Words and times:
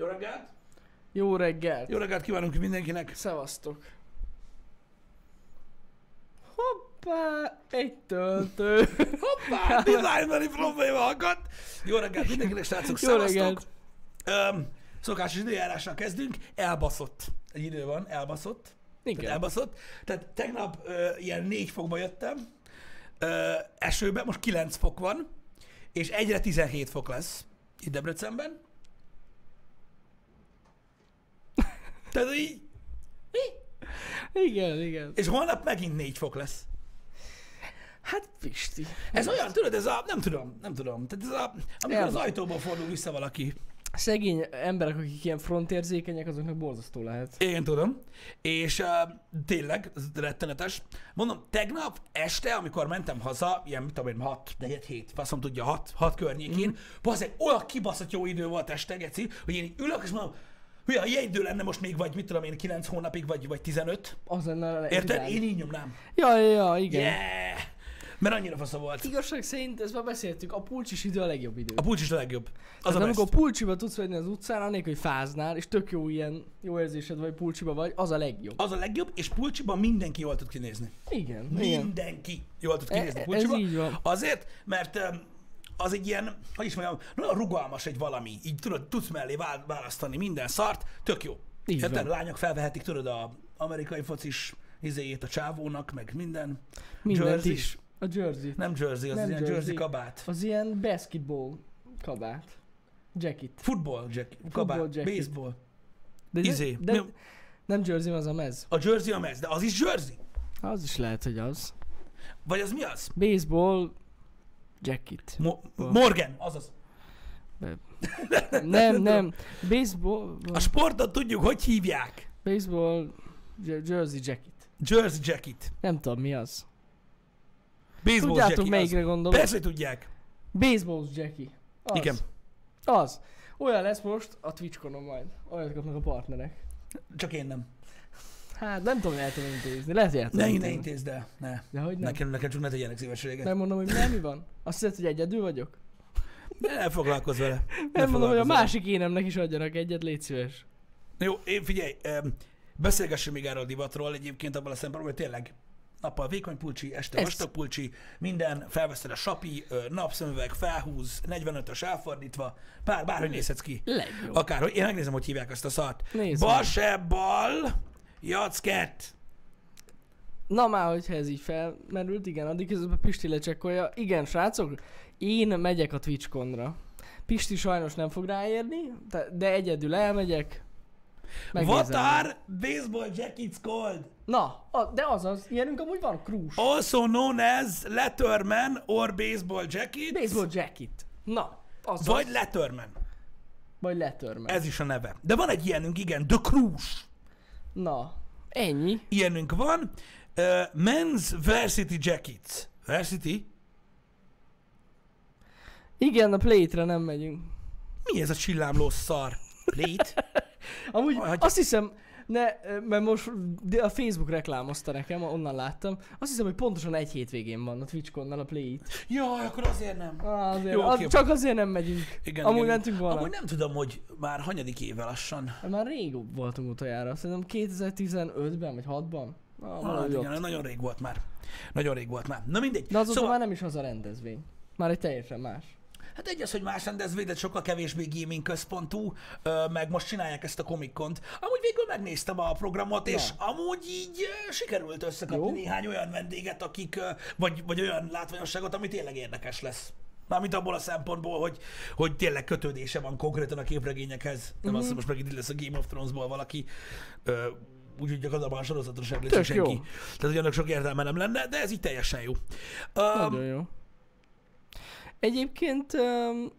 Jó 0.00 0.06
reggelt! 0.06 0.48
Jó 1.12 1.36
reggelt! 1.36 1.90
Jó 1.90 1.98
reggelt 1.98 2.22
kívánunk 2.22 2.54
mindenkinek! 2.54 3.14
Szevasztok! 3.14 3.84
Hoppá! 6.54 7.58
Egy 7.70 7.94
töltő! 8.06 8.88
Hoppá! 9.24 9.82
Designbeli 9.82 10.48
probléma 10.48 11.06
akadt! 11.06 11.40
Jó 11.84 11.96
reggelt 11.96 12.28
mindenkinek, 12.28 12.64
srácok! 12.64 12.98
Szevasztok! 12.98 13.60
Öm, 14.24 14.68
szokásos 15.00 15.40
időjárással 15.40 15.94
kezdünk. 15.94 16.36
Elbaszott. 16.54 17.26
Egy 17.52 17.62
idő 17.62 17.84
van, 17.84 18.08
elbaszott. 18.08 18.62
Tehát 19.02 19.18
Igen. 19.18 19.30
elbaszott. 19.30 19.78
Tehát 20.04 20.26
tegnap 20.26 20.78
ö, 20.84 21.16
ilyen 21.16 21.44
4 21.44 21.70
fokba 21.70 21.96
jöttem, 21.96 22.48
ö, 23.18 23.52
esőben, 23.78 24.24
most 24.24 24.40
9 24.40 24.76
fok 24.76 24.98
van, 24.98 25.28
és 25.92 26.08
egyre 26.08 26.40
17 26.40 26.90
fok 26.90 27.08
lesz 27.08 27.44
itt 27.80 27.92
Debrecenben. 27.92 28.68
Tehát 32.12 32.34
így, 32.34 32.60
Igen, 34.32 34.80
igen. 34.80 35.12
és 35.14 35.26
holnap 35.26 35.64
megint 35.64 35.96
4 35.96 36.18
fok 36.18 36.34
lesz. 36.34 36.64
Hát 38.00 38.30
Pisti. 38.40 38.86
Ez 39.12 39.28
olyan, 39.28 39.52
tudod, 39.52 39.74
ez 39.74 39.86
a, 39.86 40.04
nem 40.06 40.20
tudom, 40.20 40.58
nem 40.62 40.74
tudom. 40.74 41.06
Tehát 41.06 41.24
ez 41.24 41.30
a, 41.30 41.54
amikor 41.78 42.02
az 42.02 42.14
ajtóból 42.14 42.58
fordul 42.58 42.86
vissza 42.86 43.12
valaki. 43.12 43.54
Szegény 43.92 44.46
emberek, 44.50 44.96
akik 44.96 45.24
ilyen 45.24 45.38
frontérzékenyek, 45.38 46.26
azoknak 46.26 46.56
borzasztó 46.56 47.02
lehet. 47.02 47.34
Én 47.38 47.64
tudom. 47.64 47.98
És 48.42 48.78
uh, 48.78 48.86
tényleg, 49.46 49.90
ez 49.96 50.04
rettenetes. 50.14 50.82
Mondom, 51.14 51.44
tegnap 51.50 52.00
este, 52.12 52.54
amikor 52.54 52.86
mentem 52.86 53.20
haza, 53.20 53.62
ilyen, 53.66 53.82
mit 53.82 53.94
tudom 53.94 54.10
én, 54.10 54.20
6, 54.20 54.50
4, 54.58 54.84
7, 54.84 55.12
faszom 55.14 55.40
tudja, 55.40 55.64
6, 55.64 55.92
6 55.94 56.14
környékén, 56.14 56.68
mm. 56.68 56.74
bazdmeg, 57.02 57.34
olyan 57.38 57.66
kibaszott 57.66 58.10
jó 58.10 58.26
idő 58.26 58.46
volt 58.46 58.70
este, 58.70 58.96
geci, 58.96 59.28
hogy 59.44 59.54
én 59.54 59.74
ülök, 59.78 60.00
és 60.04 60.10
mondom, 60.10 60.34
hülye, 60.90 61.00
ha 61.00 61.06
ilyen 61.06 61.22
idő 61.22 61.42
lenne 61.42 61.62
most 61.62 61.80
még, 61.80 61.96
vagy 61.96 62.14
mit 62.14 62.26
tudom 62.26 62.42
én, 62.44 62.56
9 62.56 62.86
hónapig, 62.86 63.26
vagy, 63.26 63.48
vagy 63.48 63.60
15, 63.60 64.16
Az 64.24 64.44
lenne 64.44 64.78
a 64.78 64.88
érted? 64.88 65.28
Én 65.28 65.42
így 65.42 65.56
nyomnám. 65.56 65.94
Ja, 66.14 66.38
ja, 66.38 66.76
igen. 66.78 67.00
Yeah! 67.00 67.18
Mert 68.18 68.34
annyira 68.34 68.56
fasza 68.56 68.78
volt. 68.78 69.04
Igazság 69.04 69.42
szerint, 69.42 69.80
ezt 69.80 69.94
már 69.94 70.04
beszéltük, 70.04 70.52
a 70.52 70.60
pulcsis 70.60 71.04
idő 71.04 71.20
a 71.20 71.26
legjobb 71.26 71.58
idő. 71.58 71.74
A 71.76 71.82
pulcs 71.82 72.00
is 72.00 72.10
a 72.10 72.14
legjobb. 72.16 72.48
Az 72.82 72.94
Az 72.94 73.00
a 73.00 73.04
amikor 73.04 73.28
pulcsiba 73.28 73.76
tudsz 73.76 73.96
venni 73.96 74.14
az 74.14 74.26
utcán, 74.26 74.62
anélkül, 74.62 74.92
hogy 74.92 75.02
fáznál, 75.02 75.56
és 75.56 75.68
tök 75.68 75.90
jó 75.90 76.08
ilyen, 76.08 76.44
jó 76.62 76.80
érzésed 76.80 77.18
vagy, 77.18 77.32
pulcsiba 77.32 77.74
vagy, 77.74 77.92
az 77.96 78.10
a 78.10 78.16
legjobb. 78.16 78.54
Az 78.60 78.72
a 78.72 78.76
legjobb, 78.76 79.10
és 79.14 79.28
pulcsiban 79.28 79.78
mindenki 79.78 80.20
jól 80.20 80.36
tud 80.36 80.48
kinézni. 80.48 80.90
Igen, 81.08 81.48
igen. 81.58 81.80
Mindenki 81.80 82.42
jól 82.60 82.76
tud 82.76 82.88
E- 82.90 82.94
kinézni 82.98 83.20
ez 83.20 83.26
pulcsiba. 83.26 83.56
így 83.58 83.76
van. 83.76 83.98
Azért, 84.02 84.46
mert 84.64 84.96
öm, 84.96 85.20
az 85.82 85.92
egy 85.92 86.06
ilyen, 86.06 86.36
hogy 86.54 86.66
is 86.66 86.74
mondjam, 86.74 86.98
nagyon 87.14 87.34
rugalmas 87.34 87.86
egy 87.86 87.98
valami. 87.98 88.38
Így 88.42 88.54
tudod, 88.60 88.88
tudsz 88.88 89.08
mellé 89.08 89.34
vál- 89.36 89.66
választani 89.66 90.16
minden 90.16 90.48
szart, 90.48 90.84
tök 91.02 91.24
jó. 91.24 91.38
Így 91.66 91.82
Érted? 91.82 91.92
van. 91.92 92.06
Lányok 92.06 92.36
felvehetik, 92.36 92.82
tudod, 92.82 93.06
a 93.06 93.30
amerikai 93.56 94.02
focis 94.02 94.54
izéjét 94.80 95.22
a 95.22 95.28
csávónak, 95.28 95.92
meg 95.92 96.12
minden. 96.14 96.58
Mindent 97.02 97.28
Jersey. 97.30 97.52
is. 97.52 97.78
A 97.98 98.06
jersey. 98.12 98.52
Nem 98.56 98.72
jersey, 98.76 99.10
az 99.10 99.16
Nem 99.16 99.28
ilyen 99.28 99.38
jersey. 99.40 99.54
jersey. 99.54 99.74
kabát. 99.74 100.22
Az 100.26 100.42
ilyen 100.42 100.80
basketball 100.80 101.58
kabát. 102.02 102.58
Jacket. 103.18 103.50
Football 103.56 104.06
jacket, 104.10 104.38
kabát, 104.52 104.94
jacket. 104.94 105.16
baseball. 105.16 105.54
De, 106.30 106.40
Izé, 106.40 106.78
de, 106.80 106.92
mi- 106.92 107.12
nem 107.66 107.82
jersey, 107.84 108.12
az 108.12 108.26
a 108.26 108.32
mez. 108.32 108.66
A 108.68 108.78
jersey 108.82 109.12
a 109.12 109.18
mez, 109.18 109.38
de 109.38 109.48
az 109.48 109.62
is 109.62 109.80
jersey? 109.80 110.14
Az 110.60 110.82
is 110.82 110.96
lehet, 110.96 111.22
hogy 111.24 111.38
az. 111.38 111.72
Vagy 112.42 112.60
az 112.60 112.72
mi 112.72 112.82
az? 112.82 113.08
Baseball 113.14 113.90
jacket. 114.82 115.36
Mo- 115.38 115.62
Morgan, 115.76 116.34
azaz. 116.38 116.72
Nem, 118.62 119.02
nem. 119.02 119.32
Baseball, 119.68 120.36
A 120.52 120.58
sportot 120.58 121.12
tudjuk, 121.12 121.42
hogy 121.44 121.62
hívják. 121.62 122.30
baseball 122.44 123.12
je- 123.64 123.88
jersey 123.88 124.20
jacket. 124.22 124.52
Jersey 124.78 125.20
jacket. 125.22 125.72
Nem 125.80 126.00
tudom 126.00 126.20
mi 126.20 126.34
az. 126.34 126.66
Baseball 128.04 128.28
Tudjátok 128.28 128.56
jacket. 128.56 128.70
melyikre 128.70 128.98
az. 128.98 129.04
gondolok? 129.04 129.38
Persze, 129.38 129.52
hogy 129.52 129.62
tudják. 129.62 130.08
Baseball 130.52 131.06
jacket. 131.14 131.50
Az. 131.82 131.98
Igen. 131.98 132.16
Az. 132.84 133.20
Olyan 133.58 133.82
lesz 133.82 134.00
most 134.00 134.36
a 134.40 134.52
Twitch-konon 134.52 135.02
majd. 135.02 135.26
Olyat 135.48 135.72
kapnak 135.72 135.94
a 135.94 136.00
partnerek. 136.00 136.64
Csak 137.16 137.32
én 137.32 137.46
nem. 137.46 137.66
Hát 138.60 138.82
nem 138.82 139.00
tudom, 139.00 139.12
hogy 139.12 139.22
el 139.22 139.32
tudom 139.32 139.48
intézni. 139.52 139.92
Lehet, 139.92 140.10
hogy 140.10 140.20
el 140.20 140.30
tudom 140.30 140.46
Ne, 140.52 140.58
ne 140.58 140.68
intézd 140.68 141.08
el. 141.08 141.26
Ne. 141.38 141.62
De 141.70 141.80
hogy 141.80 141.92
nem? 141.98 142.02
Nekem, 142.12 142.30
nekem 142.30 142.50
csak 142.50 142.60
ne 142.60 142.68
tegyenek 142.68 142.98
szívességet. 142.98 143.44
Nem 143.44 143.56
mondom, 143.56 143.76
hogy 143.78 143.86
nem 143.86 144.10
mi 144.10 144.20
van? 144.20 144.46
Azt 144.62 144.80
hiszed, 144.80 144.96
hogy 144.96 145.04
egyedül 145.04 145.40
vagyok? 145.40 145.78
Ne 146.58 146.90
foglalkozz 146.90 147.38
vele. 147.38 147.64
Ne 147.92 148.00
Nem 148.00 148.10
mondom, 148.10 148.28
hogy 148.28 148.38
a 148.38 148.44
másik 148.44 148.86
énemnek 148.86 149.26
is 149.26 149.36
adjanak 149.36 149.74
egyet, 149.74 150.02
légy 150.02 150.20
szíves. 150.22 150.66
Jó, 151.18 151.34
én 151.44 151.64
figyelj, 151.64 151.96
beszélgessünk 152.76 153.36
még 153.36 153.46
erről 153.46 153.62
a 153.62 153.66
divatról 153.66 154.14
egyébként 154.14 154.56
abban 154.56 154.72
a 154.72 154.74
szempontból, 154.74 155.12
hogy 155.12 155.22
tényleg 155.22 155.54
nappal 156.00 156.28
vékony 156.28 156.56
pulcsi, 156.56 156.94
este 156.94 157.18
Ez- 157.18 157.24
vastag 157.24 157.50
pulcsi, 157.50 157.92
minden, 158.18 158.66
felveszed 158.68 159.10
a 159.10 159.14
sapi, 159.14 159.64
napszemüveg, 159.88 160.50
felhúz, 160.52 161.20
45-ös 161.28 161.82
elfordítva, 161.82 162.56
bár, 162.84 163.04
bárhogy 163.04 163.30
nézhetsz 163.30 163.60
ki. 163.60 163.82
Legjobb. 163.84 164.34
Akár, 164.34 164.70
én 164.74 164.84
megnézem, 164.84 165.12
hogy 165.12 165.24
hívják 165.24 165.50
ezt 165.50 165.64
a 165.64 165.70
szart. 165.70 166.02
Nézd 166.12 166.40
Bal 166.42 166.54
meg. 166.56 166.64
se 166.64 166.96
bal, 167.08 167.52
jackett. 168.20 169.14
Na 170.46 170.66
már, 170.66 170.90
hogyha 170.92 171.14
ez 171.14 171.28
így 171.28 171.40
felmerült, 171.40 172.26
igen, 172.26 172.46
addig 172.46 172.68
közben 172.68 172.98
Pisti 173.00 173.28
lecsekkolja. 173.28 173.90
Igen, 173.94 174.24
srácok, 174.24 174.74
én 175.18 175.58
megyek 175.58 175.92
a 175.92 175.98
TwitchConra. 175.98 176.76
Pisti 177.26 177.56
sajnos 177.56 177.94
nem 177.94 178.10
fog 178.10 178.24
ráérni, 178.24 178.76
de- 179.32 179.52
egyedül 179.52 179.94
elmegyek. 179.94 180.64
Megnézem. 181.52 181.76
What 181.76 181.94
are 181.94 182.36
baseball 182.60 183.08
jackets 183.14 183.60
called? 183.60 184.08
Na, 184.24 184.64
a, 184.70 184.84
de 184.94 185.06
azaz, 185.06 185.46
ilyenünk 185.50 185.80
amúgy 185.80 186.00
van, 186.00 186.22
krús. 186.22 186.56
Also 186.56 187.02
known 187.02 187.38
as 187.38 187.82
letterman 187.88 188.82
or 188.86 189.14
baseball 189.14 189.64
jacket. 189.68 190.12
Baseball 190.12 190.46
jacket. 190.50 191.06
Na, 191.24 191.58
azaz. 191.84 192.06
Vagy 192.06 192.28
letterman. 192.28 192.92
Vagy 193.80 193.96
letörme. 193.96 194.52
Ez 194.52 194.66
is 194.66 194.80
a 194.80 194.84
neve. 194.84 195.16
De 195.20 195.36
van 195.36 195.48
egy 195.48 195.66
ilyenünk, 195.66 195.98
igen, 195.98 196.26
The 196.26 196.38
Cruise. 196.42 197.00
Na, 197.72 198.14
ennyi. 198.48 199.00
Ilyenünk 199.08 199.52
van. 199.56 199.90
Uh, 200.36 200.44
men's 200.72 201.32
Varsity 201.44 201.96
Jackets. 201.98 202.68
Varsity? 202.86 203.44
Igen, 205.98 206.32
a 206.32 206.36
plate 206.36 206.84
nem 206.84 207.02
megyünk. 207.02 207.40
Mi 208.04 208.20
ez 208.20 208.30
a 208.30 208.34
csillámló 208.34 208.90
szar? 208.90 209.36
Plate? 209.64 210.30
Amúgy 210.92 211.14
Hagyja. 211.16 211.46
azt 211.46 211.56
hiszem, 211.56 211.92
ne, 212.30 212.44
mert 212.88 213.02
most 213.02 213.30
a 213.82 213.88
Facebook 213.88 214.30
reklámozta 214.30 214.92
nekem, 214.92 215.22
onnan 215.22 215.54
láttam. 215.54 215.98
Azt 216.18 216.30
hiszem, 216.30 216.44
hogy 216.44 216.54
pontosan 216.54 216.94
egy 216.94 217.10
hétvégén 217.10 217.64
van 217.64 217.80
a 217.80 217.84
TwitchConnal 217.84 218.38
a 218.38 218.44
Play-it. 218.44 218.88
Jaj, 219.08 219.46
akkor 219.46 219.66
azért 219.66 219.98
nem. 219.98 220.16
Ah, 220.22 220.50
azért, 220.50 220.74
Jó, 220.74 220.80
az. 220.82 221.06
Csak 221.06 221.28
azért 221.28 221.54
nem 221.54 221.68
megyünk. 221.68 222.00
Igen, 222.24 222.44
Amúgy 222.44 222.56
igen. 222.56 222.68
mentünk 222.68 222.98
volna. 222.98 223.16
Amúgy 223.18 223.30
nem 223.30 223.46
tudom, 223.46 223.74
hogy 223.74 224.02
már 224.18 224.40
hanyadik 224.40 224.80
éve 224.80 225.04
lassan. 225.04 225.46
Hát 225.46 225.70
Már 225.70 225.86
rég 225.86 226.34
voltunk 226.34 226.70
utoljára, 226.70 227.16
szerintem 227.16 227.46
2015-ben 227.48 228.74
vagy 228.74 228.84
6-ban. 228.88 229.28
Ah, 229.60 229.84
Ah, 229.84 230.08
igen, 230.10 230.40
nagyon 230.40 230.62
rég 230.62 230.80
volt 230.80 231.00
már. 231.00 231.16
Nagyon 231.72 231.94
rég 231.94 232.08
volt 232.08 232.28
már. 232.28 232.42
Na 232.46 232.60
mindegy. 232.60 232.86
De 232.86 232.98
azóta 232.98 233.14
szóval, 233.14 233.30
már 233.30 233.40
nem 233.40 233.50
is 233.50 233.62
az 233.62 233.74
a 233.74 233.80
rendezvény. 233.80 234.44
Már 234.76 234.90
egy 234.90 234.98
teljesen 234.98 235.40
más. 235.40 235.64
Hát 236.20 236.28
egy 236.28 236.42
az, 236.42 236.50
hogy 236.50 236.62
más 236.62 236.84
rendezvény, 236.84 237.26
de 237.26 237.34
sokkal 237.34 237.62
kevésbé 237.62 238.08
gaming 238.10 238.42
központú, 238.42 239.12
meg 239.72 239.90
most 239.90 240.06
csinálják 240.06 240.44
ezt 240.44 240.58
a 240.58 240.62
Comic-Cont. 240.62 241.20
Amúgy 241.40 241.58
végül 241.60 241.84
megnéztem 241.88 242.40
a 242.40 242.52
programot, 242.52 243.08
és 243.08 243.32
Na. 243.38 243.44
amúgy 243.44 243.84
így 243.88 244.28
sikerült 244.50 245.02
összekapni 245.02 245.46
Jó. 245.46 245.52
néhány 245.52 245.86
olyan 245.86 246.10
vendéget, 246.10 246.62
akik, 246.62 247.00
vagy, 247.36 247.64
vagy 247.66 247.80
olyan 247.80 248.08
látványosságot, 248.10 248.74
ami 248.74 248.88
tényleg 248.88 249.16
érdekes 249.16 249.60
lesz. 249.60 249.92
Mármint 250.28 250.54
abból 250.54 250.74
a 250.74 250.78
szempontból, 250.78 251.40
hogy, 251.40 251.58
hogy 251.94 252.16
tényleg 252.16 252.44
kötődése 252.44 253.00
van 253.00 253.16
konkrétan 253.16 253.58
a 253.58 253.62
képregényekhez. 253.62 254.54
Nem 254.62 254.74
azt, 254.74 254.86
hogy 254.86 254.94
most 254.94 255.08
megint 255.08 255.28
itt 255.28 255.34
lesz 255.34 255.48
a 255.48 255.54
Game 255.56 255.78
of 255.78 255.86
Thrones-ból 255.86 256.28
valaki, 256.28 256.64
ö, 257.24 257.46
úgyhogy 257.98 258.18
gyakorlatilag 258.18 258.60
a 258.60 258.64
sorozaton 258.64 259.04
sem 259.04 259.22
lesz 259.22 259.46
senki. 259.46 259.54
jó. 259.54 259.64
Tehát, 259.64 260.20
hogy 260.20 260.36
annak 260.36 260.52
sok 260.52 260.68
értelme 260.68 261.02
nem 261.02 261.16
lenne, 261.16 261.46
de 261.48 261.60
ez 261.60 261.70
így 261.70 261.80
teljesen 261.80 262.20
jó. 262.20 262.32
Um, 262.32 263.30
Nagyon 263.30 263.44
jó. 263.44 263.68
Egyébként... 265.20 265.92
Um, 265.92 266.52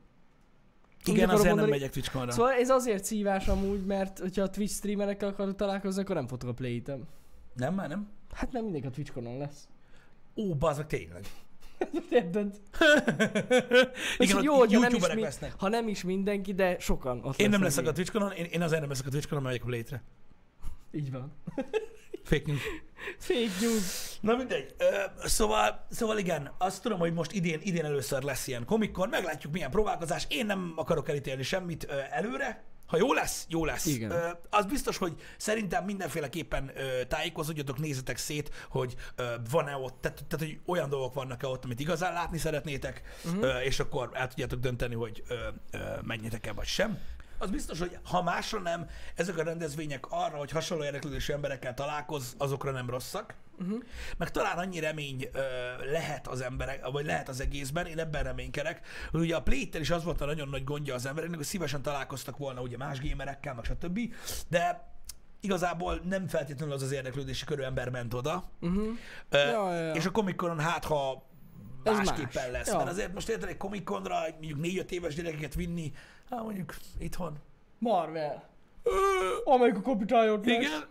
igen, 1.05 1.29
azért 1.29 1.55
nem 1.55 1.69
megyek 1.69 1.91
Twitch-konra. 1.91 2.31
Szóval 2.31 2.51
ez 2.51 2.69
azért 2.69 3.03
szívás 3.03 3.47
amúgy, 3.47 3.85
mert 3.85 4.19
hogyha 4.19 4.41
a 4.41 4.49
Twitch 4.49 4.73
streamerekkel 4.73 5.29
akarok 5.29 5.55
találkozni, 5.55 6.01
akkor 6.01 6.15
nem 6.15 6.27
fotok 6.27 6.49
a 6.49 6.53
play 6.53 6.81
-tem. 6.81 7.07
Nem, 7.53 7.73
már 7.73 7.89
nem? 7.89 8.09
Hát 8.33 8.51
nem 8.51 8.63
mindenki 8.63 8.87
a 8.87 8.89
Twitch-konon 8.89 9.37
lesz. 9.37 9.67
Ó, 10.35 10.55
bazd 10.55 10.77
meg, 10.77 10.87
tényleg. 10.87 11.25
Érted? 12.09 12.59
Igen, 14.17 14.43
jó, 14.43 14.57
hogyha 14.57 14.79
nem 14.79 14.93
is, 14.93 15.13
mi, 15.13 15.21
lesznek. 15.21 15.53
ha 15.57 15.69
nem 15.69 15.87
is 15.87 16.03
mindenki, 16.03 16.53
de 16.53 16.79
sokan 16.79 17.19
ott 17.23 17.39
Én 17.39 17.49
nem 17.49 17.63
leszek 17.63 17.87
a. 17.87 17.91
Twitch-konon, 17.91 18.31
én, 18.31 18.45
én 18.45 18.61
azért 18.61 18.79
nem 18.79 18.89
leszek 18.89 19.05
a 19.05 19.09
Twitch-konon, 19.09 19.43
mert 19.43 19.55
megyek 19.55 19.73
a 19.73 19.77
létre. 19.77 20.03
Így 20.91 21.11
van. 21.11 21.31
Fake 22.23 22.43
news. 22.45 22.61
Fake 23.18 23.51
news. 23.62 24.18
Na 24.21 24.36
mindegy. 24.36 24.75
Szóval, 25.24 25.86
szóval 25.89 26.18
igen, 26.18 26.51
azt 26.57 26.81
tudom, 26.81 27.00
hogy 27.00 27.13
most 27.13 27.31
idén, 27.31 27.59
idén 27.63 27.86
először 27.86 28.24
lesz 28.24 28.48
ilyen 28.48 28.65
komikon, 28.65 29.09
meglátjuk 29.09 29.53
milyen 29.53 29.71
próbálkozás. 29.71 30.25
Én 30.30 30.45
nem 30.45 30.74
akarok 30.75 31.09
elítélni 31.09 31.44
semmit 31.44 31.83
előre, 32.12 32.69
Ha 32.92 32.98
jó 32.98 33.13
lesz, 33.13 33.45
jó 33.50 33.65
lesz. 33.65 33.86
Igen. 33.86 34.12
Ö, 34.12 34.30
az 34.50 34.65
biztos, 34.65 34.98
hogy 34.98 35.15
szerintem 35.38 35.86
mindenféleképpen 35.86 36.71
ö, 36.75 37.03
tájékozódjatok, 37.07 37.80
nézzetek 37.80 38.18
szét, 38.18 38.51
hogy 38.69 38.95
ö, 39.15 39.24
van-e 39.51 39.75
ott, 39.75 40.01
tehát, 40.01 40.24
tehát 40.27 40.45
hogy 40.45 40.59
olyan 40.65 40.89
dolgok 40.89 41.13
vannak-e 41.13 41.48
ott, 41.48 41.63
amit 41.63 41.80
igazán 41.80 42.13
látni 42.13 42.38
szeretnétek, 42.38 43.01
uh-huh. 43.25 43.44
ö, 43.44 43.59
és 43.59 43.80
akkor 43.80 44.09
el 44.13 44.27
tudjátok 44.27 44.59
dönteni, 44.59 44.95
hogy 44.95 45.24
ö, 45.27 45.36
ö, 45.71 45.77
menjetek-e 46.03 46.53
vagy 46.53 46.65
sem. 46.65 47.00
Az 47.41 47.49
biztos, 47.49 47.79
hogy 47.79 47.97
ha 48.03 48.21
másra 48.21 48.59
nem, 48.59 48.89
ezek 49.15 49.38
a 49.38 49.43
rendezvények 49.43 50.05
arra, 50.09 50.38
hogy 50.38 50.51
hasonló 50.51 50.83
érdeklődésű 50.83 51.33
emberekkel 51.33 51.73
találkoz, 51.73 52.35
azokra 52.38 52.71
nem 52.71 52.89
rosszak. 52.89 53.33
Uh-huh. 53.59 53.83
Meg 54.17 54.31
talán 54.31 54.57
annyi 54.57 54.79
remény 54.79 55.29
ö, 55.33 55.39
lehet 55.91 56.27
az 56.27 56.41
emberek, 56.41 56.89
vagy 56.89 57.05
lehet 57.05 57.29
az 57.29 57.39
egészben, 57.39 57.85
én 57.85 57.99
ebben 57.99 58.23
reménykedek, 58.23 58.81
hogy 59.11 59.19
ugye 59.19 59.35
a 59.35 59.41
play 59.41 59.69
is 59.73 59.89
az 59.89 60.03
volt 60.03 60.21
a 60.21 60.25
nagyon 60.25 60.49
nagy 60.49 60.63
gondja 60.63 60.93
az 60.93 61.05
embereknek, 61.05 61.38
hogy 61.38 61.47
szívesen 61.47 61.81
találkoztak 61.81 62.38
volna 62.38 62.61
ugye 62.61 62.77
más 62.77 63.09
gamerekkel, 63.09 63.53
meg 63.53 63.63
stb. 63.63 63.99
De 64.47 64.89
igazából 65.39 66.01
nem 66.03 66.27
feltétlenül 66.27 66.73
az 66.73 66.81
az 66.81 66.91
érdeklődési 66.91 67.45
körű 67.45 67.61
ember 67.61 67.89
ment 67.89 68.13
oda. 68.13 68.49
Uh-huh. 68.61 68.88
Ö, 69.29 69.38
Ja, 69.38 69.73
ja, 69.73 69.81
ja. 69.81 69.93
És 69.93 70.05
a 70.05 70.11
Comic-Conon 70.11 70.59
hát, 70.59 70.85
ha 70.85 71.29
másképpen 71.83 72.43
más. 72.43 72.51
lesz. 72.51 72.67
Ja. 72.67 72.77
Mert 72.77 72.89
azért 72.89 73.13
most 73.13 73.29
érted 73.29 73.49
egy 73.49 73.57
Comic-Conra 73.57 74.19
mondjuk 74.31 74.59
4-5 74.61 74.89
éves 74.89 75.15
gyerekeket 75.15 75.55
vinni, 75.55 75.93
hát 76.31 76.43
mondjuk 76.43 76.75
itthon. 76.99 77.37
Marvel. 77.79 78.49
Ö, 78.83 78.91
Amelyik 79.43 79.75
a 79.77 79.81
kapitályot 79.81 80.45
lesz. 80.45 80.57
igen, 80.57 80.83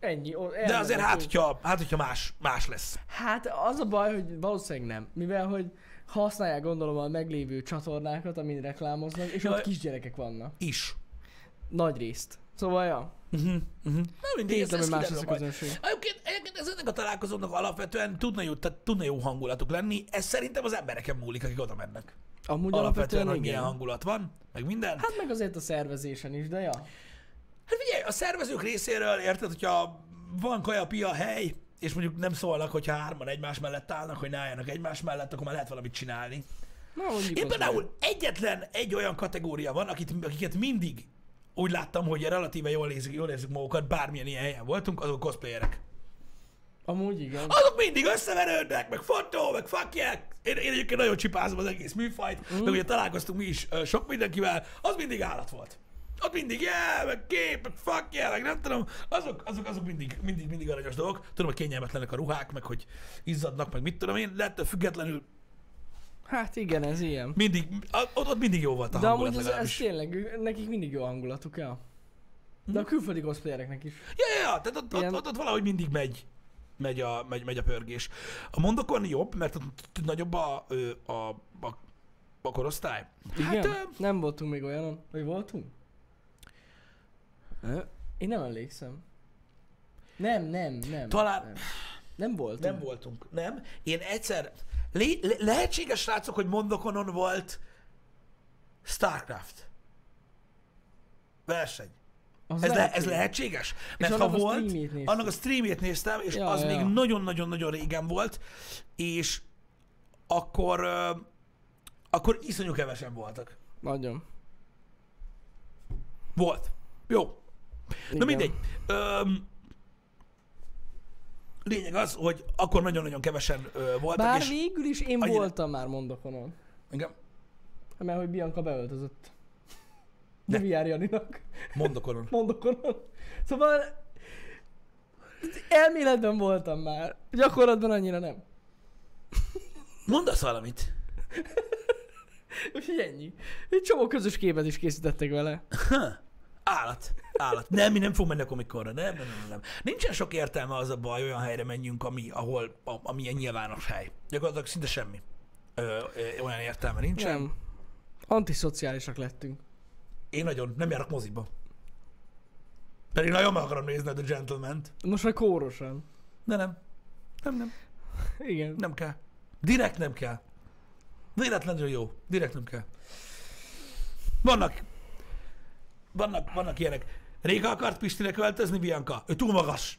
Ennyi. 0.00 0.34
O, 0.34 0.48
de 0.66 0.76
azért 0.76 1.00
hát, 1.00 1.20
hogyha, 1.20 1.58
hát, 1.62 1.78
hogyha 1.78 1.96
más, 1.96 2.32
más 2.38 2.68
lesz. 2.68 2.98
Hát 3.06 3.46
az 3.46 3.78
a 3.78 3.84
baj, 3.84 4.14
hogy 4.14 4.40
valószínűleg 4.40 4.88
nem. 4.88 5.08
Mivel, 5.12 5.46
hogy 5.46 5.70
használják 6.06 6.62
gondolom 6.62 6.96
a 6.96 7.08
meglévő 7.08 7.62
csatornákat, 7.62 8.38
amin 8.38 8.60
reklámoznak, 8.60 9.26
és 9.26 9.42
Jaj. 9.42 9.54
ott 9.54 9.62
kisgyerekek 9.62 10.16
vannak. 10.16 10.54
Is. 10.58 10.94
Nagy 11.68 11.96
részt. 11.96 12.38
Szóval, 12.54 12.84
ja. 12.84 13.12
Uh-huh, 13.32 13.54
uh-huh. 13.84 14.02
Na 14.04 14.28
mindegy, 14.36 14.60
ez, 14.60 14.62
Értem, 14.62 14.78
ez 14.78 14.88
hogy 14.88 14.94
más 14.94 15.08
lesz 15.08 15.22
a 15.22 15.24
közönség. 15.24 15.68
Egyébként, 15.82 16.20
egyébként 16.22 16.56
ez 16.56 16.68
ennek 16.68 16.88
a 16.88 16.92
találkozónak 16.92 17.52
alapvetően 17.52 18.18
tudna 18.18 18.42
jó, 18.42 18.54
tehát 18.54 18.78
tudna 18.78 19.04
jó 19.04 19.18
hangulatuk 19.18 19.70
lenni. 19.70 20.04
Ez 20.10 20.24
szerintem 20.24 20.64
az 20.64 20.74
embereken 20.74 21.16
múlik, 21.16 21.44
akik 21.44 21.60
oda 21.60 21.74
mennek. 21.74 22.16
Amúgy 22.46 22.72
Alapvetően, 22.72 22.84
alapvetően 22.84 23.28
hogy 23.28 23.40
milyen 23.40 23.62
hangulat 23.62 24.02
van, 24.02 24.32
meg 24.52 24.64
minden. 24.64 24.98
Hát 24.98 25.14
meg 25.16 25.30
azért 25.30 25.56
a 25.56 25.60
szervezésen 25.60 26.34
is, 26.34 26.48
de 26.48 26.60
ja. 26.60 26.72
Hát 27.66 27.78
figyelj, 27.84 28.02
a 28.02 28.12
szervezők 28.12 28.62
részéről 28.62 29.18
érted, 29.18 29.48
hogyha 29.48 30.04
van 30.40 30.62
kajapia 30.62 31.12
hely, 31.12 31.54
és 31.78 31.92
mondjuk 31.92 32.16
nem 32.16 32.32
szólnak, 32.32 32.70
hogyha 32.70 32.92
hárman 32.92 33.28
egymás 33.28 33.58
mellett 33.58 33.90
állnak, 33.90 34.16
hogy 34.16 34.30
ne 34.30 34.38
álljanak 34.38 34.68
egymás 34.68 35.00
mellett, 35.00 35.32
akkor 35.32 35.44
már 35.44 35.54
lehet 35.54 35.68
valamit 35.68 35.92
csinálni. 35.92 36.44
Na, 36.94 37.04
Én 37.34 37.48
például 37.48 37.96
egyetlen 38.00 38.64
egy 38.72 38.94
olyan 38.94 39.16
kategória 39.16 39.72
van, 39.72 39.88
akit, 39.88 40.12
akiket 40.22 40.54
mindig 40.54 41.06
úgy 41.58 41.70
láttam, 41.70 42.06
hogy 42.06 42.22
relatíve 42.22 42.70
jól 42.70 42.90
érzik, 42.90 43.12
jól 43.12 43.30
érzik 43.30 43.48
magukat, 43.48 43.86
bármilyen 43.86 44.26
ilyen 44.26 44.42
helyen 44.42 44.64
voltunk, 44.64 45.00
azok 45.00 45.20
cosplayerek. 45.20 45.80
Amúgy 46.84 47.20
igen. 47.20 47.44
Azok 47.48 47.76
mindig 47.76 48.04
összeverődnek, 48.06 48.88
meg 48.90 49.02
fotó, 49.02 49.50
meg 49.52 49.68
fakják. 49.68 50.34
Én, 50.42 50.56
én 50.56 50.72
egyébként 50.72 51.00
nagyon 51.00 51.16
csipázom 51.16 51.58
az 51.58 51.66
egész 51.66 51.92
műfajt, 51.92 52.52
mm. 52.54 52.58
meg 52.58 52.72
ugye 52.72 52.84
találkoztunk 52.84 53.38
mi 53.38 53.44
is 53.44 53.66
ö, 53.70 53.84
sok 53.84 54.08
mindenkivel, 54.08 54.64
az 54.80 54.96
mindig 54.96 55.22
állat 55.22 55.50
volt. 55.50 55.78
Ott 56.24 56.32
mindig, 56.32 56.60
yeah, 56.60 57.06
meg 57.06 57.26
kép, 57.26 57.62
meg 57.62 57.72
fuck 57.76 58.14
yeah, 58.14 58.30
meg 58.30 58.42
nem 58.42 58.60
tudom, 58.62 58.86
azok, 59.08 59.42
azok, 59.44 59.66
azok 59.66 59.86
mindig, 59.86 60.18
mindig, 60.22 60.48
mindig 60.48 60.70
aranyos 60.70 60.94
dolgok. 60.94 61.24
Tudom, 61.34 61.46
hogy 61.46 61.60
kényelmetlenek 61.60 62.12
a 62.12 62.16
ruhák, 62.16 62.52
meg 62.52 62.62
hogy 62.62 62.86
izzadnak, 63.24 63.72
meg 63.72 63.82
mit 63.82 63.98
tudom 63.98 64.16
én, 64.16 64.36
de 64.36 64.44
ettől 64.44 64.64
függetlenül 64.64 65.22
Hát 66.26 66.56
igen, 66.56 66.82
ez 66.82 67.00
ilyen. 67.00 67.32
mindig, 67.36 67.68
ott, 68.14 68.28
ott 68.28 68.38
mindig 68.38 68.60
jó 68.62 68.74
volt 68.74 68.94
a 68.94 68.98
De 68.98 69.06
hangulat 69.06 69.32
amúgy 69.32 69.38
ez, 69.40 69.44
ez 69.44 69.46
legalábbis. 69.46 69.76
tényleg, 69.76 70.14
ő- 70.14 70.38
nekik 70.42 70.68
mindig 70.68 70.92
jó 70.92 71.04
hangulatuk, 71.04 71.56
ja. 71.56 71.78
De 72.64 72.78
a 72.80 72.84
külföldi 72.84 73.20
cosplayereknek 73.20 73.84
is. 73.84 73.92
Ja, 74.16 74.24
ja, 74.42 74.50
ja, 74.54 74.60
tehát 74.60 74.76
ott, 74.76 74.94
ott, 74.94 75.00
Ilyen- 75.00 75.14
ott, 75.14 75.26
ott, 75.26 75.36
valahogy 75.36 75.62
mindig 75.62 75.88
megy, 75.88 76.26
megy 76.76 77.00
a, 77.00 77.24
megy, 77.28 77.44
megy 77.44 77.58
a 77.58 77.62
pörgés. 77.62 78.08
A 78.50 78.60
mondokon 78.60 79.04
jobb, 79.06 79.34
mert 79.34 79.54
ott 79.54 80.00
nagyobb 80.04 80.32
a, 80.34 80.66
a, 81.06 81.12
a, 81.60 81.78
a 82.42 82.52
korosztály. 82.52 83.06
Igen? 83.36 83.46
Hát, 83.46 83.64
ö, 83.64 83.70
Nem 83.98 84.20
voltunk 84.20 84.50
még 84.50 84.62
olyanon. 84.62 85.00
Vagy 85.12 85.24
voltunk? 85.24 85.64
Ö? 87.62 87.78
Én 88.18 88.28
nem 88.28 88.42
emlékszem. 88.42 89.02
Nem, 90.16 90.44
nem, 90.44 90.72
nem. 90.90 91.08
Talán- 91.08 91.44
Nem, 91.44 91.54
nem 92.16 92.34
voltunk. 92.36 92.62
nem 92.62 92.78
voltunk, 92.78 93.26
nem. 93.30 93.62
Én 93.82 93.98
egyszer, 93.98 94.52
le, 94.96 95.04
le, 95.28 95.34
lehetséges 95.38 96.00
srácok, 96.00 96.34
hogy 96.34 96.46
mondokonon 96.46 97.06
volt 97.06 97.60
Starcraft. 98.82 99.68
Verseny. 101.44 101.88
Az 102.46 102.62
Ez, 102.62 102.68
le, 102.68 102.74
lehet, 102.76 102.94
ez 102.94 103.02
hogy- 103.02 103.12
lehetséges? 103.12 103.74
Mert 103.98 104.16
ha 104.16 104.24
a 104.24 104.28
volt, 104.28 104.72
nézted. 104.72 105.02
annak 105.08 105.26
a 105.26 105.30
streamjét 105.30 105.80
néztem, 105.80 106.20
és 106.20 106.34
Ja, 106.34 106.48
az 106.50 106.60
ja. 106.62 106.66
még 106.66 106.92
nagyon-nagyon-nagyon 106.92 107.70
régen 107.70 108.06
volt, 108.06 108.40
és 108.96 109.40
akkor, 110.26 110.80
ö, 110.80 111.10
akkor 112.10 112.38
iszonyú 112.42 112.72
kevesen 112.72 113.14
voltak. 113.14 113.56
Nagyon. 113.80 114.22
Volt. 116.34 116.70
Jó. 117.08 117.42
Na 117.88 117.94
Igen. 118.14 118.26
mindegy. 118.26 118.52
Öm, 118.86 119.48
lényeg 121.68 121.94
az, 121.94 122.14
hogy 122.14 122.44
akkor 122.56 122.82
nagyon-nagyon 122.82 123.20
kevesen 123.20 123.68
ö, 123.72 123.96
voltak, 124.00 124.26
Bár 124.26 124.40
és... 124.40 124.48
végül 124.48 124.84
is 124.84 125.00
én 125.00 125.20
annyira- 125.22 125.38
voltam 125.38 125.70
már 125.70 125.86
mondokonon. 125.86 126.54
Igen. 126.90 127.10
Mert 127.98 128.18
hogy 128.18 128.28
Bianca 128.28 128.62
beöltözött. 128.62 129.30
De. 130.44 130.58
VR 130.58 130.86
Janinak. 130.86 131.40
Mondokonon. 131.74 132.26
Mondokonon. 132.30 132.96
Szóval 133.44 133.80
elméletben 135.68 136.38
voltam 136.38 136.78
már. 136.78 137.16
Gyakorlatban 137.30 137.90
annyira 137.90 138.18
nem. 138.18 138.42
Mondasz 140.06 140.40
valamit? 140.40 140.92
Úgyhogy 142.74 142.98
ennyi. 142.98 143.34
Egy 143.68 143.82
csomó 143.82 144.06
közös 144.06 144.38
képet 144.38 144.66
is 144.66 144.78
készítettek 144.78 145.30
vele. 145.30 145.62
Ha, 145.88 146.16
állat. 146.62 147.12
Állat. 147.36 147.70
Nem, 147.70 147.92
mi 147.92 147.98
nem 147.98 148.12
fogunk 148.12 148.28
menni 148.28 148.42
a 148.42 148.46
komikonra. 148.46 148.92
Nem, 148.92 149.14
nem, 149.14 149.26
nem, 149.26 149.48
nem. 149.48 149.60
Nincsen 149.82 150.12
sok 150.12 150.34
értelme 150.34 150.76
az 150.76 150.88
a 150.90 150.96
baj, 150.96 151.22
olyan 151.22 151.40
helyre 151.40 151.64
menjünk, 151.64 152.04
ami, 152.04 152.30
ahol, 152.30 152.76
a, 152.84 152.94
ami 153.02 153.22
ilyen 153.22 153.34
nyilvános 153.34 153.86
hely. 153.86 154.10
Gyakorlatilag 154.28 154.66
szinte 154.66 154.86
semmi. 154.86 155.22
Ö, 155.74 155.98
ö, 156.14 156.40
olyan 156.42 156.60
értelme 156.60 157.00
nincsen. 157.00 157.40
Nem. 157.40 157.54
Antiszociálisak 158.26 159.16
lettünk. 159.16 159.60
Én 160.30 160.44
nagyon 160.44 160.74
nem 160.76 160.90
járok 160.90 161.10
moziba. 161.10 161.48
Pedig 163.12 163.30
nagyon 163.30 163.52
meg 163.52 163.62
akarom 163.62 163.84
nézni 163.84 164.08
a 164.08 164.12
The 164.12 164.22
Gentleman-t. 164.22 164.92
Most 165.04 165.24
már 165.24 165.32
kórosan. 165.32 166.04
De 166.44 166.56
nem. 166.56 166.78
Nem, 167.42 167.56
nem. 167.56 167.72
Igen. 168.38 168.74
Nem 168.78 168.94
kell. 168.94 169.14
Direkt 169.60 169.98
nem 169.98 170.12
kell. 170.12 170.40
Véletlenül 171.34 171.88
jó. 171.88 172.12
Direkt 172.26 172.54
nem 172.54 172.64
kell. 172.64 172.84
Vannak, 174.42 174.82
vannak, 176.12 176.52
vannak 176.52 176.78
ilyenek. 176.78 177.24
Réka 177.46 177.70
akart 177.70 177.98
Pistire 177.98 178.30
költözni, 178.30 178.78
Bianca. 178.78 179.24
Ő 179.26 179.34
túl 179.34 179.52
magas. 179.52 179.98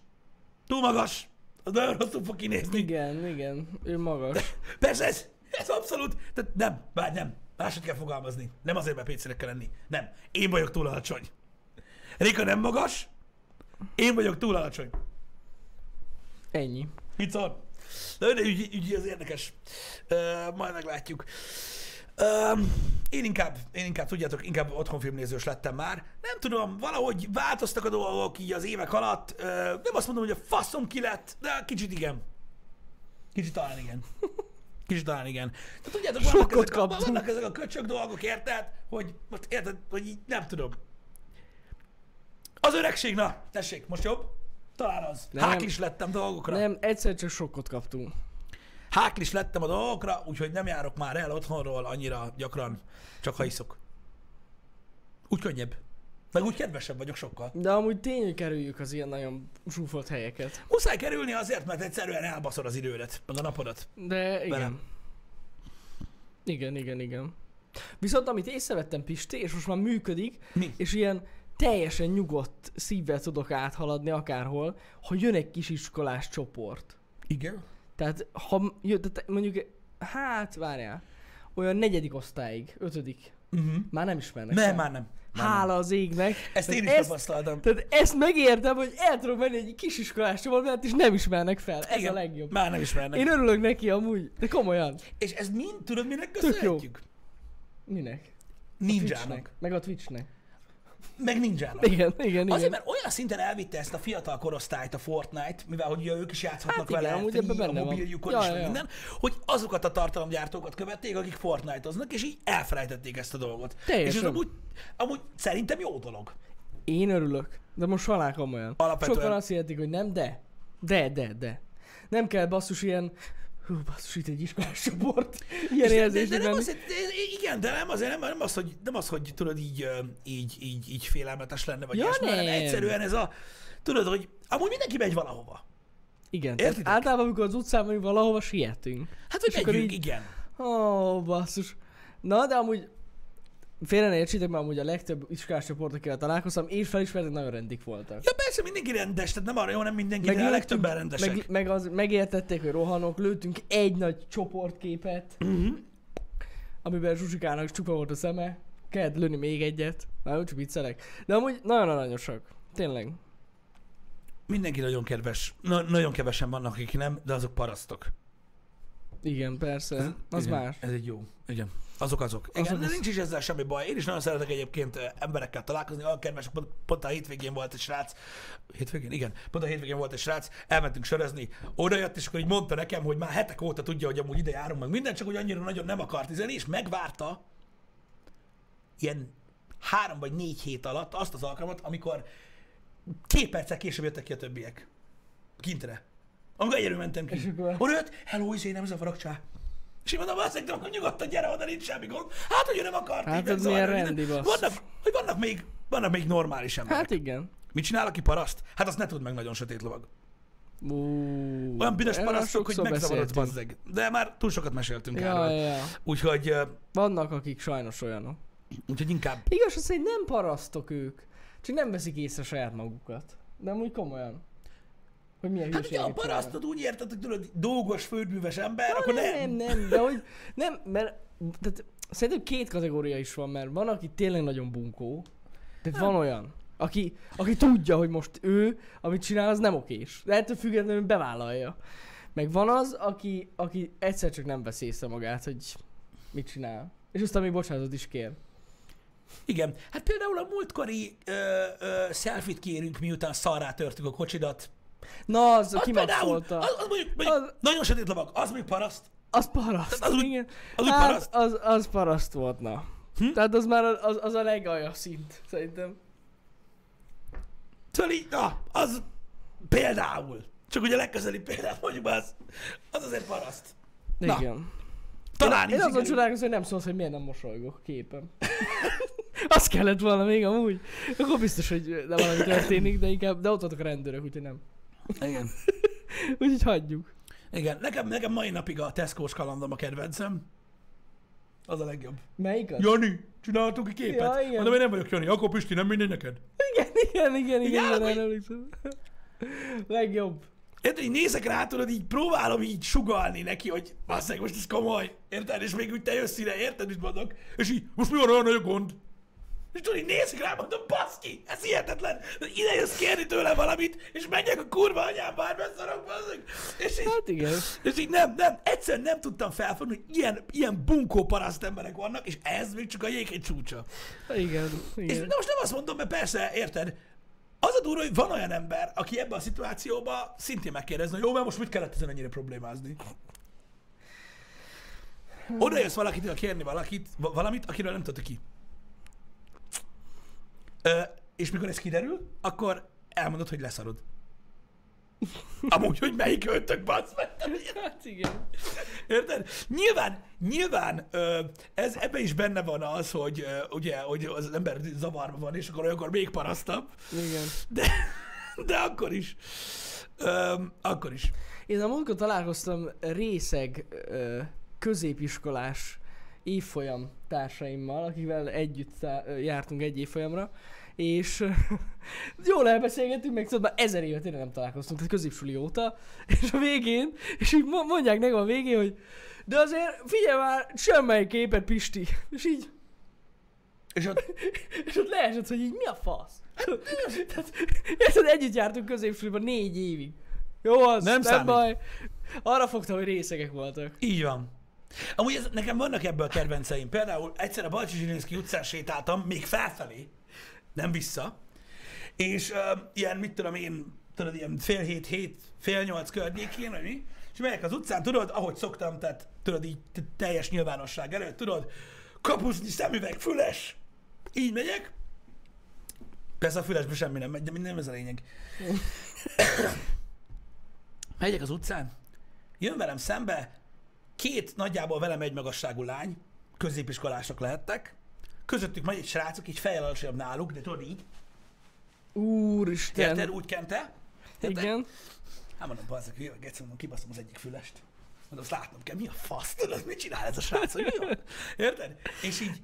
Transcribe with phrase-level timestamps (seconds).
[0.68, 1.28] Túl magas.
[1.64, 2.78] Az nagyon rosszul fog kinézni.
[2.78, 3.68] Igen, igen.
[3.84, 4.56] Ő magas.
[4.80, 6.16] Persze ez, ez abszolút.
[6.34, 7.36] Tehát nem, bár nem.
[7.58, 8.50] Máshogy kell fogalmazni.
[8.64, 9.70] Nem azért, mert pécének kell lenni.
[9.88, 10.10] Nem.
[10.32, 11.22] Én vagyok túl alacsony.
[12.18, 13.08] Réka nem magas.
[13.96, 14.90] Én vagyok túl alacsony.
[16.52, 16.88] Ennyi.
[17.16, 17.64] Mit szól?
[18.20, 19.54] De de ügy, ügy az érdekes.
[20.10, 21.24] Uh, majd meglátjuk.
[22.18, 22.60] Uh,
[23.10, 25.96] én inkább, én inkább, tudjátok, inkább otthonfilmnézős lettem már.
[26.22, 29.36] Nem tudom, valahogy változtak a dolgok így az évek alatt.
[29.84, 32.22] Nem azt mondom, hogy a faszom ki lett, de kicsit igen.
[33.34, 34.04] Kicsit talán igen.
[34.88, 35.52] Kicsit talán igen.
[35.84, 37.06] De tudjátok, vannak Sokkot ezek, a, kaptunk.
[37.06, 38.68] vannak ezek a köcsög dolgok, érted?
[38.90, 40.72] Hogy most érted, hogy így nem tudom.
[42.60, 44.26] Az öregség, na, tessék, most jobb?
[44.76, 45.28] Talán az.
[45.32, 45.50] Nem.
[45.50, 46.58] Háklis lettem dolgokra.
[46.58, 48.14] Nem, egyszer csak sokkot kaptunk.
[48.90, 52.82] Háklis lettem a dolgokra, úgyhogy nem járok már el otthonról annyira gyakran,
[53.22, 53.78] csak ha iszok.
[55.28, 55.76] Úgy könnyebb.
[56.32, 57.52] Meg úgy kedvesebb vagyok sokkal.
[57.54, 60.66] De amúgy tény, hogy kerüljük az ilyen nagyon zsúfolt helyeket.
[60.70, 63.88] Muszáj kerülni azért, mert egyszerűen elbaszol az idődet, meg a napodat.
[63.96, 64.50] De igen.
[64.50, 64.80] Velem.
[66.44, 67.34] Igen, igen, igen.
[68.00, 70.74] Viszont amit észrevettem Pisti, és most már működik, Mi?
[70.78, 71.26] és ilyen
[71.56, 76.98] teljesen nyugodt szívvel tudok áthaladni akárhol, ha jön egy kisiskolás csoport.
[77.28, 77.64] Igen.
[77.98, 79.66] Tehát ha tehát mondjuk,
[80.00, 81.04] hát várjál,
[81.54, 83.74] olyan negyedik osztályig, ötödik, Uh-huh.
[83.92, 84.56] már nem ismernek.
[84.56, 85.08] Nem, már nem.
[85.34, 85.46] Már nem.
[85.46, 86.36] Hála az égnek.
[86.54, 87.62] Ezt én is ezt, tapasztaltam.
[87.62, 91.82] tehát ezt megértem, hogy el tudom menni egy kisiskolás csoportba, és nem ismernek fel.
[91.84, 92.12] Ez Igen.
[92.12, 92.52] a legjobb.
[92.52, 93.20] Már nem ismernek.
[93.20, 94.96] Én örülök neki amúgy, de komolyan.
[95.18, 96.50] És ez mind, tudod, minek Tök jó.
[96.50, 97.02] köszönhetjük?
[97.86, 98.34] Minek?
[98.78, 99.52] Ninjának.
[99.60, 100.26] Meg a Twitchnek.
[101.18, 101.88] Meg ninjának.
[101.88, 102.70] Igen, igen, Azért, igen.
[102.72, 106.44] mert olyan szinten elvitte ezt a fiatal korosztályt a Fortnite, mivel hogy ugye ők is
[106.44, 108.64] játszhatnak Hát igen, vele amúgy free, ebben benne a mobiljukon Ja, is, ja.
[108.64, 108.88] minden,
[109.20, 113.76] hogy azokat a tartalomgyártókat követték, akik Fortnite-oznak, és így elfelejtették ezt a dolgot.
[113.86, 114.12] Teljesen.
[114.12, 114.50] És ez amúgy,
[114.98, 116.34] amúgy szerintem jó dolog.
[116.84, 117.60] Én örülök.
[117.76, 118.74] De most halál komolyan.
[118.78, 119.18] Alapvetően.
[119.20, 120.42] Sokan azt hihetik, hogy nem, de.
[120.80, 121.62] De, de, de.
[122.10, 123.12] Nem kell basszus ilyen...
[123.68, 125.38] Hú, basszus, itt egy iskolás csoport.
[125.72, 126.74] Ilyen de, de, de nem az, de,
[127.40, 129.88] igen, de nem azért nem, nem az, hogy, nem az, hogy tudod így,
[130.24, 132.54] így, így, így félelmetes lenne, vagy Ja, ilyesmi, hanem nem.
[132.54, 133.32] egyszerűen ez a,
[133.84, 135.66] tudod, hogy amúgy mindenki megy valahova.
[136.30, 136.94] Igen, tehát Értitek?
[136.94, 139.08] általában, amikor az utcán vagyunk, valahova sietünk.
[139.30, 140.22] Hát, hogy megyünk, így- igen.
[140.60, 141.76] Ó, basszus.
[142.22, 142.88] Na, de amúgy
[143.86, 147.84] félre ne értsétek, mert amúgy a legtöbb iskolás csoport, akivel találkoztam, és felismertek, nagyon rendik
[147.84, 148.24] voltak.
[148.24, 151.36] Ja persze, mindenki rendes, tehát nem arra jó, nem mindenki, de a legtöbben rendesek.
[151.36, 155.78] meg, meg az, megértették, hogy rohanok, lőttünk egy nagy csoportképet, Uh-huh.
[156.82, 158.58] amiben Zsuzsikának csupa volt a szeme.
[158.90, 160.08] Kellett lőni még egyet.
[160.24, 161.02] Már úgy viccelek.
[161.26, 162.42] De amúgy nagyon aranyosak.
[162.74, 163.12] Tényleg.
[164.46, 165.54] Mindenki nagyon kedves.
[165.62, 168.08] Na, nagyon kevesen vannak, akik nem, de azok parasztok.
[169.22, 170.16] Igen, persze.
[170.30, 170.76] Az igen, más.
[170.80, 171.24] Ez egy jó.
[171.48, 171.72] Igen.
[172.00, 172.48] Azok azok.
[172.54, 173.88] Igen, Azok de az- nincs is ezzel semmi baj.
[173.88, 176.04] Én is nagyon szeretek egyébként emberekkel találkozni.
[176.04, 178.14] Olyan kedves, pont, pont a hétvégén volt egy srác.
[178.78, 179.12] Hétvégén?
[179.12, 179.34] Igen.
[179.52, 180.50] Pont a hétvégén volt egy srác.
[180.68, 181.50] Elmentünk sörözni.
[181.76, 184.52] Oda jött, és akkor így mondta nekem, hogy már hetek óta tudja, hogy amúgy ide
[184.52, 187.44] járunk meg minden, csak hogy annyira nagyon nem akart izenni, és megvárta
[189.00, 189.34] ilyen
[189.80, 192.24] három vagy négy hét alatt azt az alkalmat, amikor
[193.28, 194.88] két perccel később jöttek ki a többiek.
[195.60, 196.06] Kintre.
[196.58, 197.36] Amikor egyedül mentem ki.
[197.36, 199.40] És akkor- Oda jött, hello, izé, nem zavarok csá.
[200.06, 202.32] És én mondom, azt mondom, nyugodtan gyere oda, nincs semmi gond.
[202.50, 203.26] Hát, hogy ő nem akart.
[203.26, 204.26] Hát ez megzavarni, milyen rendi.
[204.26, 204.72] Vannak,
[205.04, 207.02] hogy vannak még, vannak még normális emberek.
[207.02, 207.50] Hát igen.
[207.74, 208.62] Mit csinál, aki paraszt?
[208.76, 210.08] Hát azt ne tud meg nagyon sötét lovag.
[210.82, 210.96] Ú,
[211.80, 213.78] Olyan büdös parasztok, hogy megzavarodsz bazzeg.
[213.94, 215.50] De már túl sokat meséltünk Ja, erről.
[215.58, 215.84] ja.
[216.04, 216.54] Úgyhogy,
[216.94, 218.36] Vannak, akik sajnos olyanok.
[218.88, 221.20] úgyhogy inkább Igaz, az, hogy nem parasztok ők.
[221.62, 223.38] Csak nem veszik észre saját magukat.
[223.58, 224.42] De amúgy komolyan.
[225.40, 229.50] Hogy milyen Hát ugye a parasztot úgy érted, hogy tudod, dolgos, földműves ember, akkor nem,
[229.50, 229.52] nem.
[229.52, 231.14] nem, de hogy nem, mert
[231.62, 235.26] tehát, szerintem két kategória is van, mert van, aki tényleg nagyon bunkó,
[235.82, 240.22] tehát van olyan, aki, aki tudja, hogy most ő, amit csinál, az nem okés.
[240.26, 241.78] De ettől függetlenül bevállalja.
[242.34, 245.76] Meg van az, aki, aki egyszer csak nem vesz észre magát, hogy
[246.32, 246.92] mit csinál.
[247.12, 248.32] És aztán még bocsánatot is kér.
[249.46, 249.76] Igen.
[249.92, 254.70] Hát például a múltkori ö, ö, selfit kérünk, miután szarrá törtük a kocsidat.
[255.26, 256.58] Na, az, Az az kimaxolta.
[256.58, 259.06] az, az mondjuk, mondjuk Az- nagyon sötét lovag, az még paraszt.
[259.30, 260.48] Az paraszt, Az úgy- igen.
[260.76, 261.36] az úgy hát, paraszt?
[261.36, 262.84] Az, az paraszt volt, na.
[263.18, 263.32] Hm?
[263.34, 265.96] Tehát az már az, az a legalja szint, szerintem.
[267.92, 269.02] Szóval így, na, az
[269.70, 270.44] például.
[270.70, 272.36] Csak ugye a legközeli példát mondjuk az,
[272.92, 273.66] az azért paraszt.
[274.18, 274.72] Na, Igen.
[275.38, 278.32] Talán én, én azon csodálkozom, hogy nem szólsz, hogy miért nem mosolygok a képen.
[279.48, 280.80] Az kellett volna még amúgy.
[281.18, 284.60] Akkor biztos, hogy nem valami történik, de inkább, de ott voltak a rendőrök, úgyhogy nem.
[285.22, 285.50] Igen.
[286.40, 287.14] Úgyhogy hagyjuk.
[287.52, 290.42] Igen, nekem, nekem mai napig a Tesco-s kalandom a kedvencem.
[291.66, 292.16] Az a legjobb.
[292.36, 292.82] Melyiket?
[292.82, 294.20] Jani, csináltunk egy képet?
[294.20, 294.54] Ja, igen.
[294.54, 296.38] Mondom, én nem vagyok Jani, akkor Pisti, nem mindegy neked.
[296.74, 298.70] Igen, igen, igen, igen, Igen, igen, emlékszem.
[299.88, 300.44] Legjobb.
[300.82, 305.16] Érted, így nézek rá, tudod, így próbálom így sugalni neki, hogy basszeg, most ez komoly,
[305.30, 305.62] érted?
[305.62, 307.34] És még úgy te jössz ide, érted, mit mondok?
[307.58, 308.96] És így, most mi van olyan nagy a gond?
[309.82, 312.20] És így nézik rá, mondom, baszki, ez hihetetlen.
[312.40, 316.44] Ide jössz kérni tőle valamit, és menjek a kurva anyám, bár beszarok, basszeg.
[316.78, 317.54] És így, Hát igen.
[317.84, 322.28] és így nem, nem, egyszerűen nem tudtam felfogni, hogy ilyen, ilyen bunkó paraszt emberek vannak,
[322.28, 323.86] és ez még csak a jéghegy csúcsa.
[324.36, 325.28] Igen, És igen.
[325.28, 326.94] de most nem azt mondom, mert persze, érted,
[327.60, 331.46] az a durva, hogy van olyan ember, aki ebben a szituációban szintén megkérdezne, jó, mert
[331.46, 332.96] most mit kellett ezen ennyire problémázni?
[335.60, 338.40] Oda jössz valakitől kérni valakit, va- valamit, akiről nem tudta ki.
[341.36, 344.02] És mikor ez kiderül, akkor elmondod, hogy leszarod.
[345.70, 347.30] Amúgy, hogy melyik öntök, bassz meg.
[347.82, 348.48] Hát igen.
[349.08, 349.48] Érted?
[349.68, 351.08] Nyilván, nyilván
[351.74, 355.84] ez, ebben is benne van az, hogy ugye, hogy az ember zavarban van, és akkor
[355.84, 357.44] olyankor még parasztabb, Igen.
[357.68, 357.88] de,
[358.66, 359.36] de akkor is.
[360.18, 361.32] Ö, akkor is.
[361.66, 364.42] Én a múltkor találkoztam részeg ö,
[364.80, 366.00] középiskolás
[366.48, 370.52] évfolyam társaimmal, akivel együtt tá- jártunk egy évfolyamra,
[370.96, 371.44] és
[372.54, 375.98] jól elbeszélgettünk, meg szóval már ezer évet tényleg nem találkoztunk, tehát középsuli óta,
[376.42, 378.98] és a végén, és így mo- mondják nekem a végén, hogy
[379.46, 382.70] de azért figyelj már, semmelyik képet Pisti, és így,
[383.94, 384.26] És ott,
[384.86, 386.34] és ott leesett, hogy így mi a fasz?
[387.28, 387.52] Tehát,
[387.98, 390.12] érted, együtt jártunk középsuliban négy évig.
[390.62, 391.46] Jó, az Nem nem, számít.
[391.46, 391.78] baj.
[392.44, 393.96] Arra fogtam, hogy részegek voltak.
[394.00, 394.57] így van.
[395.16, 396.90] Amúgy ez, nekem vannak ebből kedvenceim.
[396.90, 400.10] Például egyszer a Balcsi Zsilinszki utcán sétáltam, még felfelé,
[400.74, 401.38] nem vissza,
[402.16, 402.58] és uh,
[402.94, 407.40] ilyen, mit tudom én, tudod, ilyen fél hét, hét, fél nyolc környékén, vagy mi, és
[407.40, 409.78] megyek az utcán, tudod, ahogy szoktam, tehát tudod, így
[410.18, 411.72] teljes nyilvánosság előtt, tudod,
[412.22, 413.76] kapuszni, szemüveg, füles,
[414.34, 414.92] így megyek,
[416.38, 418.24] Persze a fülesbe semmi nem megy, de nem ez a lényeg.
[421.20, 421.94] Megyek az utcán,
[422.58, 423.57] jön velem szembe
[424.18, 426.18] két nagyjából velem egy magasságú lány,
[426.58, 427.96] középiskolások lehettek,
[428.46, 431.04] közöttük megy egy srácok, így fejjel alacsonyabb náluk, de tudod így,
[432.14, 433.10] Úristen.
[433.10, 433.92] érted, úgy kente.
[434.40, 434.64] Érted?
[434.64, 434.86] Igen.
[435.58, 437.82] Hát mondom, bazzak, hülye, egyszer mondom, kibaszom az egyik fülest.
[438.30, 441.06] Mondom, azt látnom kell, mi a fasz, tudod, mit csinál ez a srác, hogy mi
[441.06, 441.18] van?
[441.68, 441.96] Érted?
[442.22, 442.62] És így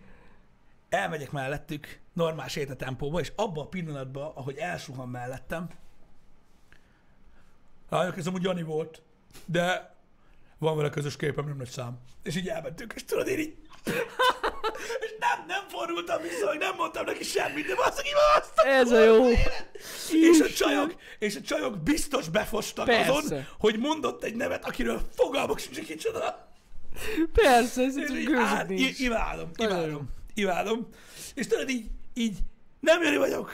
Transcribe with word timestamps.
elmegyek 0.89 1.31
mellettük, 1.31 1.99
normál 2.13 2.47
sétatempóba, 2.47 3.19
és 3.19 3.31
abban 3.35 3.65
a 3.65 3.69
pillanatban, 3.69 4.31
ahogy 4.35 4.57
elsuhan 4.57 5.09
mellettem, 5.09 5.69
lányok, 7.89 8.17
ez 8.17 8.27
amúgy 8.27 8.43
Jani 8.43 8.63
volt, 8.63 9.01
de 9.45 9.92
van 10.63 10.77
vele 10.77 10.89
közös 10.89 11.15
képem, 11.15 11.45
nem 11.45 11.57
nagy 11.57 11.69
szám. 11.69 11.99
És 12.23 12.35
így 12.35 12.47
elmentünk, 12.47 12.93
és 12.95 13.03
tudod, 13.03 13.27
én 13.27 13.39
így... 13.39 13.55
és 15.05 15.13
nem, 15.19 15.45
nem 15.47 15.67
fordultam 15.67 16.21
vissza, 16.21 16.47
hogy 16.47 16.57
nem 16.57 16.75
mondtam 16.77 17.05
neki 17.05 17.23
semmit, 17.23 17.65
de 17.65 17.75
basszak, 17.75 18.05
így 18.05 18.13
azt 18.37 18.59
Ez 18.59 18.91
a 18.91 19.03
jó. 19.03 19.29
És 20.09 20.39
a 20.39 20.49
csajok, 20.49 20.95
és 21.19 21.35
a 21.35 21.41
csajok 21.41 21.77
biztos 21.83 22.29
befostak 22.29 22.85
Persze. 22.85 23.11
azon, 23.11 23.45
hogy 23.59 23.79
mondott 23.79 24.23
egy 24.23 24.35
nevet, 24.35 24.65
akiről 24.65 25.01
fogalmuk 25.15 25.59
sincs, 25.59 25.75
hogy 25.75 25.85
kicsoda. 25.85 26.51
Persze, 27.33 27.81
ez 27.83 27.97
És 27.97 28.09
így, 28.09 28.25
gőzük 28.25 28.45
á, 28.45 28.63
nincs. 28.63 28.99
imádom, 28.99 29.49
imádom, 29.55 30.09
imádom. 30.33 30.87
És 31.33 31.47
tudod, 31.47 31.69
így, 31.69 31.85
így 32.13 32.37
nem 32.79 33.03
Jani 33.03 33.17
vagyok, 33.17 33.51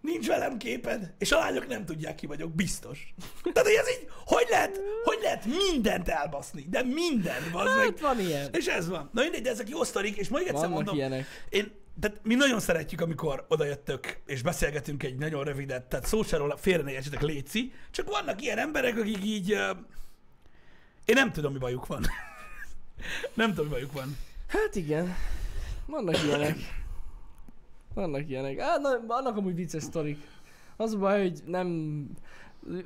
nincs 0.00 0.26
velem 0.26 0.56
képed, 0.56 1.14
és 1.18 1.32
a 1.32 1.38
lányok 1.38 1.66
nem 1.66 1.84
tudják 1.84 2.14
ki 2.14 2.26
vagyok, 2.26 2.54
biztos. 2.54 3.14
Tehát, 3.52 3.68
hogy 3.68 3.78
ez 3.78 3.88
így, 3.88 4.08
hogy 4.24 4.46
lehet, 4.50 4.80
hogy 5.04 5.18
lehet 5.22 5.44
mindent 5.44 6.08
elbaszni, 6.08 6.66
de 6.70 6.82
mindent, 6.82 7.50
bazd 7.52 7.76
meg. 7.76 7.84
Hát 7.84 8.00
van 8.00 8.20
ilyen. 8.20 8.48
És 8.52 8.66
ez 8.66 8.88
van. 8.88 9.10
Na 9.12 9.22
mindegy, 9.22 9.42
de 9.42 9.50
ezek 9.50 9.68
jó 9.68 9.84
sztorik, 9.84 10.16
és 10.16 10.28
még 10.28 10.40
egyszer 10.40 10.54
Vannak 10.54 10.70
mondom, 10.74 10.94
ilyenek. 10.96 11.26
én, 11.48 11.72
tehát 12.00 12.20
mi 12.22 12.34
nagyon 12.34 12.60
szeretjük, 12.60 13.00
amikor 13.00 13.44
odajöttök, 13.48 14.20
és 14.26 14.42
beszélgetünk 14.42 15.02
egy 15.02 15.16
nagyon 15.16 15.44
rövidet, 15.44 15.82
tehát 15.82 16.06
szó 16.06 16.22
se 16.22 16.36
róla, 16.36 16.56
félre 16.56 16.82
ne 16.82 16.90
értsetek, 16.90 17.22
léci, 17.22 17.72
csak 17.90 18.08
vannak 18.08 18.42
ilyen 18.42 18.58
emberek, 18.58 18.98
akik 18.98 19.24
így, 19.24 19.52
uh, 19.52 19.76
én 21.04 21.14
nem 21.14 21.32
tudom, 21.32 21.52
mi 21.52 21.58
bajuk 21.58 21.86
van. 21.86 22.06
nem 23.34 23.48
tudom, 23.48 23.64
mi 23.66 23.72
bajuk 23.72 23.92
van. 23.92 24.16
Hát 24.48 24.74
igen. 24.74 25.16
Vannak 25.86 26.22
ilyenek. 26.24 26.56
Vannak 27.98 28.28
ilyenek. 28.28 28.60
Hát, 28.60 28.80
na, 28.80 29.06
vannak 29.06 29.36
amúgy 29.36 29.54
vicces 29.54 29.82
sztorik. 29.82 30.18
Az 30.76 30.92
a 30.92 30.98
baj, 30.98 31.20
hogy 31.22 31.42
nem, 31.46 31.68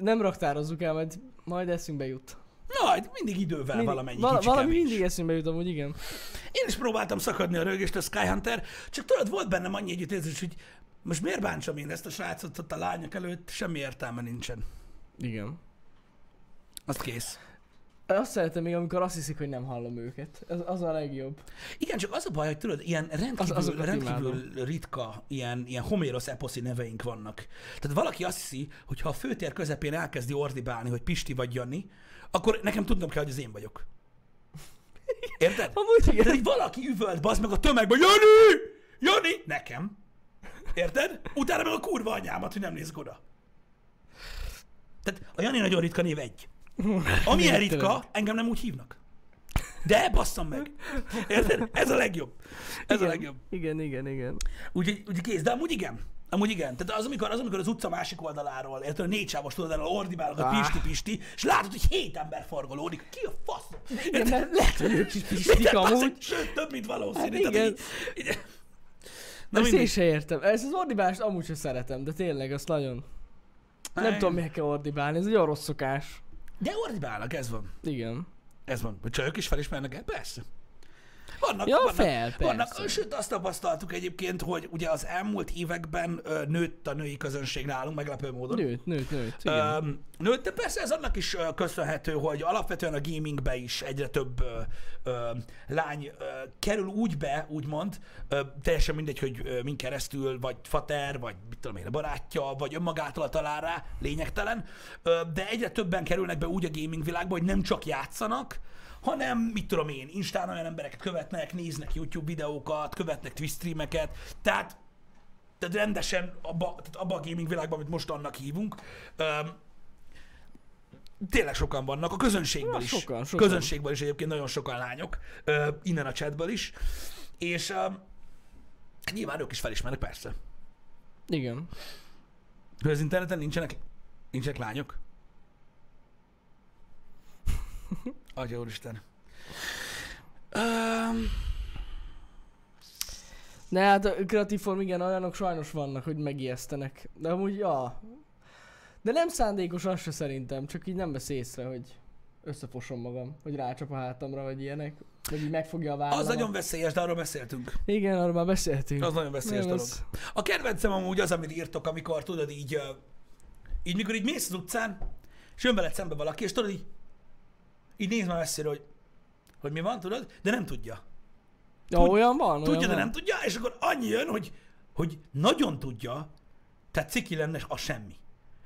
nem 0.00 0.22
raktározzuk 0.22 0.82
el, 0.82 0.92
majd, 0.92 1.20
majd 1.44 1.68
eszünkbe 1.68 2.06
jut. 2.06 2.36
Na, 2.68 2.88
hát 2.88 3.10
mindig 3.12 3.40
idővel 3.40 3.64
Mindig- 3.64 3.86
valamennyi 3.86 4.20
vala- 4.20 4.38
kicsi 4.38 4.48
Valami 4.50 4.72
mindig 4.74 5.00
eszünkbe 5.00 5.34
jut 5.34 5.46
amúgy, 5.46 5.66
igen. 5.66 5.94
Én 6.52 6.64
is 6.66 6.76
próbáltam 6.76 7.18
szakadni 7.18 7.56
a 7.56 7.62
rögést 7.62 7.96
a 7.96 8.00
Skyhunter, 8.00 8.62
csak 8.90 9.04
tudod, 9.04 9.30
volt 9.30 9.48
bennem 9.48 9.74
annyi 9.74 9.92
együttérzés, 9.92 10.40
hogy 10.40 10.54
most 11.02 11.22
miért 11.22 11.40
bántsam 11.40 11.76
én 11.76 11.90
ezt 11.90 12.06
a 12.06 12.10
srácot 12.10 12.58
ott 12.58 12.72
a 12.72 12.76
lányok 12.76 13.14
előtt, 13.14 13.48
semmi 13.50 13.78
értelme 13.78 14.22
nincsen. 14.22 14.64
Igen. 15.18 15.58
Az 16.86 16.96
kész. 16.96 17.38
Azt 18.06 18.30
szeretem 18.30 18.62
még, 18.62 18.74
amikor 18.74 19.02
azt 19.02 19.14
hiszik, 19.14 19.38
hogy 19.38 19.48
nem 19.48 19.64
hallom 19.64 19.96
őket. 19.96 20.44
Az, 20.48 20.62
az 20.66 20.82
a 20.82 20.92
legjobb. 20.92 21.40
Igen, 21.78 21.98
csak 21.98 22.12
az 22.14 22.26
a 22.26 22.30
baj, 22.30 22.46
hogy 22.46 22.58
tudod, 22.58 22.80
ilyen 22.80 23.06
rendkívül, 23.10 23.56
Az- 23.56 23.74
rendkívül 23.84 24.64
ritka, 24.64 25.24
ilyen, 25.28 25.64
ilyen 25.66 25.82
homérosz 25.82 26.28
eposzi 26.28 26.60
neveink 26.60 27.02
vannak. 27.02 27.46
Tehát 27.80 27.96
valaki 27.96 28.24
azt 28.24 28.38
hiszi, 28.40 28.68
hogy 28.86 29.00
ha 29.00 29.08
a 29.08 29.12
főtér 29.12 29.52
közepén 29.52 29.94
elkezdi 29.94 30.32
ordibálni, 30.32 30.90
hogy 30.90 31.02
Pisti 31.02 31.32
vagy 31.32 31.54
Jani, 31.54 31.90
akkor 32.30 32.60
nekem 32.62 32.84
tudnom 32.84 33.08
kell, 33.08 33.22
hogy 33.22 33.32
az 33.32 33.38
én 33.38 33.52
vagyok. 33.52 33.86
Érted? 35.38 35.70
Amúgy 35.74 36.02
igen. 36.06 36.16
Tehát, 36.16 36.30
hogy 36.30 36.42
valaki 36.42 36.88
üvölt, 36.88 37.20
bazd 37.20 37.40
meg 37.42 37.50
a 37.50 37.58
tömegben, 37.58 37.98
Jani! 38.00 38.60
Jani! 39.00 39.42
Nekem. 39.46 39.98
Érted? 40.74 41.20
Utána 41.34 41.62
meg 41.62 41.72
a 41.72 41.78
kurva 41.80 42.12
anyámat, 42.12 42.52
hogy 42.52 42.62
nem 42.62 42.72
nézek 42.74 42.98
oda. 42.98 43.20
Tehát 45.02 45.22
a 45.34 45.42
Jani 45.42 45.58
nagyon 45.58 45.80
ritka 45.80 46.02
név 46.02 46.18
egy. 46.18 46.48
Amilyen 47.24 47.58
ritka, 47.58 48.04
engem 48.12 48.34
nem 48.34 48.48
úgy 48.48 48.58
hívnak. 48.58 48.96
De 49.86 50.10
basszam 50.10 50.48
meg. 50.48 50.70
Érted? 51.28 51.68
Ez 51.72 51.90
a 51.90 51.96
legjobb. 51.96 52.32
Ez 52.86 52.96
igen. 52.96 53.08
a 53.08 53.10
legjobb. 53.10 53.36
Igen, 53.50 53.80
igen, 53.80 54.06
igen. 54.06 54.36
Úgyhogy 54.72 55.02
úgy 55.08 55.20
kész, 55.20 55.42
de 55.42 55.50
amúgy 55.50 55.70
igen. 55.70 56.00
Amúgy 56.30 56.50
igen. 56.50 56.76
Tehát 56.76 57.00
az, 57.00 57.06
amikor 57.06 57.30
az, 57.30 57.40
amikor 57.40 57.58
az 57.58 57.66
utca 57.66 57.88
másik 57.88 58.22
oldaláról, 58.22 58.80
érted, 58.80 59.04
a 59.04 59.08
négy 59.08 59.28
sávos 59.28 59.58
oldaláról 59.58 59.86
ordibálok 59.86 60.38
a 60.38 60.46
Ah. 60.48 60.58
Pisti 60.58 60.88
Pisti, 60.88 61.20
és 61.34 61.42
látod, 61.42 61.70
hogy 61.70 61.82
hét 61.90 62.16
ember 62.16 62.44
forgolódik. 62.48 63.06
Ki 63.10 63.26
a 63.26 63.30
fasz? 63.44 63.64
Igen, 64.06 64.28
mert 64.28 64.52
lehet, 64.56 64.76
hogy 64.76 64.92
ők 64.92 65.14
is 65.14 65.22
pistik 65.22 65.74
amúgy. 65.74 66.12
Sőt, 66.20 66.54
több, 66.54 66.70
mint 66.72 66.86
valószínű. 66.86 67.42
Hát 67.44 67.52
igen. 67.52 67.66
így- 67.66 67.78
így- 68.14 68.38
Na 69.48 69.60
Ezt 69.60 69.72
én 69.72 69.86
se 69.86 70.02
értem. 70.02 70.42
Ezt 70.42 70.64
az 70.64 70.72
ordibálást 70.72 71.20
amúgy 71.20 71.44
sem 71.44 71.54
szeretem, 71.54 72.04
de 72.04 72.12
tényleg 72.12 72.52
azt 72.52 72.68
nagyon. 72.68 73.04
Nem 73.94 74.12
tudom, 74.18 74.34
miért 74.34 74.52
kell 74.52 74.64
ordibálni, 74.64 75.18
ez 75.18 75.26
egy 75.26 75.34
olyan 75.34 75.46
rossz 75.46 75.62
szokás. 75.62 76.21
De 76.62 76.72
ordibálnak, 76.86 77.32
ez 77.32 77.50
van. 77.50 77.70
Igen. 77.82 78.26
Ez 78.64 78.82
van. 78.82 78.98
Hogy 79.02 79.10
csajok 79.10 79.36
is 79.36 79.46
felismernek 79.46 79.94
el? 79.94 80.02
Persze. 80.02 80.42
Vannak, 81.46 81.68
Ja, 81.68 81.76
vannak, 81.76 81.94
fel, 81.94 82.34
vannak, 82.38 82.68
persze. 82.68 82.88
sőt 82.88 83.14
azt 83.14 83.28
tapasztaltuk 83.28 83.92
egyébként, 83.92 84.42
hogy 84.42 84.68
ugye 84.70 84.90
az 84.90 85.06
elmúlt 85.06 85.50
években 85.50 86.20
ö, 86.24 86.42
nőtt 86.48 86.86
a 86.86 86.94
női 86.94 87.16
közönség 87.16 87.66
nálunk 87.66 87.96
meglepő 87.96 88.30
módon. 88.32 88.58
Nőtt, 88.58 88.84
nőtt, 88.86 89.10
nőtt. 89.10 89.36
Igen. 89.42 89.56
Öm, 89.74 90.00
nőtt, 90.18 90.44
de 90.44 90.50
persze 90.50 90.80
ez 90.80 90.90
annak 90.90 91.16
is 91.16 91.34
ö, 91.34 91.48
köszönhető, 91.54 92.12
hogy 92.12 92.42
alapvetően 92.42 92.94
a 92.94 93.00
gamingbe 93.00 93.56
is 93.56 93.82
egyre 93.82 94.06
több 94.06 94.40
ö, 94.40 94.60
ö, 95.10 95.30
lány 95.68 96.10
ö, 96.18 96.24
kerül 96.58 96.86
úgy 96.86 97.16
be, 97.18 97.46
úgymond, 97.48 97.98
ö, 98.28 98.40
teljesen 98.62 98.94
mindegy, 98.94 99.18
hogy 99.18 99.40
ö, 99.44 99.60
min 99.62 99.76
keresztül, 99.76 100.38
vagy 100.40 100.56
fater, 100.62 101.18
vagy 101.18 101.34
mit 101.48 101.58
tudom 101.58 101.76
én, 101.76 101.86
a 101.86 101.90
barátja, 101.90 102.42
vagy 102.58 102.74
önmagától 102.74 103.28
talál 103.28 103.60
rá, 103.60 103.84
lényegtelen, 104.00 104.64
ö, 105.02 105.20
de 105.34 105.48
egyre 105.48 105.68
többen 105.70 106.04
kerülnek 106.04 106.38
be 106.38 106.46
úgy 106.46 106.64
a 106.64 106.68
gaming 106.72 107.04
világba, 107.04 107.32
hogy 107.34 107.42
nem 107.44 107.62
csak 107.62 107.86
játszanak, 107.86 108.60
hanem, 109.02 109.38
mit 109.38 109.66
tudom 109.66 109.88
én, 109.88 110.08
Instán 110.12 110.48
olyan 110.48 110.66
embereket 110.66 111.00
követnek, 111.00 111.52
néznek 111.52 111.94
YouTube 111.94 112.26
videókat, 112.26 112.94
követnek 112.94 113.32
Twitch 113.32 113.54
streameket, 113.54 114.16
tehát 114.42 114.76
tehát 115.58 115.76
rendesen 115.76 116.34
abba, 116.42 116.66
tehát 116.66 116.96
abba 116.96 117.14
a 117.14 117.20
gaming 117.20 117.48
világban, 117.48 117.78
amit 117.78 117.90
most 117.90 118.10
annak 118.10 118.34
hívunk, 118.34 118.74
öm, 119.16 119.52
tényleg 121.30 121.54
sokan 121.54 121.84
vannak, 121.84 122.12
a 122.12 122.16
közönségből 122.16 122.72
Na, 122.72 122.80
is. 122.80 122.88
sokan, 122.88 123.24
sokan. 123.24 123.46
Közönségből 123.46 123.92
is 123.92 124.00
egyébként 124.00 124.30
nagyon 124.30 124.46
sokan 124.46 124.78
lányok, 124.78 125.18
ö, 125.44 125.68
innen 125.82 126.06
a 126.06 126.12
chatből 126.12 126.48
is, 126.48 126.72
és 127.38 127.70
öm, 127.70 127.98
nyilván 129.12 129.40
ők 129.40 129.52
is 129.52 129.60
felismernek, 129.60 130.00
persze. 130.00 130.34
Igen. 131.26 131.68
Hogy 132.80 132.90
az 132.90 133.00
interneten 133.00 133.38
nincsenek, 133.38 133.76
nincsenek 134.30 134.58
lányok? 134.58 134.98
Atya 138.34 138.58
úristen. 138.58 139.00
Um, 140.56 141.30
De 143.68 143.80
hát 143.80 144.04
a 144.04 144.14
kreatív 144.26 144.60
form, 144.60 144.80
igen, 144.80 145.00
olyanok 145.00 145.34
sajnos 145.34 145.70
vannak, 145.70 146.04
hogy 146.04 146.16
megijesztenek. 146.16 147.08
De 147.18 147.30
amúgy, 147.30 147.56
ja. 147.56 148.00
De 149.02 149.12
nem 149.12 149.28
szándékos 149.28 149.84
az 149.84 150.00
se 150.00 150.10
szerintem, 150.10 150.66
csak 150.66 150.86
így 150.86 150.94
nem 150.94 151.12
vesz 151.12 151.28
észre, 151.28 151.64
hogy 151.66 151.94
összefosom 152.44 153.00
magam, 153.00 153.36
hogy 153.42 153.54
rácsap 153.54 153.90
a 153.90 153.94
hátamra, 153.94 154.42
vagy 154.42 154.60
ilyenek. 154.60 154.94
Vagy 155.30 155.42
így 155.42 155.50
megfogja 155.50 155.92
a 155.92 155.96
vállamat. 155.96 156.20
Az 156.20 156.26
nagyon 156.28 156.52
veszélyes, 156.52 156.92
de 156.92 157.00
arról 157.00 157.14
beszéltünk. 157.14 157.72
Igen, 157.84 158.18
arról 158.18 158.32
már 158.32 158.46
beszéltünk. 158.46 159.02
Az 159.04 159.12
nagyon 159.14 159.32
veszélyes 159.32 159.58
Nem, 159.64 159.68
dolog. 159.68 159.82
az- 159.82 160.04
A 160.34 160.42
kedvencem 160.42 160.92
amúgy 160.92 161.20
az, 161.20 161.32
amit 161.32 161.52
írtok, 161.56 161.86
amikor 161.86 162.22
tudod 162.22 162.50
így, 162.50 162.78
így 163.82 163.96
mikor 163.96 164.14
így 164.14 164.24
mész 164.24 164.46
az 164.48 164.54
utcán, 164.54 164.98
és 165.56 165.64
jön 165.64 165.74
veled 165.74 165.94
szembe 165.94 166.14
valaki, 166.14 166.44
és 166.44 166.52
tudod 166.52 166.70
így, 166.70 166.84
így 168.02 168.08
néz 168.08 168.26
már 168.26 168.36
messzire, 168.38 168.68
hogy, 168.68 168.82
hogy 169.60 169.72
mi 169.72 169.80
van, 169.80 170.00
tudod, 170.00 170.26
de 170.42 170.50
nem 170.50 170.66
tudja. 170.66 171.02
Ja, 171.88 171.98
Tud- 171.98 172.10
olyan 172.10 172.36
van, 172.36 172.50
olyan 172.50 172.62
Tudja, 172.64 172.80
de 172.80 172.86
van. 172.86 172.96
nem 172.96 173.10
tudja, 173.12 173.36
és 173.44 173.56
akkor 173.56 173.76
annyi 173.80 174.06
jön, 174.06 174.28
hogy, 174.28 174.52
hogy 174.94 175.18
nagyon 175.30 175.78
tudja, 175.78 176.30
tehát 176.90 177.10
ciki 177.10 177.36
lenne 177.36 177.60
a 177.68 177.76
semmi. 177.76 178.14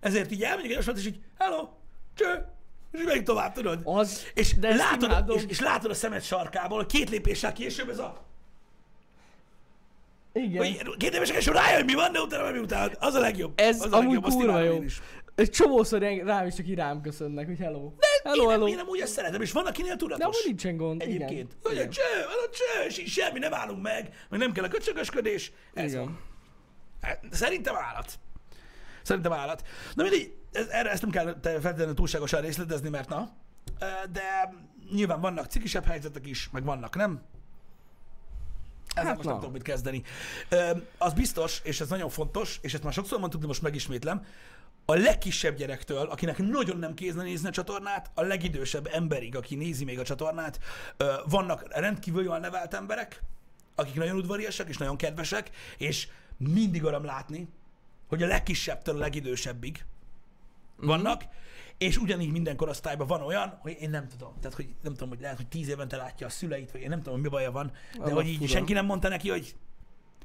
Ezért 0.00 0.30
így 0.30 0.42
elmegyek 0.42 0.64
egy 0.64 0.72
olyasmat, 0.72 0.96
és 0.98 1.06
így, 1.06 1.20
hello, 1.38 1.68
cső, 2.14 2.46
és 2.92 3.14
így 3.16 3.22
tovább, 3.22 3.52
tudod? 3.52 3.80
Az, 3.84 4.22
És 4.34 4.54
de 4.58 4.74
látod, 4.74 5.02
imádom. 5.10 5.36
és, 5.36 5.44
és 5.48 5.60
látod 5.60 5.90
a 5.90 5.94
szemed 5.94 6.22
sarkából, 6.22 6.76
hogy 6.78 6.86
két 6.86 7.10
lépéssel 7.10 7.52
később 7.52 7.88
ez 7.88 7.98
a... 7.98 8.24
Igen. 10.32 10.56
Hogy 10.56 10.96
két 10.96 11.12
lépéssel 11.12 11.34
később 11.36 11.54
rájön, 11.54 11.84
mi 11.84 11.94
van, 11.94 12.12
de 12.12 12.20
utána 12.20 12.50
meg 12.50 12.60
utálod. 12.62 12.96
Az 13.00 13.14
a 13.14 13.20
legjobb. 13.20 13.52
Ez 13.60 13.80
az 13.80 13.92
a 13.92 13.96
amúgy 13.96 14.14
legjobb, 14.14 14.32
kurva 14.32 14.60
jó. 14.60 14.82
Egy 15.36 15.50
csomószor 15.50 16.00
rám 16.00 16.46
is 16.46 16.54
csak 16.54 16.66
így 16.68 16.74
rám 16.74 17.00
köszönnek, 17.00 17.46
hogy 17.46 17.58
hello. 17.58 17.92
hello, 18.24 18.42
én, 18.42 18.50
hello. 18.50 18.68
én 18.68 18.78
amúgy 18.78 19.00
ezt 19.00 19.12
szeretem, 19.12 19.40
és 19.40 19.52
van, 19.52 19.66
akinél 19.66 19.96
tudatos. 19.96 20.18
De 20.18 20.24
amúgy 20.24 20.42
nincsen 20.44 20.76
gond. 20.76 21.02
Egyébként. 21.02 21.30
Igen. 21.30 21.48
Hogy 21.62 21.72
Igen. 21.72 21.90
cső, 21.90 22.02
a 22.46 22.50
cső, 22.50 22.86
és 22.88 22.98
így 22.98 23.08
semmi, 23.08 23.38
nem 23.38 23.54
állunk 23.54 23.82
meg, 23.82 24.26
meg 24.28 24.40
nem 24.40 24.52
kell 24.52 24.64
a 24.64 24.68
köcsögösködés. 24.68 25.52
Ez 25.74 25.92
Igen. 25.92 26.04
van. 26.04 26.20
Hát, 27.00 27.24
Szerintem 27.30 27.74
állat. 27.76 28.18
Szerintem 29.02 29.32
állat. 29.32 29.62
Na 29.94 30.02
mindegy, 30.02 30.34
ez, 30.52 30.66
erre 30.68 30.90
ezt 30.90 31.02
nem 31.02 31.10
kell 31.10 31.38
feltétlenül 31.42 31.94
túlságosan 31.94 32.40
részletezni, 32.40 32.88
mert 32.88 33.08
na. 33.08 33.32
De 34.12 34.54
nyilván 34.92 35.20
vannak 35.20 35.46
cikisebb 35.46 35.84
helyzetek 35.84 36.26
is, 36.26 36.50
meg 36.52 36.64
vannak 36.64 36.96
nem. 36.96 37.22
Ezzel 38.94 39.04
Hát 39.06 39.16
most 39.16 39.24
nem 39.28 39.34
na. 39.34 39.40
tudok 39.40 39.54
mit 39.54 39.62
kezdeni. 39.62 40.02
Az 40.98 41.12
biztos, 41.12 41.60
és 41.64 41.80
ez 41.80 41.88
nagyon 41.88 42.08
fontos, 42.08 42.58
és 42.62 42.74
ezt 42.74 42.82
már 42.82 42.92
sokszor 42.92 43.18
mondtuk, 43.18 43.40
de 43.40 43.46
most 43.46 43.62
megismétlem, 43.62 44.26
a 44.88 44.94
legkisebb 44.94 45.56
gyerektől, 45.56 46.06
akinek 46.06 46.38
nagyon 46.38 46.78
nem 46.78 46.94
kézne 46.94 47.22
nézni 47.22 47.48
a 47.48 47.50
csatornát, 47.50 48.10
a 48.14 48.22
legidősebb 48.22 48.88
emberig, 48.92 49.36
aki 49.36 49.54
nézi 49.54 49.84
még 49.84 49.98
a 49.98 50.04
csatornát, 50.04 50.60
vannak 51.24 51.78
rendkívül 51.78 52.22
jól 52.22 52.38
nevelt 52.38 52.74
emberek, 52.74 53.22
akik 53.74 53.94
nagyon 53.94 54.16
udvariasak 54.16 54.68
és 54.68 54.76
nagyon 54.76 54.96
kedvesek, 54.96 55.50
és 55.78 56.08
mindig 56.36 56.82
öröm 56.82 57.04
látni, 57.04 57.48
hogy 58.08 58.22
a 58.22 58.26
legkisebbtől 58.26 58.96
a 58.96 58.98
legidősebbig 58.98 59.84
vannak, 60.76 61.22
és 61.78 61.96
ugyanígy 61.96 62.32
minden 62.32 62.56
korosztályban 62.56 63.06
van 63.06 63.22
olyan, 63.22 63.58
hogy 63.60 63.76
én 63.80 63.90
nem 63.90 64.08
tudom. 64.08 64.34
Tehát, 64.40 64.56
hogy 64.56 64.74
nem 64.82 64.92
tudom, 64.92 65.08
hogy 65.08 65.20
lehet, 65.20 65.36
hogy 65.36 65.46
tíz 65.46 65.68
évente 65.68 65.96
látja 65.96 66.26
a 66.26 66.30
szüleit, 66.30 66.70
vagy 66.70 66.80
én 66.80 66.88
nem 66.88 66.98
tudom, 66.98 67.14
hogy 67.14 67.22
mi 67.22 67.28
baja 67.28 67.50
van, 67.50 67.72
de 68.04 68.12
hogy 68.12 68.26
így 68.26 68.48
senki 68.48 68.72
nem 68.72 68.86
mondta 68.86 69.08
neki, 69.08 69.30
hogy, 69.30 69.56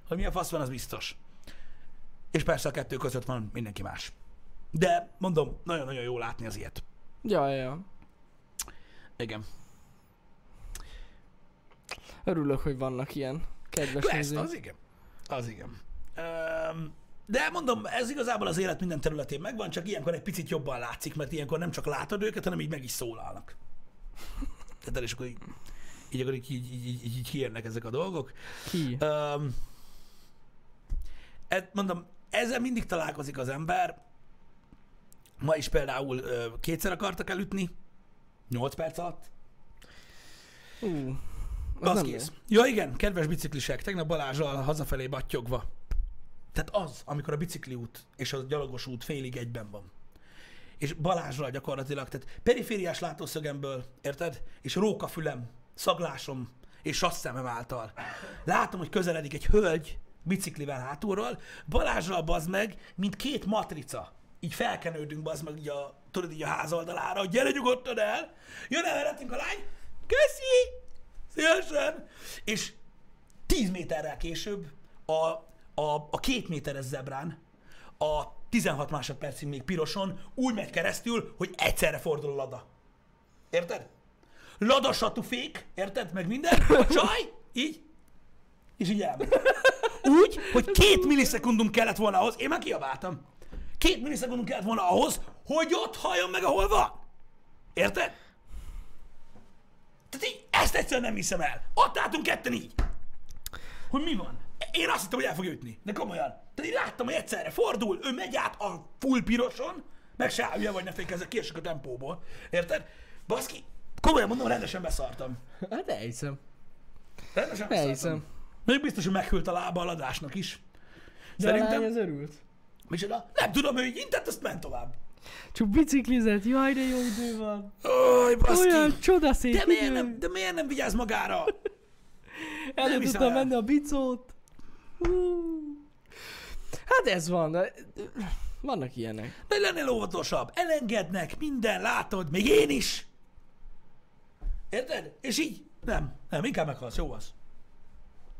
hogy 0.08 0.18
mi 0.18 0.26
a 0.26 0.32
fasz 0.32 0.50
van, 0.50 0.62
az 0.62 0.70
biztos. 0.70 1.16
És 2.32 2.44
persze 2.44 2.70
a 2.70 2.72
kettő 2.72 2.98
között 2.98 3.26
van 3.26 3.50
mindenki 3.54 3.82
más. 3.82 4.12
De 4.72 5.10
mondom, 5.18 5.58
nagyon-nagyon 5.64 6.04
jó 6.04 6.18
látni 6.18 6.46
az 6.46 6.58
ilyet. 6.58 6.84
Ja, 7.22 7.48
ja. 7.48 7.80
Igen. 9.18 9.46
Örülök, 12.24 12.60
hogy 12.60 12.78
vannak 12.78 13.16
ilyen 13.16 13.44
kedves 13.70 14.06
nézők. 14.12 14.40
az 14.40 14.54
igen. 14.54 14.76
Az 15.28 15.48
igen. 15.48 15.78
Öm, 16.16 16.94
de 17.26 17.50
mondom, 17.50 17.86
ez 17.86 18.10
igazából 18.10 18.48
az 18.48 18.58
élet 18.58 18.80
minden 18.80 19.02
területén 19.02 19.42
megvan, 19.42 19.70
csak 19.70 19.88
ilyenkor 19.88 20.14
egy 20.14 20.22
picit 20.22 20.50
jobban 20.50 20.80
látszik, 20.80 21.16
mert 21.16 21.32
ilyenkor 21.32 21.60
nem 21.60 21.72
csak 21.72 21.86
látod 21.86 22.24
őket, 22.24 22.44
hanem 22.44 22.60
így 22.60 22.70
meg 22.70 22.84
is 22.84 22.92
szólalnak. 22.92 23.56
Tehát 24.84 25.02
és 25.02 25.14
akkor 25.14 25.26
így, 25.26 25.38
így, 26.10 26.22
akkor 26.22 26.34
így, 26.34 26.52
így, 26.52 26.74
így, 26.74 26.86
így, 26.86 27.18
így 27.18 27.28
hírnek 27.28 27.66
ezek 27.66 27.86
a 27.86 27.90
dolgok. 27.90 28.34
Ki? 28.70 28.98
Öm, 29.00 29.56
et, 31.48 31.74
mondom, 31.74 32.06
ezzel 32.30 32.60
mindig 32.60 32.86
találkozik 32.86 33.38
az 33.38 33.50
ember. 33.50 34.02
Ma 35.42 35.56
is 35.56 35.68
például 35.68 36.18
ö, 36.18 36.46
kétszer 36.60 36.92
akartak 36.92 37.30
elütni, 37.30 37.70
8 38.50 38.76
perc 38.76 38.98
alatt. 38.98 39.30
Ú, 40.82 41.18
Az, 41.80 41.90
az 41.90 42.02
kész. 42.02 42.32
Ja 42.48 42.66
igen, 42.66 42.96
kedves 42.96 43.28
biciklisek, 43.28 43.82
tegnap 43.82 44.08
Balázsral 44.08 44.56
hazafelé 44.56 45.08
battyogva. 45.08 45.70
Tehát 46.54 46.70
az, 46.70 47.02
amikor 47.06 47.34
a 47.34 47.38
bicikliút 47.38 48.00
és 48.16 48.34
a 48.34 48.44
gyalogos 48.44 48.88
út 48.88 49.04
félig 49.04 49.38
egyben 49.38 49.70
van. 49.70 49.92
És 50.78 50.94
Balázsral 50.94 51.50
gyakorlatilag, 51.50 52.10
tehát 52.10 52.40
perifériás 52.44 53.00
látószögemből, 53.00 53.86
érted? 54.02 54.42
És 54.62 54.76
rókafülem, 54.76 55.50
szaglásom 55.74 56.50
és 56.82 56.98
sasszemem 56.98 57.46
által. 57.46 57.92
Látom, 58.44 58.80
hogy 58.80 58.90
közeledik 58.90 59.34
egy 59.34 59.46
hölgy 59.46 59.98
biciklivel 60.24 60.80
hátulról, 60.80 61.40
Balázsral 61.68 62.22
bazd 62.22 62.50
meg, 62.50 62.94
mint 62.96 63.16
két 63.16 63.46
matrica. 63.46 64.12
Így 64.44 64.54
felkenődünk 64.54 65.22
bazd 65.22 65.44
meg 65.44 65.58
így 65.58 65.70
a, 65.70 66.00
tudod, 66.12 66.32
így 66.32 66.44
a 66.44 66.48
ház 66.48 66.74
oldalára, 66.74 67.20
hogy 67.20 67.30
gyere 67.30 67.50
nyugodtan 67.50 68.00
el, 68.00 68.34
jön 68.70 68.86
el 68.86 68.98
előttünk 68.98 69.32
a 69.32 69.36
lány, 69.36 69.66
köszi, 70.08 70.70
szívesen, 71.36 72.08
és 72.44 72.74
10 73.46 73.70
méterrel 73.70 74.18
később 74.18 74.68
a, 75.06 75.14
a, 75.82 76.08
a 76.12 76.20
két 76.20 76.48
méteres 76.48 76.86
zebrán 76.86 77.40
a 77.98 78.40
16 78.50 78.90
másodpercig 78.90 79.48
még 79.48 79.64
piroson 79.64 80.20
úgy 80.36 80.54
megy 80.54 80.70
keresztül, 80.70 81.34
hogy 81.38 81.54
egyszerre 81.58 81.98
fordul 81.98 82.32
a 82.32 82.36
lada. 82.36 82.66
Érted? 83.50 83.88
Lada 84.58 84.94
satufék, 84.94 85.66
érted? 85.76 86.14
Meg 86.14 86.28
minden. 86.28 86.62
A 86.70 86.86
csaj, 86.86 87.32
így, 87.54 87.82
és 88.78 88.90
így 88.90 89.02
elmegy. 89.02 89.30
Úgy, 90.04 90.40
hogy 90.54 90.72
két 90.72 91.06
millisekundum 91.06 91.72
kellett 91.72 91.96
volna 91.96 92.20
ahhoz, 92.20 92.36
én 92.38 92.50
már 92.50 92.60
kiabáltam. 92.60 93.26
Két 93.82 94.02
millisekundum 94.02 94.46
kellett 94.46 94.64
volna 94.64 94.90
ahhoz, 94.90 95.22
hogy 95.46 95.74
ott 95.74 95.96
halljon 95.96 96.30
meg, 96.30 96.44
ahol 96.44 96.68
van. 96.68 96.92
Érted? 97.74 98.12
Tehát 100.10 100.28
így, 100.28 100.46
ezt 100.50 100.76
egyszerűen 100.76 101.02
nem 101.02 101.16
hiszem 101.16 101.42
el. 101.42 101.62
Ott 101.74 101.98
álltunk 101.98 102.24
ketten 102.24 102.54
így. 102.54 102.74
Hogy 103.90 104.04
mi 104.04 104.16
van? 104.16 104.40
Én 104.72 104.90
azt 104.90 105.02
hittem, 105.02 105.20
hogy 105.20 105.28
el 105.28 105.36
fog 105.36 105.46
ütni. 105.46 105.80
De 105.84 105.92
komolyan. 105.92 106.30
Tehát 106.56 106.72
én 106.72 106.78
láttam, 106.84 107.06
hogy 107.06 107.16
egyszerre 107.16 107.50
fordul, 107.50 108.00
ő 108.04 108.12
megy 108.12 108.36
át 108.36 108.62
a 108.62 108.86
full 109.00 109.24
piroson, 109.24 109.84
meg 110.16 110.30
se 110.30 110.46
állja, 110.46 110.72
vagy 110.72 110.84
ne 110.84 110.92
fékezze, 110.92 111.28
kiesik 111.28 111.58
a 111.58 111.62
tempóból. 111.62 112.24
Érted? 112.50 112.86
Baszki, 113.28 113.64
komolyan 114.02 114.28
mondom, 114.28 114.48
rendesen 114.48 114.82
beszartam. 114.82 115.38
Hát 115.70 115.90
elhiszem. 115.90 116.40
Rendesen 117.34 117.68
beszartam. 117.68 117.78
Elhiszem. 117.78 118.26
Még 118.66 118.82
biztos, 118.82 119.04
hogy 119.04 119.14
meghűlt 119.14 119.48
a 119.48 119.52
lába 119.52 119.82
a 119.82 119.86
ladásnak 119.86 120.36
is. 120.36 120.60
De 121.38 121.48
a 121.48 121.52
lány 121.52 121.60
Szerintem... 121.60 121.90
az 121.90 121.96
örült. 121.96 122.34
Micsoda? 122.92 123.30
Nem 123.34 123.52
tudom, 123.52 123.78
ő 123.78 123.86
így 123.86 123.98
intett, 123.98 124.28
azt 124.28 124.42
ment 124.42 124.60
tovább. 124.60 124.94
Csak 125.52 125.68
biciklizett, 125.68 126.44
jaj, 126.46 126.74
de 126.74 126.82
jó 126.82 126.98
idő 126.98 127.38
van. 127.38 127.74
Ój, 127.88 128.36
baszki. 128.36 128.68
Olyan 128.68 129.00
csodaszép 129.00 129.54
De 129.54 129.64
miért, 129.66 129.82
idő. 129.82 129.94
nem, 129.94 130.20
de 130.20 130.30
miért 130.30 130.54
nem 130.54 130.68
vigyáz 130.68 130.94
magára? 130.94 131.46
Hiszem 132.76 133.02
tudtam 133.02 133.22
el. 133.22 133.34
menni 133.34 133.54
a 133.54 133.62
bicót. 133.62 134.34
Hú. 135.00 135.10
Hát 136.86 137.08
ez 137.08 137.30
van. 137.30 137.58
Vannak 138.62 138.96
ilyenek. 138.96 139.44
De 139.48 139.58
lennél 139.58 139.90
óvatosabb. 139.90 140.52
Elengednek, 140.54 141.38
minden, 141.38 141.82
látod, 141.82 142.32
még 142.32 142.48
én 142.48 142.70
is. 142.70 143.06
Érted? 144.70 145.12
És 145.22 145.40
így, 145.40 145.64
nem, 145.86 146.14
nem, 146.30 146.44
inkább 146.44 146.66
meghalsz, 146.66 146.96
jó 146.96 147.12
az. 147.12 147.34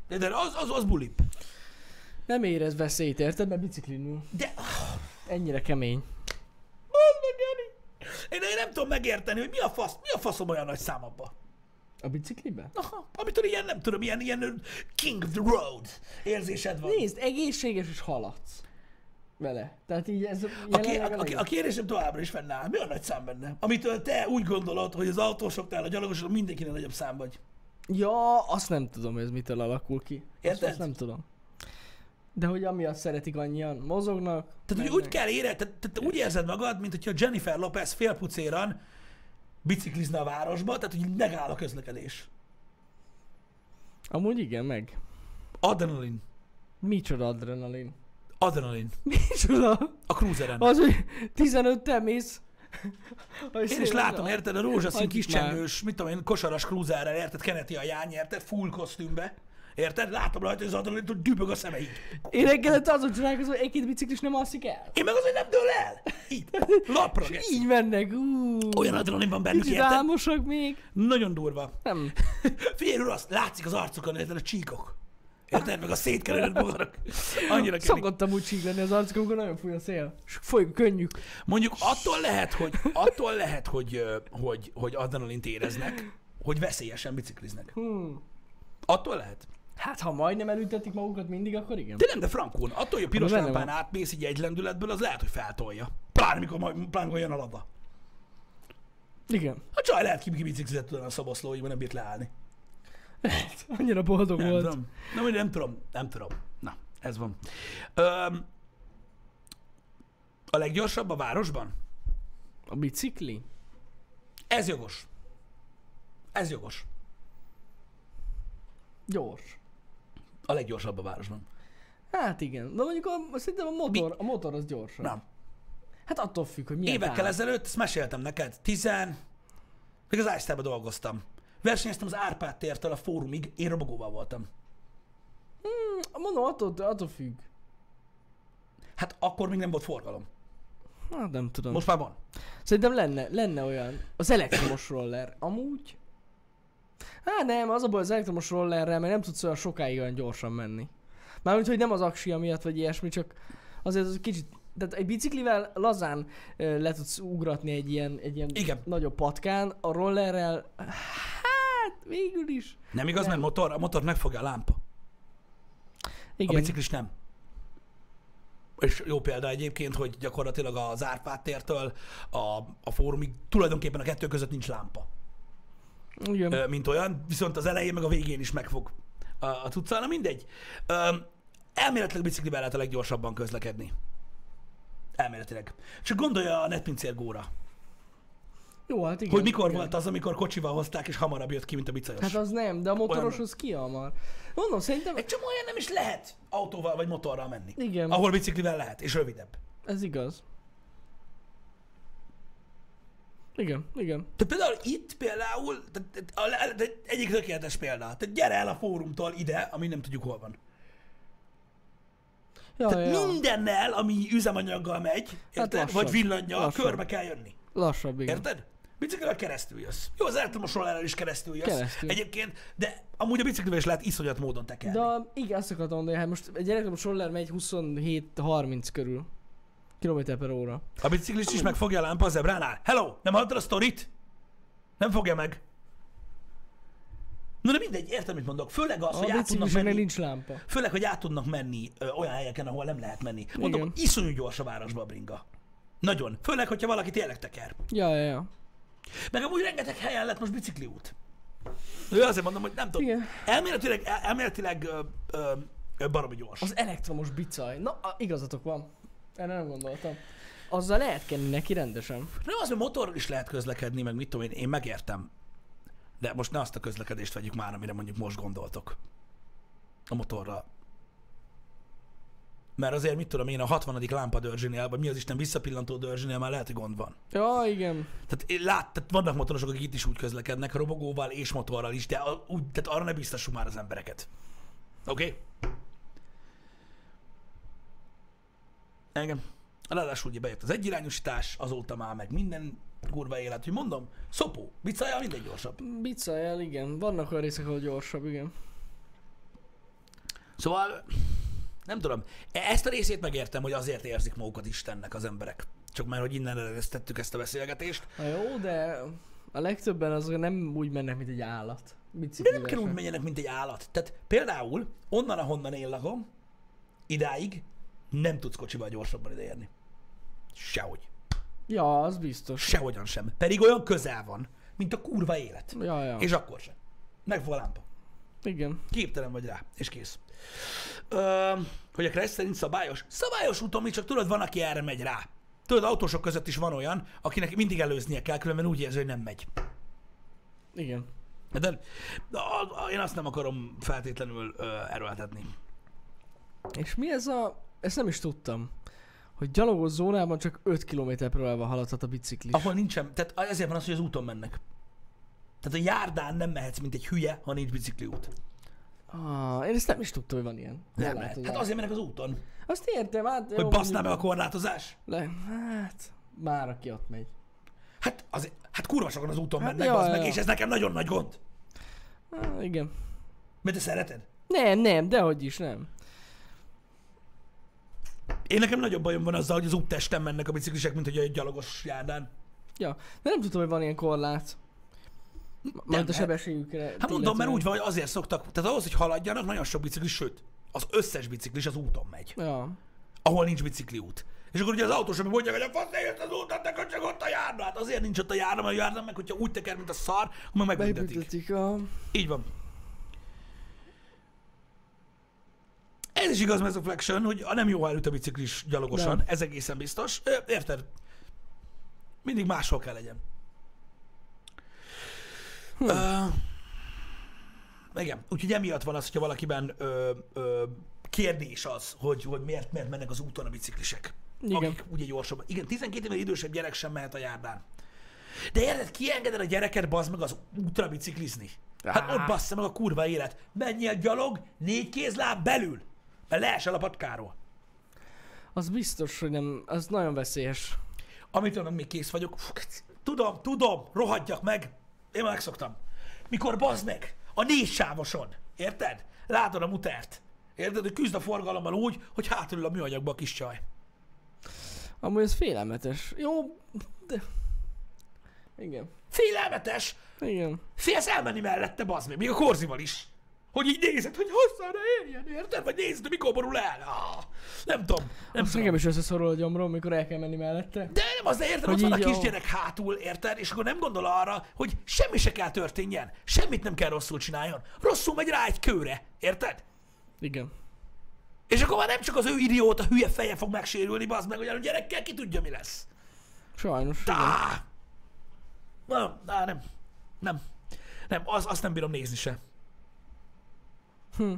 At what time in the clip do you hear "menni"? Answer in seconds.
150.52-150.88, 197.48-197.72, 239.72-239.92, 241.46-241.90, 243.22-243.46, 470.18-470.36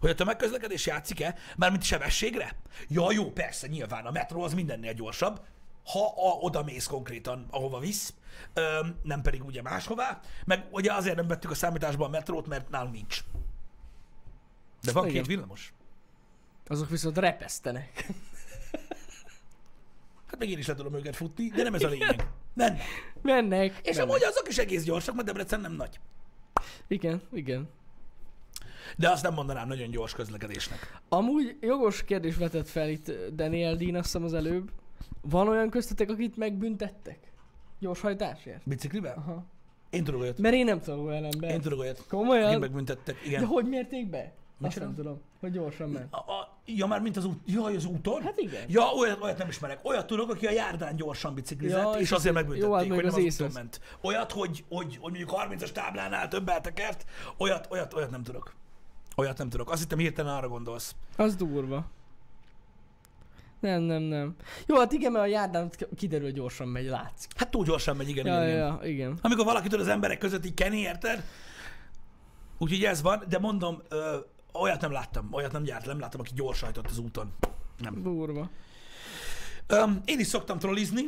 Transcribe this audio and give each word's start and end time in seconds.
Hogy 0.00 0.10
a 0.10 0.14
tömegközlekedés 0.14 0.86
játszik-e, 0.86 1.34
mármint 1.56 1.82
sebességre? 1.82 2.56
Ja, 2.88 3.12
jó, 3.12 3.30
persze, 3.30 3.66
nyilván 3.66 4.06
a 4.06 4.10
metró 4.10 4.42
az 4.42 4.54
mindennél 4.54 4.92
gyorsabb, 4.92 5.40
ha 5.84 6.06
a, 6.06 6.38
oda 6.40 6.62
mész 6.62 6.86
konkrétan, 6.86 7.46
ahova 7.50 7.78
visz, 7.78 8.14
öm, 8.54 8.98
nem 9.02 9.22
pedig 9.22 9.44
ugye 9.44 9.62
máshová, 9.62 10.20
meg 10.44 10.64
ugye 10.70 10.92
azért 10.92 11.16
nem 11.16 11.26
vettük 11.26 11.50
a 11.50 11.54
számításba 11.54 12.04
a 12.04 12.08
metrót, 12.08 12.46
mert 12.46 12.70
nálunk 12.70 12.94
nincs. 12.94 13.24
De 14.82 14.92
van 14.92 15.04
Igen. 15.04 15.16
két 15.16 15.26
villamos. 15.26 15.72
Azok 16.66 16.88
viszont 16.90 17.18
repesztenek. 17.18 18.06
Hát 20.26 20.40
meg 20.40 20.50
én 20.50 20.58
is 20.58 20.66
le 20.66 20.74
tudom 20.74 20.94
őket 20.94 21.16
futni, 21.16 21.48
de 21.48 21.62
nem 21.62 21.74
ez 21.74 21.82
a 21.82 21.88
lényeg. 21.88 22.26
Nem. 22.54 22.78
Mennek. 23.22 23.80
És 23.82 23.96
mennek. 23.96 24.10
amúgy 24.10 24.24
azok 24.24 24.48
is 24.48 24.58
egész 24.58 24.82
gyorsak, 24.82 25.14
mert 25.14 25.26
Debrecen 25.26 25.60
nem 25.60 25.72
nagy. 25.72 26.00
Igen, 26.88 27.22
igen. 27.32 27.68
De 28.96 29.10
azt 29.10 29.22
nem 29.22 29.34
mondanám 29.34 29.68
nagyon 29.68 29.90
gyors 29.90 30.14
közlekedésnek. 30.14 31.00
Amúgy 31.08 31.56
jogos 31.60 32.04
kérdés 32.04 32.36
vetett 32.36 32.68
fel 32.68 32.88
itt 32.88 33.12
Daniel 33.34 33.76
Dean, 33.76 33.94
azt 33.94 34.04
hiszem 34.04 34.24
az 34.24 34.34
előbb. 34.34 34.70
Van 35.20 35.48
olyan 35.48 35.70
köztetek, 35.70 36.10
akit 36.10 36.36
megbüntettek? 36.36 37.18
Gyorshajtásért? 37.78 38.60
Biciklivel? 38.64 39.14
Aha. 39.16 39.44
Én 39.90 40.04
tudok 40.04 40.20
olyat. 40.20 40.38
Mert 40.38 40.54
én 40.54 40.64
nem 40.64 40.80
tudom 40.80 41.06
olyan 41.06 41.24
ember. 41.24 41.50
Én 41.50 41.60
tudok 41.60 41.78
olyat. 41.78 42.04
Komolyan? 42.08 42.46
Akit 42.46 42.60
megbüntettek. 42.60 43.14
De 43.14 43.26
Igen. 43.26 43.44
hogy 43.44 43.68
mérték 43.68 44.10
be? 44.10 44.32
Azt 44.60 44.72
csinál? 44.72 44.86
nem 44.88 44.96
tudom, 44.96 45.20
hogy 45.40 45.52
gyorsan 45.52 45.88
ment. 45.90 46.12
A, 46.14 46.16
a, 46.16 46.56
ja, 46.64 46.86
már 46.86 47.00
mint 47.00 47.16
az 47.16 47.24
út. 47.24 47.38
Jaj, 47.46 47.76
az 47.76 47.84
úton? 47.84 48.22
Hát 48.22 48.38
igen. 48.38 48.64
Ja, 48.68 48.82
olyat, 48.82 49.22
olyat 49.22 49.38
nem 49.38 49.48
ismerek. 49.48 49.78
Olyat 49.84 50.06
tudok, 50.06 50.30
aki 50.30 50.46
a 50.46 50.50
járdán 50.50 50.96
gyorsan 50.96 51.34
biciklizett, 51.34 51.82
Ja, 51.82 51.90
és, 51.90 52.00
és 52.00 52.12
azért 52.12 52.36
az- 52.36 52.42
megbüntették, 52.42 52.68
jó, 52.68 52.74
hát 52.74 52.86
hogy 52.86 52.96
nem 52.96 53.06
az 53.06 53.14
az 53.14 53.40
úton 53.40 53.50
ment. 53.54 53.80
Olyat, 54.00 54.32
hogy, 54.32 54.64
hogy, 54.68 54.96
hogy 54.96 54.98
mondjuk 55.00 55.30
30-as 55.32 55.72
táblánál 55.72 56.28
több 56.28 56.48
eltekert, 56.48 57.04
olyat, 57.38 57.68
olyat, 57.70 57.94
olyat 57.94 58.10
nem 58.10 58.22
tudok. 58.22 58.54
Olyat 59.16 59.38
nem 59.38 59.48
tudok. 59.48 59.70
Azt 59.70 59.80
hittem 59.80 59.98
hirtelen 59.98 60.34
arra 60.34 60.48
gondolsz. 60.48 60.94
Az 61.16 61.36
durva. 61.36 61.86
Nem, 63.60 63.82
nem, 63.82 64.02
nem. 64.02 64.36
Jó, 64.66 64.76
hát 64.78 64.92
igen, 64.92 65.12
mert 65.12 65.24
a 65.24 65.28
járdán 65.28 65.70
kiderül, 65.96 66.24
hogy 66.26 66.34
gyorsan 66.34 66.68
megy, 66.68 66.86
látszik. 66.86 67.30
Hát 67.36 67.50
túl 67.50 67.64
gyorsan 67.64 67.96
megy, 67.96 68.08
igen, 68.08 68.26
Ja, 68.26 68.42
igen, 68.44 68.56
ja, 68.56 68.78
igen. 68.82 68.90
igen. 68.92 69.18
Amikor 69.22 69.44
valakitől 69.44 69.80
az 69.80 69.88
emberek 69.88 70.18
között 70.18 70.44
így 70.44 70.54
keni, 70.54 70.78
érted? 70.78 71.24
Úgyhogy 72.58 72.84
ez 72.84 73.02
van, 73.02 73.22
de 73.28 73.38
mondom, 73.38 73.82
ö, 73.88 74.16
olyat 74.52 74.80
nem 74.80 74.92
láttam, 74.92 75.28
olyat 75.32 75.52
nem 75.52 75.62
gyárt, 75.62 75.86
nem 75.86 75.98
láttam, 75.98 76.20
aki 76.20 76.30
gyorsan 76.34 76.64
hajtott 76.64 76.90
az 76.90 76.98
úton. 76.98 77.32
Nem. 77.78 78.02
Durva. 78.02 78.50
Öm, 79.66 80.00
én 80.04 80.18
is 80.18 80.26
szoktam 80.26 80.58
trollizni. 80.58 81.02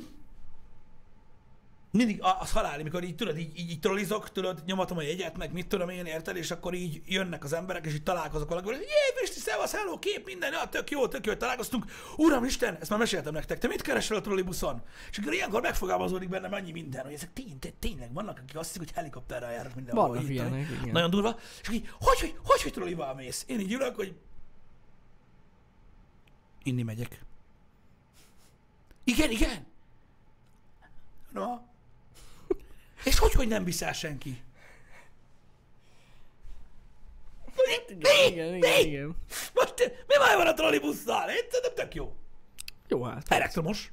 Mindig 1.97 2.23
az 2.41 2.53
halál, 2.53 2.81
amikor 2.81 3.03
így 3.03 3.15
tudod, 3.15 3.39
így, 3.39 3.59
így, 3.59 3.71
így 3.71 3.81
trollizok, 3.81 4.33
tudod, 4.33 4.63
nyomatom 4.67 4.97
a 4.97 5.03
jegyet, 5.03 5.37
meg 5.37 5.53
mit 5.53 5.67
tudom 5.67 5.89
én, 5.89 6.05
érted, 6.05 6.37
és 6.37 6.51
akkor 6.51 6.75
így 6.75 7.03
jönnek 7.07 7.45
az 7.45 7.53
emberek, 7.53 7.87
és 7.87 7.95
így 7.95 8.03
találkozok 8.03 8.49
valakivel, 8.49 8.77
hogy 8.77 8.87
jé, 8.87 9.21
Pisti, 9.21 9.41
szevasz, 9.41 9.73
hello, 9.73 9.99
kép, 9.99 10.27
minden, 10.27 10.53
ja, 10.53 10.69
tök 10.69 10.91
jó, 10.91 11.09
tök 11.09 11.25
jó, 11.25 11.31
hogy 11.31 11.41
találkoztunk. 11.41 11.85
Uram 12.17 12.45
Isten, 12.45 12.77
ezt 12.81 12.91
már 12.91 12.99
meséltem 12.99 13.33
nektek, 13.33 13.59
te 13.59 13.69
mit 13.69 13.83
keresel 13.83 14.17
a 14.17 14.21
trollibuszon? 14.21 14.83
És 15.11 15.19
akkor 15.19 15.33
ilyenkor 15.33 15.61
megfogalmazódik 15.61 16.29
bennem 16.29 16.53
annyi 16.53 16.73
minden, 16.73 17.05
hogy 17.05 17.13
ezek 17.13 17.33
tény, 17.33 17.59
tény, 17.59 17.75
tényleg 17.79 18.13
vannak, 18.13 18.39
akik 18.39 18.57
azt 18.57 18.67
hiszik, 18.67 18.83
hogy 18.83 18.93
helikopterrel 18.95 19.53
járnak 19.53 19.75
mindenhol. 19.75 20.09
Vannak 20.09 20.23
így, 20.23 20.31
ilyenek, 20.31 20.69
igen. 20.71 20.93
Nagyon 20.93 21.11
durva. 21.11 21.39
És 21.63 21.69
így, 21.69 21.89
hogy, 22.01 22.21
hogy, 22.21 22.35
hogy, 22.45 22.63
hogy 22.63 22.73
trollival 22.73 23.15
mész? 23.15 23.45
Én 23.47 23.61
így 23.61 23.73
ülök, 23.73 23.97
hogy 23.97 24.15
inni 26.63 26.83
megyek. 26.83 27.25
Igen, 29.05 29.31
igen. 29.31 29.67
Na. 31.33 31.73
És 33.05 33.19
hogy, 33.19 33.33
hogy 33.33 33.49
nem 33.49 33.65
viszel 33.65 33.93
senki? 33.93 34.43
Mi? 37.57 37.95
Mi? 37.95 38.33
Igen, 38.33 38.51
Mi? 38.51 38.57
igen, 38.57 38.87
igen. 38.87 39.17
Most 39.55 39.75
mi 40.07 40.15
baj 40.19 40.37
van 40.37 40.47
a 40.47 40.53
trollibusszal? 40.55 41.29
Én 41.29 41.45
szerintem 41.51 41.75
tök 41.75 41.95
jó. 41.95 42.13
Jó 42.89 43.03
hát. 43.03 43.27
Elektromos. 43.29 43.93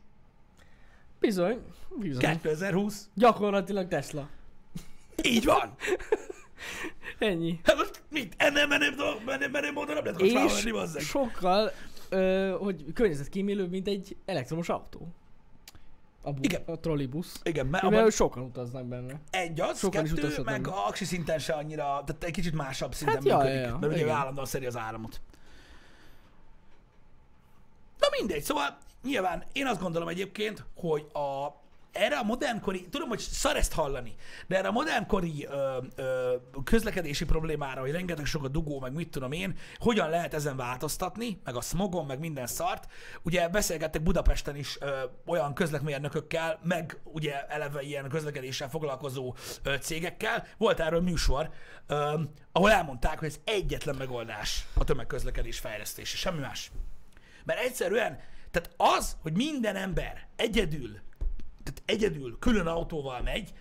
Bizony. 1.19 1.61
Bizony. 1.99 2.21
2020. 2.21 3.09
Gyakorlatilag 3.13 3.87
Tesla. 3.87 4.29
Így 5.23 5.45
van. 5.45 5.75
Ennyi. 7.19 7.59
Hát 7.63 7.75
most 7.75 8.01
mit? 8.09 8.33
Ennél 8.37 8.67
menőbb, 8.67 8.95
dolog- 8.95 9.23
menőbb, 9.25 9.51
menőbb 9.51 9.73
módon 9.73 9.95
nem 9.95 10.03
lehet 10.03 10.19
kocsmába 10.19 10.53
menni, 10.83 10.99
sokkal, 10.99 11.71
ö, 12.09 12.55
hogy 12.59 12.85
környezetkímélőbb, 12.93 13.69
mint 13.69 13.87
egy 13.87 14.15
elektromos 14.25 14.69
autó. 14.69 15.07
A, 16.23 16.31
bu- 16.31 16.45
Igen. 16.45 16.61
a 16.65 16.79
trollibusz. 16.79 17.39
Igen, 17.43 17.65
mert 17.67 17.83
abban 17.83 18.09
sokan 18.09 18.43
utaznak 18.43 18.85
benne. 18.85 19.19
egy 19.29 19.61
az, 19.61 19.77
sokan 19.79 20.03
is 20.03 20.09
kettő, 20.09 20.21
utazhatnak 20.21 20.53
meg 20.53 20.61
be. 20.63 20.69
a 20.71 20.87
aksi 20.87 21.05
szinten 21.05 21.39
se 21.39 21.53
annyira, 21.53 21.83
tehát 21.83 22.23
egy 22.23 22.31
kicsit 22.31 22.53
másabb 22.53 22.93
szinten 22.93 23.15
Hát 23.15 23.23
működik, 23.23 23.53
ja, 23.61 23.67
ja, 23.67 23.77
mert 23.77 23.93
ugye 23.93 24.01
igen. 24.03 24.15
állandóan 24.15 24.45
szeri 24.45 24.65
az 24.65 24.77
áramot. 24.77 25.21
Na 27.99 28.07
mindegy, 28.19 28.43
szóval 28.43 28.77
nyilván 29.03 29.43
én 29.51 29.65
azt 29.67 29.81
gondolom 29.81 30.07
egyébként, 30.07 30.63
hogy 30.75 31.07
a, 31.13 31.47
erre 31.91 32.17
a 32.17 32.23
modernkori, 32.23 32.87
tudom, 32.89 33.09
hogy 33.09 33.19
szar 33.19 33.55
ezt 33.55 33.73
hallani, 33.73 34.15
de 34.47 34.57
erre 34.57 34.67
a 34.67 34.71
modernkori 34.71 35.45
ö, 35.49 35.77
ö, 35.95 36.35
közlekedési 36.63 37.25
problémára, 37.25 37.81
hogy 37.81 37.91
rengeteg 37.91 38.25
sok 38.25 38.43
a 38.43 38.47
dugó, 38.47 38.79
meg 38.79 38.93
mit 38.93 39.09
tudom 39.09 39.31
én, 39.31 39.57
hogyan 39.77 40.09
lehet 40.09 40.33
ezen 40.33 40.55
változtatni, 40.55 41.41
meg 41.43 41.55
a 41.55 41.61
smogon, 41.61 42.05
meg 42.05 42.19
minden 42.19 42.47
szart. 42.47 42.91
Ugye 43.21 43.49
beszélgettek 43.49 44.03
Budapesten 44.03 44.55
is 44.55 44.77
ö, 44.79 44.89
olyan 45.25 45.53
közlekmérnökökkel, 45.53 46.59
meg 46.63 46.99
ugye 47.03 47.45
eleve 47.47 47.81
ilyen 47.81 48.09
közlekedéssel 48.09 48.69
foglalkozó 48.69 49.35
ö, 49.63 49.75
cégekkel. 49.77 50.47
Volt 50.57 50.79
erről 50.79 51.01
műsor, 51.01 51.49
ö, 51.87 52.19
ahol 52.51 52.71
elmondták, 52.71 53.19
hogy 53.19 53.27
ez 53.27 53.39
egyetlen 53.43 53.95
megoldás 53.95 54.65
a 54.73 54.83
tömegközlekedés 54.83 55.59
fejlesztése, 55.59 56.17
semmi 56.17 56.39
más. 56.39 56.71
Mert 57.43 57.59
egyszerűen, 57.59 58.19
tehát 58.51 58.73
az, 58.77 59.17
hogy 59.21 59.33
minden 59.33 59.75
ember 59.75 60.27
egyedül 60.35 60.99
tehát 61.63 61.81
egyedül, 61.85 62.37
külön 62.39 62.67
autóval 62.67 63.21
megy, 63.21 63.53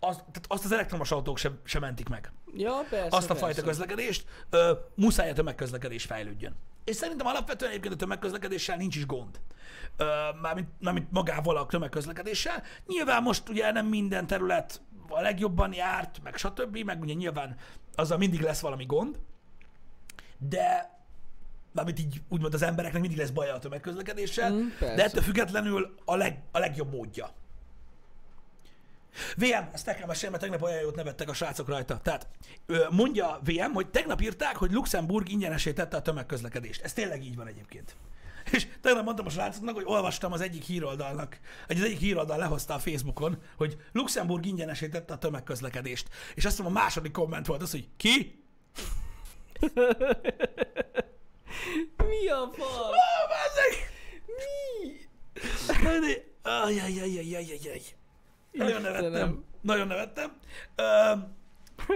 az, 0.00 0.16
tehát 0.16 0.44
azt 0.48 0.64
az 0.64 0.72
elektromos 0.72 1.10
autók 1.10 1.38
sem, 1.38 1.58
sem 1.64 1.80
mentik 1.80 2.08
meg. 2.08 2.32
Ja, 2.54 2.72
persze, 2.90 3.16
Azt 3.16 3.24
a 3.24 3.26
persze. 3.26 3.44
fajta 3.44 3.62
közlekedést, 3.62 4.26
ö, 4.50 4.72
muszáj 4.94 5.30
a 5.30 5.32
tömegközlekedés 5.32 6.04
fejlődjön. 6.04 6.54
És 6.84 6.96
szerintem 6.96 7.26
alapvetően 7.26 7.70
egyébként 7.70 7.94
a 7.94 7.96
tömegközlekedéssel 7.96 8.76
nincs 8.76 8.96
is 8.96 9.06
gond. 9.06 9.40
Ö, 9.96 10.04
mármint, 10.42 10.68
mármint 10.80 11.10
magával 11.10 11.56
a 11.56 11.66
tömegközlekedéssel. 11.66 12.62
Nyilván 12.86 13.22
most 13.22 13.48
ugye 13.48 13.72
nem 13.72 13.86
minden 13.86 14.26
terület 14.26 14.80
a 15.08 15.20
legjobban 15.20 15.72
járt, 15.72 16.20
meg 16.22 16.36
stb., 16.36 16.78
meg 16.78 17.00
ugye 17.00 17.14
nyilván 17.14 17.56
azzal 17.94 18.18
mindig 18.18 18.40
lesz 18.40 18.60
valami 18.60 18.84
gond, 18.84 19.18
de 20.38 20.97
mármint 21.84 21.98
így 21.98 22.22
úgymond 22.28 22.54
az 22.54 22.62
embereknek 22.62 23.00
mindig 23.00 23.18
lesz 23.18 23.30
baja 23.30 23.54
a 23.54 23.58
tömegközlekedéssel, 23.58 24.50
Mm, 24.50 24.66
de 24.80 25.04
ettől 25.04 25.22
függetlenül 25.22 25.94
a, 26.04 26.16
leg, 26.16 26.38
a 26.52 26.58
legjobb 26.58 26.92
módja. 26.92 27.30
VM, 29.36 29.68
ezt 29.72 29.86
nekem 29.86 30.06
mesélj, 30.06 30.30
mert 30.30 30.42
tegnap 30.42 30.62
olyan 30.62 30.80
jót 30.80 30.94
nevettek 30.94 31.28
a 31.28 31.32
srácok 31.32 31.68
rajta. 31.68 32.00
Tehát 32.02 32.28
mondja 32.90 33.40
VM, 33.44 33.72
hogy 33.72 33.88
tegnap 33.88 34.20
írták, 34.20 34.56
hogy 34.56 34.72
Luxemburg 34.72 35.28
ingyenesé 35.28 35.72
tette 35.72 35.96
a 35.96 36.02
tömegközlekedést. 36.02 36.82
Ez 36.82 36.92
tényleg 36.92 37.24
így 37.24 37.36
van 37.36 37.46
egyébként. 37.46 37.96
És 38.50 38.66
tegnap 38.80 39.04
mondtam 39.04 39.26
a 39.26 39.30
srácoknak, 39.30 39.74
hogy 39.74 39.84
olvastam 39.86 40.32
az 40.32 40.40
egyik 40.40 40.62
híroldalnak, 40.62 41.40
hogy 41.66 41.76
az 41.76 41.82
egyik 41.82 41.98
híroldal 41.98 42.38
lehozta 42.38 42.74
a 42.74 42.78
Facebookon, 42.78 43.38
hogy 43.56 43.76
Luxemburg 43.92 44.46
ingyenesé 44.46 44.88
tette 44.88 45.14
a 45.14 45.18
tömegközlekedést. 45.18 46.08
És 46.34 46.44
azt 46.44 46.58
mondom, 46.58 46.76
a 46.76 46.80
második 46.80 47.12
komment 47.12 47.46
volt 47.46 47.62
az, 47.62 47.70
hogy 47.70 47.88
ki? 47.96 48.42
Mi 51.96 52.28
a 52.28 52.50
fasz? 52.52 52.90
Ah, 52.90 53.28
bazzeg! 53.28 53.90
Mi? 54.26 55.06
Ajajajajajajaj. 56.42 57.80
Nagyon 58.52 58.80
nevettem. 58.82 59.44
Nagyon 59.60 59.86
nevettem. 59.86 60.38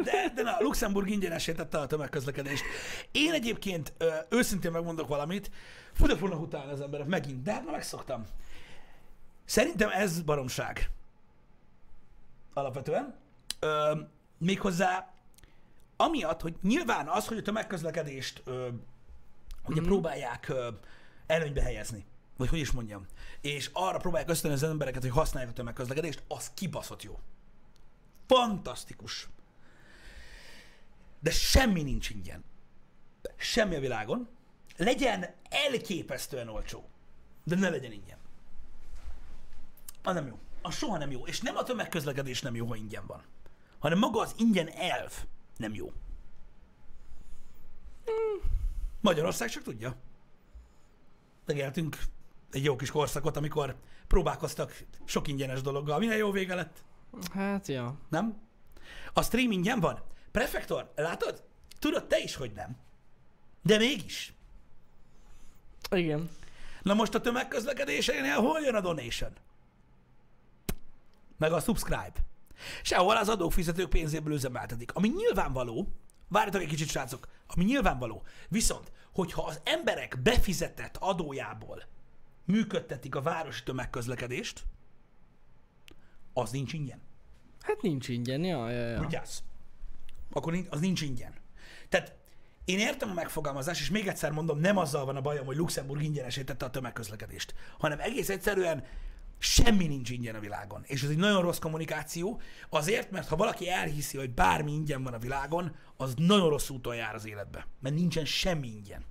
De, 0.05 0.33
de 0.35 0.43
na, 0.43 0.57
Luxemburg 0.61 1.11
ingyenesé 1.11 1.53
tette 1.53 1.79
a 1.79 1.87
tömegközlekedést. 1.87 2.65
Én 3.11 3.33
egyébként 3.33 3.93
ö, 3.99 4.15
őszintén 4.29 4.71
megmondok 4.71 5.09
valamit, 5.09 5.51
fura 5.93 6.17
fognak 6.17 6.41
utána 6.41 6.73
az 6.73 6.81
emberek 6.81 7.07
megint, 7.07 7.43
de 7.43 7.53
hát 7.53 7.65
már 7.65 7.73
megszoktam. 7.73 8.27
Szerintem 9.45 9.89
ez 9.89 10.21
baromság. 10.21 10.91
Alapvetően. 12.55 13.15
Ö, 13.61 14.01
méghozzá 14.39 15.13
amiatt, 15.97 16.41
hogy 16.41 16.55
nyilván 16.63 17.09
az, 17.09 17.27
hogy 17.27 17.39
a 17.39 17.43
tömegközlekedést 17.43 18.43
ö, 18.45 18.69
ugye 19.67 19.81
Mhm. 19.81 19.91
próbálják 19.91 20.53
előnybe 21.27 21.63
helyezni, 21.63 22.05
vagy 22.37 22.49
hogy 22.49 22.59
is 22.59 22.71
mondjam, 22.71 23.07
és 23.41 23.71
arra 23.73 23.99
próbálják 23.99 24.31
ösztönözni 24.31 24.65
az 24.67 24.73
embereket, 24.73 25.03
hogy 25.03 25.11
használják 25.11 25.51
a 25.53 25.55
tömegközlekedést, 25.55 26.23
az 26.29 26.51
kibaszott 26.55 27.03
jó. 27.03 27.19
Fantasztikus. 28.27 29.29
De 31.21 31.31
semmi 31.31 31.83
nincs 31.83 32.11
ingyen. 32.11 32.45
Semmi 33.37 33.75
a 33.75 33.81
világon. 33.81 34.29
Legyen 34.77 35.35
elképesztően 35.49 36.49
olcsó, 36.49 36.89
de 37.45 37.57
ne 37.57 37.69
legyen 37.69 37.93
ingyen. 37.93 38.19
Az 40.03 40.15
nem 40.15 40.27
jó. 40.27 40.39
Az 40.63 40.75
soha 40.75 40.99
nem 40.99 41.11
jó. 41.11 41.27
És 41.27 41.41
nem 41.41 41.57
a 41.57 41.63
tömegközlekedés 41.63 42.41
nem 42.43 42.55
jó, 42.55 42.67
ha 42.67 42.77
ingyen 42.77 43.07
van, 43.07 43.23
hanem 43.79 43.99
maga 43.99 44.21
az 44.21 44.35
ingyen 44.39 44.69
elv 44.69 45.13
nem 45.57 45.75
jó. 45.75 45.93
Magyarország 49.03 49.49
csak 49.49 49.63
tudja. 49.63 49.95
Megéltünk 51.47 51.99
egy 52.51 52.65
jó 52.65 52.77
kis 52.77 52.91
korszakot, 52.91 53.37
amikor 53.37 53.77
próbálkoztak 54.07 54.85
sok 55.05 55.29
ingyenes 55.29 55.61
dologgal. 55.61 55.99
Milyen 55.99 56.17
jó 56.17 56.31
vége 56.31 56.55
lett, 56.55 56.85
Hát, 57.33 57.69
ja. 57.69 57.99
nem? 58.09 58.41
A 59.13 59.23
stream 59.23 59.51
ingyen 59.51 59.81
van. 59.81 60.03
Prefektor, 60.31 60.93
látod? 60.97 61.45
Tudod 61.79 62.07
te 62.07 62.19
is, 62.19 62.35
hogy 62.35 62.53
nem. 62.53 62.77
De 63.63 63.79
mégis. 63.79 64.35
Igen. 65.91 66.31
Na 66.83 66.95
most 66.95 67.15
a 67.15 67.21
tömegközlekedésénél 67.21 68.41
hol 68.41 68.61
jön 68.61 68.75
a 68.75 68.81
donation? 68.81 69.33
Meg 71.39 71.53
a 71.53 71.61
subscribe. 71.61 72.13
Sehol 72.83 73.17
az 73.17 73.29
adófizetők 73.29 73.89
pénzéből 73.89 74.33
üzemeltetik. 74.33 74.95
Ami 74.95 75.09
nyilvánvaló, 75.09 75.89
várjatok 76.33 76.61
egy 76.61 76.69
kicsit, 76.69 76.89
srácok, 76.89 77.29
ami 77.47 77.65
nyilvánvaló. 77.65 78.23
Viszont, 78.49 78.93
hogyha 79.13 79.43
az 79.43 79.61
emberek 79.65 80.19
befizetett 80.23 80.97
adójából 80.97 81.85
működtetik 82.45 83.15
a 83.15 83.23
városi 83.23 83.63
tömegközlekedést, 83.63 84.65
az 86.33 86.51
nincs 86.51 86.73
ingyen. 86.73 87.01
Hát 87.61 87.83
nincs 87.83 88.09
ingyen, 88.09 88.45
ja, 88.45 88.71
ja, 88.71 88.89
ja. 88.89 89.01
Vigyázz. 89.01 89.39
Akkor 90.33 90.67
az 90.71 90.81
nincs 90.81 91.01
ingyen. 91.01 91.35
Tehát 91.89 92.15
én 92.65 92.79
értem 92.79 93.11
a 93.11 93.15
megfogalmazást, 93.15 93.81
és 93.81 93.91
még 93.91 94.07
egyszer 94.07 94.31
mondom, 94.31 94.59
nem 94.59 94.77
azzal 94.77 95.05
van 95.05 95.17
a 95.17 95.21
bajom, 95.21 95.47
hogy 95.47 95.57
Luxemburg 95.57 96.03
ingyenesítette 96.03 96.65
a 96.65 96.71
tömegközlekedést, 96.71 97.55
hanem 97.79 98.01
egész 98.01 98.29
egyszerűen 98.29 98.85
semmi 99.43 99.87
nincs 99.87 100.11
ingyen 100.11 100.35
a 100.35 100.41
világon. 100.41 100.83
És 100.87 101.03
ez 101.03 101.11
egy 101.11 101.17
nagyon 101.17 101.43
rossz 101.43 101.59
kommunikáció, 101.59 102.41
azért, 102.69 103.11
mert 103.11 103.29
ha 103.29 103.37
valaki 103.37 103.69
elhiszi, 103.69 104.17
hogy 104.19 104.31
bármi 104.31 104.73
ingyen 104.73 105.03
van 105.03 105.15
a 105.15 105.19
világon, 105.19 105.77
az 105.97 106.15
nagyon 106.17 106.49
rossz 106.49 106.69
úton 106.69 106.95
jár 106.97 107.15
az 107.15 107.27
életbe. 107.27 107.67
Mert 107.81 107.95
nincsen 107.95 108.25
semmi 108.25 108.69
ingyen. 108.69 109.05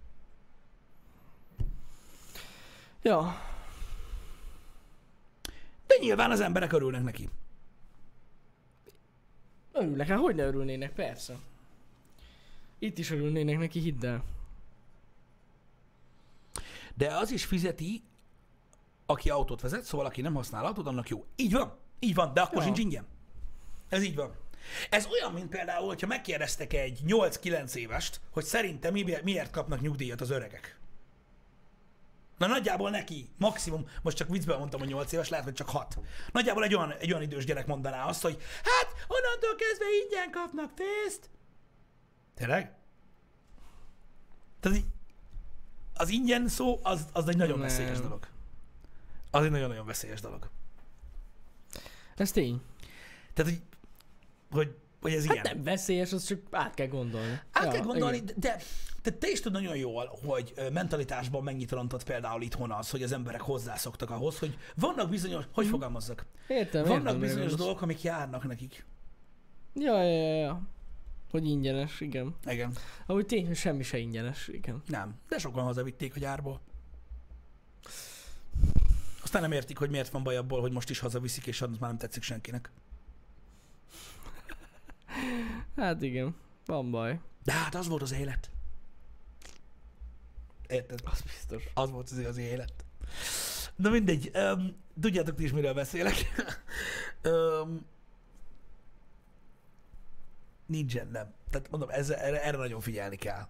Ja, 3.01 3.41
De 5.87 5.97
nyilván 5.99 6.31
az 6.31 6.39
emberek 6.39 6.71
örülnek 6.71 7.03
neki. 7.03 7.29
örülnek, 9.71 10.07
hát 10.07 10.19
hogy 10.19 10.35
ne 10.35 10.43
örülnének, 10.43 10.93
persze. 10.93 11.35
Itt 12.79 12.97
is 12.97 13.11
örülnének 13.11 13.57
neki, 13.57 13.79
hidd 13.79 14.05
el. 14.05 14.23
De 16.93 17.15
az 17.15 17.31
is 17.31 17.45
fizeti, 17.45 18.01
aki 19.11 19.29
autót 19.29 19.61
vezet, 19.61 19.83
szóval 19.83 20.05
aki 20.05 20.21
nem 20.21 20.33
használ 20.33 20.65
autót, 20.65 20.87
annak 20.87 21.09
jó. 21.09 21.25
Így 21.35 21.51
van, 21.51 21.77
így 21.99 22.13
van, 22.13 22.33
de 22.33 22.41
akkor 22.41 22.57
Ja. 22.57 22.63
sincs 22.63 22.79
ingyen. 22.79 23.05
Ez 23.89 24.03
így 24.03 24.15
van. 24.15 24.35
Ez 24.89 25.05
olyan, 25.05 25.33
mint 25.33 25.49
például, 25.49 25.87
hogyha 25.87 26.07
megkérdeztek 26.07 26.73
egy 26.73 26.99
8-9 27.07 27.73
évest, 27.73 28.21
hogy 28.31 28.43
szerintem 28.43 28.93
mi, 28.93 29.17
miért 29.23 29.51
kapnak 29.51 29.81
nyugdíjat 29.81 30.21
az 30.21 30.29
öregek. 30.29 30.79
Na 32.37 32.47
nagyjából 32.47 32.89
neki 32.89 33.29
maximum, 33.37 33.87
most 34.01 34.17
csak 34.17 34.29
viccben 34.29 34.57
mondtam, 34.57 34.79
hogy 34.79 34.89
8 34.89 35.11
éves, 35.11 35.29
lehet, 35.29 35.45
hogy 35.45 35.53
csak 35.53 35.69
6. 35.69 35.97
Nagyjából 36.31 36.63
egy 36.63 36.75
olyan, 36.75 36.91
egy 36.91 37.09
olyan 37.11 37.21
idős 37.21 37.45
gyerek 37.45 37.67
mondaná 37.67 38.05
azt, 38.05 38.21
hogy 38.21 38.37
hát 38.63 39.05
onnantól 39.07 39.55
kezdve 39.55 39.85
ingyen 40.03 40.31
kapnak 40.31 40.75
pénzt. 40.75 41.29
Tényleg? 42.35 42.75
Tehát 44.59 44.83
az 45.93 46.09
ingyen 46.09 46.47
szó, 46.47 46.79
az, 46.83 47.05
az 47.13 47.27
egy 47.27 47.37
nagyon 47.37 47.57
Nem. 47.57 47.67
veszélyes 47.67 47.99
dolog. 47.99 48.27
Az 49.31 49.43
egy 49.43 49.51
nagyon-nagyon 49.51 49.85
veszélyes 49.85 50.21
dolog. 50.21 50.49
Ez 52.15 52.31
tény. 52.31 52.61
Tehát, 53.33 53.51
hogy, 53.51 53.61
hogy, 54.51 54.75
hogy 55.01 55.13
ez 55.13 55.25
Hát 55.25 55.33
ilyen. 55.33 55.55
nem 55.55 55.63
veszélyes, 55.63 56.13
azt 56.13 56.27
csak 56.27 56.39
át 56.51 56.73
kell 56.73 56.87
gondolni. 56.87 57.39
Át 57.51 57.71
kell 57.71 57.81
gondolni, 57.81 58.17
igen. 58.17 58.35
de, 58.37 58.61
de 59.03 59.11
te 59.11 59.29
is 59.29 59.41
tudod 59.41 59.61
nagyon 59.61 59.77
jól, 59.77 60.19
hogy 60.25 60.53
mentalitásban 60.73 61.43
mennyit 61.43 61.71
rontott 61.71 62.03
például 62.03 62.41
itthon 62.41 62.71
az, 62.71 62.89
hogy 62.89 63.03
az 63.03 63.11
emberek 63.11 63.41
hozzászoktak 63.41 64.09
ahhoz, 64.09 64.39
hogy 64.39 64.57
vannak 64.75 65.09
bizonyos, 65.09 65.45
hogy 65.53 65.67
fogalmazzak, 65.67 66.25
Értem, 66.47 66.83
vannak 66.83 67.05
értem, 67.05 67.19
bizonyos 67.19 67.53
dolgok, 67.53 67.81
amik 67.81 68.01
járnak 68.01 68.47
nekik. 68.47 68.85
Ja, 69.73 70.03
ja, 70.03 70.23
ja, 70.23 70.35
ja. 70.35 70.61
Hogy 71.31 71.45
ingyenes, 71.47 72.01
igen. 72.01 72.35
Igen. 72.45 72.73
Ahogy 73.05 73.25
tény, 73.25 73.47
hogy 73.47 73.55
semmi 73.55 73.83
se 73.83 73.97
ingyenes, 73.97 74.47
igen. 74.47 74.81
Nem, 74.87 75.15
de 75.29 75.37
sokan 75.37 75.63
hazavitték 75.63 76.15
a 76.15 76.19
gyárból. 76.19 76.61
Aztán 79.31 79.49
nem 79.49 79.57
értik, 79.57 79.77
hogy 79.77 79.89
miért 79.89 80.09
van 80.09 80.23
baj 80.23 80.37
abból, 80.37 80.61
hogy 80.61 80.71
most 80.71 80.89
is 80.89 80.99
hazaviszik, 80.99 81.47
és 81.47 81.61
az 81.61 81.69
már 81.79 81.89
nem 81.89 81.97
tetszik 81.97 82.23
senkinek. 82.23 82.71
Hát 85.75 86.01
igen, 86.01 86.35
van 86.65 86.91
baj. 86.91 87.19
De 87.43 87.51
hát 87.51 87.75
az 87.75 87.87
volt 87.87 88.01
az 88.01 88.11
élet. 88.11 88.49
Érted? 90.67 90.99
Az 91.05 91.21
biztos. 91.21 91.63
Az 91.73 91.91
volt 91.91 92.09
az 92.09 92.19
igazi 92.19 92.41
élet. 92.41 92.85
Na 93.75 93.89
mindegy, 93.89 94.31
um, 94.33 94.75
tudjátok 95.01 95.35
ti 95.35 95.43
is, 95.43 95.51
miről 95.51 95.73
beszélek. 95.73 96.15
um, 97.23 97.85
nincsen, 100.65 101.07
nem. 101.07 101.33
Tehát 101.49 101.69
mondom, 101.69 101.89
ez, 101.89 102.09
erre, 102.09 102.43
erre 102.43 102.57
nagyon 102.57 102.81
figyelni 102.81 103.15
kell. 103.15 103.47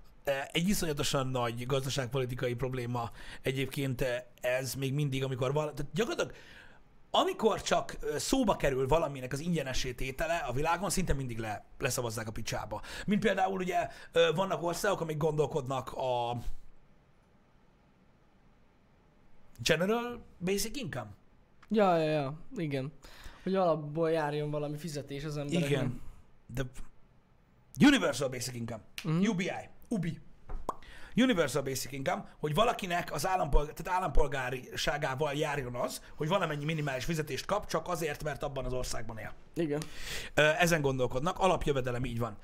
Egy 0.51 0.67
iszonyatosan 0.67 1.27
nagy 1.27 1.65
gazdaságpolitikai 1.65 2.53
probléma 2.53 3.11
egyébként 3.41 4.01
e, 4.01 4.27
ez 4.41 4.73
még 4.73 4.93
mindig, 4.93 5.23
amikor 5.23 5.53
val- 5.53 5.75
tehát 5.75 5.91
gyakorlatilag 5.93 6.35
amikor 7.13 7.61
csak 7.61 7.97
ö, 8.01 8.17
szóba 8.17 8.55
kerül 8.55 8.87
valaminek 8.87 9.33
az 9.33 9.39
ingyenesé 9.39 9.93
tétele 9.93 10.37
a 10.37 10.51
világon, 10.53 10.89
szinte 10.89 11.13
mindig 11.13 11.37
le, 11.39 11.65
leszavazzák 11.79 12.27
a 12.27 12.31
picsába. 12.31 12.81
Mint 13.05 13.21
például 13.21 13.59
ugye 13.59 13.87
ö, 14.11 14.31
vannak 14.35 14.63
országok, 14.63 15.01
amik 15.01 15.17
gondolkodnak 15.17 15.91
a 15.91 16.37
General 19.63 20.21
Basic 20.39 20.77
Income. 20.77 21.09
Ja, 21.69 21.97
ja, 21.97 22.09
ja, 22.09 22.33
igen. 22.57 22.91
Hogy 23.43 23.55
alapból 23.55 24.11
járjon 24.11 24.51
valami 24.51 24.77
fizetés 24.77 25.23
az 25.23 25.37
embereknek. 25.37 25.69
Igen. 25.71 26.01
The 26.53 26.65
Universal 27.87 28.29
Basic 28.29 28.55
Income. 28.55 28.81
Mhm. 29.03 29.27
UBI. 29.27 29.69
UBI. 29.91 30.19
Universal 31.15 31.61
Basic 31.61 31.91
Income, 31.91 32.35
hogy 32.39 32.53
valakinek 32.53 33.13
az 33.13 33.27
állampolgár, 33.27 33.73
tehát 33.73 33.99
állampolgáriságával 33.99 35.33
járjon 35.33 35.75
az, 35.75 36.01
hogy 36.15 36.27
valamennyi 36.27 36.65
minimális 36.65 37.05
fizetést 37.05 37.45
kap, 37.45 37.67
csak 37.67 37.87
azért, 37.87 38.23
mert 38.23 38.43
abban 38.43 38.65
az 38.65 38.73
országban 38.73 39.17
él. 39.17 39.33
Igen. 39.53 39.81
Ezen 40.33 40.81
gondolkodnak, 40.81 41.39
alapjövedelem 41.39 42.05
így 42.05 42.19
van. 42.19 42.37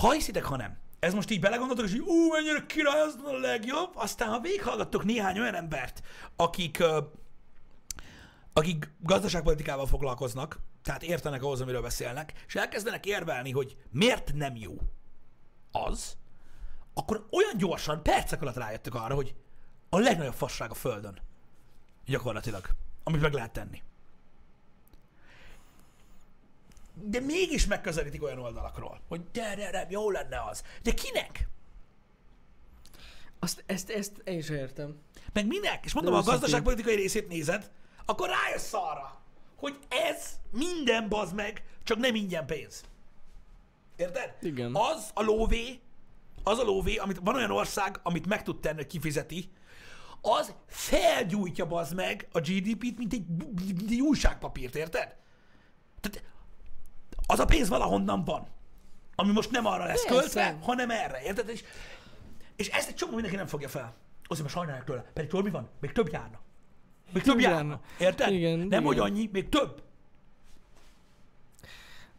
Ha 0.00 0.12
hiszitek, 0.12 0.44
ha 0.44 0.56
nem. 0.56 0.78
Ez 0.98 1.14
most 1.14 1.30
így 1.30 1.40
belegondoltok, 1.40 1.84
és 1.84 1.94
így, 1.94 2.00
ú, 2.00 2.32
mennyire 2.32 2.66
király, 2.66 3.00
az 3.00 3.18
a 3.24 3.32
legjobb. 3.32 3.90
Aztán, 3.94 4.28
ha 4.28 4.40
végighallgattok 4.40 5.04
néhány 5.04 5.38
olyan 5.38 5.54
embert, 5.54 6.02
akik, 6.36 6.82
akik 8.52 8.90
gazdaságpolitikával 8.98 9.86
foglalkoznak, 9.86 10.58
tehát 10.82 11.02
értenek 11.02 11.42
ahhoz, 11.42 11.60
amiről 11.60 11.82
beszélnek, 11.82 12.32
és 12.46 12.54
elkezdenek 12.54 13.06
érvelni, 13.06 13.50
hogy 13.50 13.76
miért 13.90 14.32
nem 14.34 14.56
jó 14.56 14.74
az, 15.72 16.16
akkor 16.94 17.26
olyan 17.30 17.56
gyorsan, 17.56 18.02
percek 18.02 18.42
alatt 18.42 18.56
rájöttek 18.56 18.94
arra, 18.94 19.14
hogy 19.14 19.34
a 19.88 19.98
legnagyobb 19.98 20.34
fasság 20.34 20.70
a 20.70 20.74
Földön. 20.74 21.18
Gyakorlatilag. 22.06 22.68
Amit 23.04 23.20
meg 23.20 23.32
lehet 23.32 23.52
tenni. 23.52 23.82
De 26.94 27.20
mégis 27.20 27.66
megközelítik 27.66 28.22
olyan 28.22 28.38
oldalakról, 28.38 29.00
hogy 29.08 29.20
de, 29.32 29.54
de, 29.54 29.70
de, 29.70 29.86
jó 29.90 30.10
lenne 30.10 30.44
az. 30.44 30.62
De 30.82 30.94
kinek? 30.94 31.48
Azt, 33.38 33.64
ezt, 33.66 33.90
ezt 33.90 34.18
én 34.24 34.38
is 34.38 34.48
értem. 34.48 35.00
Meg 35.32 35.46
minek? 35.46 35.84
És 35.84 35.92
mondom, 35.92 36.12
ha 36.12 36.18
a 36.18 36.22
gazdaságpolitikai 36.22 36.94
részét 36.94 37.28
nézed, 37.28 37.70
akkor 38.04 38.28
rájössz 38.28 38.72
arra, 38.72 39.20
hogy 39.56 39.78
ez 39.88 40.38
minden 40.50 41.08
bazd 41.08 41.34
meg, 41.34 41.64
csak 41.82 41.98
nem 41.98 42.14
ingyen 42.14 42.46
pénz. 42.46 42.84
Érted? 44.02 44.34
Igen. 44.40 44.74
Az 44.74 45.10
a 45.14 45.22
lóvé, 45.22 45.80
az 46.42 46.58
a 46.58 46.62
lóvé, 46.62 46.96
amit 46.96 47.20
van 47.24 47.34
olyan 47.34 47.50
ország, 47.50 48.00
amit 48.02 48.26
meg 48.26 48.42
tud 48.42 48.60
tenni, 48.60 48.76
hogy 48.76 48.86
kifizeti, 48.86 49.50
az 50.20 50.54
felgyújtja 50.66 51.66
bazd 51.66 51.94
meg 51.94 52.28
a 52.32 52.40
GDP-t, 52.40 52.98
mint 52.98 53.12
egy, 53.12 53.24
egy 53.90 54.00
újságpapírt, 54.00 54.74
érted? 54.74 55.16
Tehát 56.00 56.22
az 57.26 57.38
a 57.38 57.44
pénz 57.44 57.68
valahonnan 57.68 58.24
van, 58.24 58.46
ami 59.14 59.32
most 59.32 59.50
nem 59.50 59.66
arra 59.66 59.84
lesz 59.84 60.04
költve, 60.04 60.58
hanem 60.62 60.90
erre, 60.90 61.22
érted? 61.22 61.48
És, 61.48 61.64
és 62.56 62.68
ezt 62.68 62.88
egy 62.88 62.94
csomó 62.94 63.12
mindenki 63.12 63.36
nem 63.36 63.46
fogja 63.46 63.68
fel. 63.68 63.94
Azért 64.24 64.42
mert 64.42 64.54
sajnálják 64.54 64.84
tőle. 64.84 65.10
Pedig 65.12 65.30
tudod, 65.30 65.44
mi 65.44 65.50
van? 65.50 65.68
Még 65.80 65.92
több 65.92 66.08
járna. 66.12 66.40
Még 67.12 67.22
több 67.22 67.38
Igen. 67.38 67.50
járna. 67.50 67.80
Érted? 67.98 68.32
Igen, 68.32 68.58
nem, 68.58 68.66
igen. 68.66 68.82
hogy 68.82 68.98
annyi, 68.98 69.28
még 69.32 69.48
több. 69.48 69.82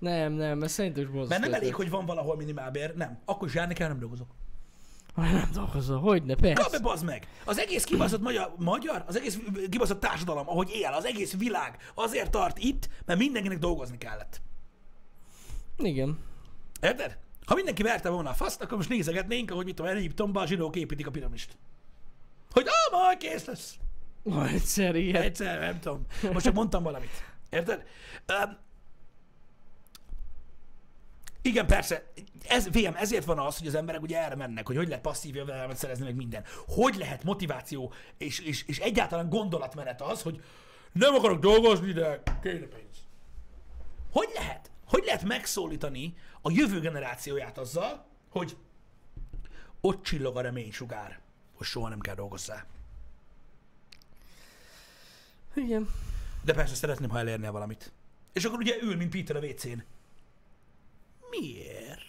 Nem, 0.03 0.33
nem, 0.33 0.63
ez 0.63 0.71
szerintem 0.71 1.01
is 1.01 1.07
Mert 1.07 1.19
borzasztó. 1.19 1.45
nem 1.45 1.53
elég, 1.53 1.75
hogy 1.75 1.89
van 1.89 2.05
valahol 2.05 2.35
minimálbér. 2.35 2.95
Nem. 2.95 3.19
Akkor 3.25 3.47
is 3.47 3.53
járni 3.53 3.73
kell, 3.73 3.87
nem 3.87 3.99
dolgozok. 3.99 4.27
Nem 5.15 5.49
dolgozol, 5.53 5.99
hogyne, 5.99 6.35
persze. 6.35 6.61
Kap 6.61 6.71
be, 6.71 6.79
bazd 6.79 7.05
meg! 7.05 7.27
Az 7.45 7.59
egész 7.59 7.83
kibaszott 7.83 8.21
magyar, 8.21 8.53
magyar, 8.57 9.03
az 9.07 9.15
egész 9.15 9.39
kibaszott 9.69 9.99
társadalom, 9.99 10.49
ahogy 10.49 10.69
él, 10.73 10.91
az 10.93 11.05
egész 11.05 11.37
világ 11.37 11.77
azért 11.95 12.31
tart 12.31 12.57
itt, 12.57 12.89
mert 13.05 13.19
mindenkinek 13.19 13.59
dolgozni 13.59 13.97
kellett. 13.97 14.41
Igen. 15.77 16.19
Érted? 16.81 17.17
Ha 17.45 17.55
mindenki 17.55 17.83
verte 17.83 18.09
volna 18.09 18.29
a 18.29 18.33
faszt, 18.33 18.61
akkor 18.61 18.77
most 18.77 18.89
nézegetnénk, 18.89 19.51
ahogy 19.51 19.65
mit 19.65 19.75
tudom, 19.75 19.95
Egyiptomban 19.95 20.43
a 20.43 20.47
zsidók 20.47 20.75
építik 20.75 21.07
a 21.07 21.11
piramist. 21.11 21.57
Hogy 22.51 22.65
ah, 22.67 22.99
majd 23.01 23.17
kész 23.17 23.45
lesz. 23.45 23.77
Egyszer, 24.53 24.95
igen. 24.95 25.21
Egyszer, 25.21 25.59
nem 25.59 25.79
tudom. 25.79 26.05
Most 26.33 26.45
csak 26.45 26.53
mondtam 26.53 26.83
valamit. 26.83 27.11
Érted? 27.49 27.83
Um, 28.45 28.57
igen, 31.45 31.67
persze, 31.67 32.11
ez, 32.47 32.69
VM, 32.69 32.95
ezért 32.95 33.25
van 33.25 33.39
az, 33.39 33.57
hogy 33.57 33.67
az 33.67 33.75
emberek 33.75 34.01
ugye 34.01 34.23
erre 34.23 34.35
mennek, 34.35 34.67
hogy 34.67 34.75
hogy 34.75 34.87
lehet 34.87 35.03
passzív 35.03 35.35
jövedelmet 35.35 35.77
szerezni, 35.77 36.03
meg 36.03 36.15
minden. 36.15 36.43
Hogy 36.67 36.95
lehet 36.95 37.23
motiváció 37.23 37.93
és, 38.17 38.39
és, 38.39 38.63
és 38.67 38.79
egyáltalán 38.79 39.29
gondolatmenet 39.29 40.01
az, 40.01 40.21
hogy 40.21 40.43
nem 40.91 41.13
akarok 41.13 41.39
dolgozni, 41.39 41.91
de 41.91 42.21
kéne 42.41 42.65
pénz. 42.65 42.97
Hogy 44.11 44.29
lehet? 44.33 44.71
Hogy 44.85 45.03
lehet 45.05 45.23
megszólítani 45.23 46.15
a 46.41 46.51
jövő 46.51 46.79
generációját 46.79 47.57
azzal, 47.57 48.05
hogy 48.29 48.57
ott 49.81 50.03
csillog 50.03 50.37
a 50.37 50.41
reménysugár, 50.41 51.19
hogy 51.53 51.67
soha 51.67 51.89
nem 51.89 51.99
kell 51.99 52.15
dolgozzál. 52.15 52.65
Igen. 55.53 55.89
De 56.43 56.53
persze 56.53 56.75
szeretném, 56.75 57.09
ha 57.09 57.19
elérnél 57.19 57.51
valamit. 57.51 57.91
És 58.33 58.43
akkor 58.45 58.59
ugye 58.59 58.75
ül, 58.81 58.95
mint 58.95 59.09
Peter 59.09 59.35
a 59.35 59.39
WC-n. 59.39 59.83
Miért? 61.39 62.01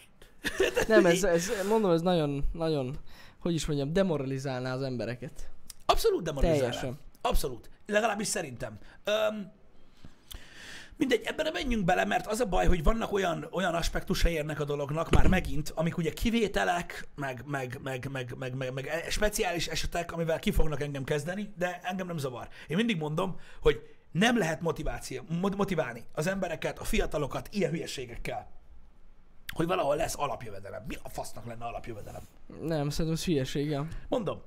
Nem, 0.88 1.06
ez, 1.06 1.24
ez, 1.24 1.50
mondom, 1.68 1.90
ez 1.90 2.00
nagyon, 2.00 2.44
nagyon, 2.52 2.98
hogy 3.38 3.54
is 3.54 3.66
mondjam, 3.66 3.92
demoralizálná 3.92 4.74
az 4.74 4.82
embereket. 4.82 5.50
Abszolút 5.86 6.22
demoralizálná. 6.22 6.64
Teljesen. 6.64 6.98
Abszolút. 7.20 7.70
Legalábbis 7.86 8.26
szerintem. 8.26 8.78
Öm, 9.04 9.52
mindegy, 10.96 11.22
ebben 11.24 11.52
menjünk 11.52 11.84
bele, 11.84 12.04
mert 12.04 12.26
az 12.26 12.40
a 12.40 12.46
baj, 12.46 12.66
hogy 12.66 12.82
vannak 12.82 13.12
olyan, 13.12 13.48
olyan 13.50 13.74
aspektusai 13.74 14.38
ennek 14.38 14.60
a 14.60 14.64
dolognak 14.64 15.10
már 15.10 15.26
megint, 15.26 15.72
amik 15.74 15.96
ugye 15.96 16.12
kivételek, 16.12 17.08
meg, 17.14 17.42
meg, 17.46 17.78
meg, 17.82 18.08
meg, 18.12 18.34
meg, 18.38 18.54
meg, 18.54 18.72
meg 18.72 19.06
speciális 19.08 19.66
esetek, 19.66 20.12
amivel 20.12 20.38
ki 20.38 20.52
fognak 20.52 20.82
engem 20.82 21.04
kezdeni, 21.04 21.52
de 21.58 21.80
engem 21.82 22.06
nem 22.06 22.18
zavar. 22.18 22.48
Én 22.68 22.76
mindig 22.76 22.96
mondom, 22.96 23.40
hogy 23.60 23.82
nem 24.12 24.38
lehet 24.38 24.60
motiváció, 24.60 25.22
mot- 25.40 25.56
motiválni 25.56 26.04
az 26.12 26.26
embereket, 26.26 26.78
a 26.78 26.84
fiatalokat 26.84 27.48
ilyen 27.50 27.70
hülyeségekkel. 27.70 28.62
Hogy 29.54 29.66
valahol 29.66 29.96
lesz 29.96 30.18
alapjövedelem. 30.18 30.84
Mi 30.88 30.94
a 31.02 31.08
fasznak 31.08 31.46
lenne 31.46 31.64
alapjövedelem? 31.64 32.22
Nem, 32.60 32.88
szerintem 32.88 33.12
ez 33.12 33.24
hülyeség, 33.24 33.68
ja. 33.68 33.86
Mondom, 34.08 34.40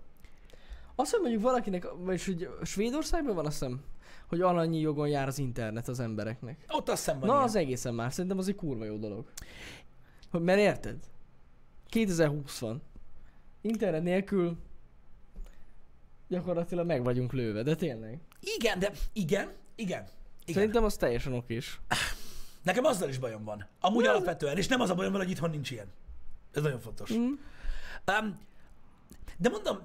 Azt 0.95 1.12
hogy 1.12 1.22
mondjuk 1.22 1.41
valakinek, 1.41 1.88
vagyis 1.97 2.26
hogy 2.26 2.49
Svédországban 2.64 3.36
van 3.36 3.45
azt 3.45 3.60
hiszem, 3.60 3.84
hogy 4.28 4.41
alanyi 4.41 4.80
jogon 4.80 5.08
jár 5.08 5.28
az 5.28 5.39
internet 5.39 5.88
az 5.88 5.99
embereknek. 5.99 6.66
ott 6.70 6.89
azt 6.89 6.97
hiszem 7.05 7.20
van 7.20 7.28
Na, 7.28 7.34
ilyen. 7.34 7.45
az 7.47 7.55
egészen 7.55 7.93
már. 7.93 8.12
Szerintem 8.14 8.38
az 8.38 8.47
egy 8.47 8.55
kurva 8.55 8.86
jó 8.86 8.97
dolog. 8.97 9.26
Hogy, 10.32 10.41
mert 10.41 10.60
érted? 10.60 10.95
2020 11.88 12.60
van. 12.60 12.82
Internet 13.62 14.03
nélkül 14.03 14.58
gyakorlatilag 16.28 16.86
meg 16.86 17.03
vagyunk 17.03 17.34
lőve, 17.34 17.64
de 17.64 17.76
tényleg. 17.76 18.20
Igen, 18.58 18.80
de 18.80 18.91
igen, 19.14 19.51
igen. 19.76 20.08
igen. 20.45 20.53
Szerintem 20.55 20.84
az 20.84 20.95
teljesen 20.95 21.34
okés. 21.34 21.80
Nekem 22.68 22.86
azzal 22.86 23.09
is 23.09 23.18
bajom 23.18 23.43
van. 23.43 23.68
Amúgy 23.80 24.03
Ja. 24.03 24.11
alapvetően, 24.11 24.57
és 24.57 24.68
nem 24.68 24.82
az 24.82 24.89
a 24.89 24.95
bajom 24.95 25.11
van, 25.11 25.22
hogy 25.22 25.30
itthon 25.30 25.49
nincs 25.49 25.72
ilyen. 25.72 25.91
Ez 26.51 26.61
nagyon 26.63 26.80
fontos. 26.80 27.13
Mm. 27.13 27.34
Um, 28.20 28.39
de 29.38 29.49
mondom, 29.49 29.78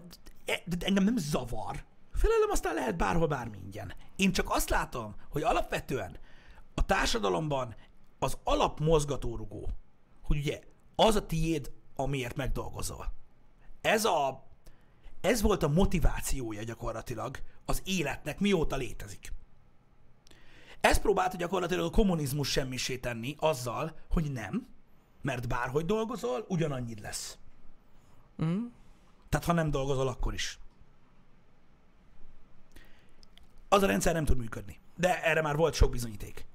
e- 0.44 0.62
de 0.66 0.86
engem 0.86 1.04
nem 1.04 1.16
zavar. 1.16 1.84
Felelem 2.12 2.50
aztán 2.50 2.74
lehet 2.74 2.96
bárhol, 2.96 3.26
bármi 3.26 3.58
ingyen. 3.64 3.94
Én 4.16 4.32
csak 4.32 4.50
azt 4.50 4.70
látom, 4.70 5.14
hogy 5.30 5.42
alapvetően 5.42 6.16
a 6.74 6.86
társadalomban 6.86 7.74
az 8.18 8.38
alap 8.44 8.80
mozgatórugó, 8.80 9.70
hogy 10.22 10.36
ugye 10.36 10.60
az 10.94 11.16
a 11.16 11.26
tiéd, 11.26 11.72
amiért 11.96 12.36
megdolgozol. 12.36 13.12
Ez 13.80 14.04
a 14.04 14.44
ez 15.20 15.42
volt 15.42 15.62
a 15.62 15.68
motivációja 15.68 16.62
gyakorlatilag 16.62 17.38
az 17.64 17.82
életnek, 17.84 18.40
mióta 18.40 18.76
létezik. 18.76 19.32
Ezt 20.82 21.00
próbálta 21.00 21.36
gyakorlatilag 21.36 21.84
a 21.84 21.90
kommunizmus 21.90 22.50
semmisé 22.50 22.98
tenni 22.98 23.36
azzal, 23.38 23.96
hogy 24.10 24.32
nem, 24.32 24.68
mert 25.20 25.48
bárhogy 25.48 25.84
dolgozol, 25.84 26.44
ugyanannyit 26.48 27.00
lesz. 27.00 27.38
Mm. 28.44 28.64
Tehát 29.28 29.46
ha 29.46 29.52
nem 29.52 29.70
dolgozol, 29.70 30.08
akkor 30.08 30.34
is. 30.34 30.58
Az 33.68 33.82
a 33.82 33.86
rendszer 33.86 34.14
nem 34.14 34.24
tud 34.24 34.38
működni. 34.38 34.80
De 34.96 35.22
erre 35.22 35.42
már 35.42 35.56
volt 35.56 35.74
sok 35.74 35.90
bizonyíték. 35.90 36.46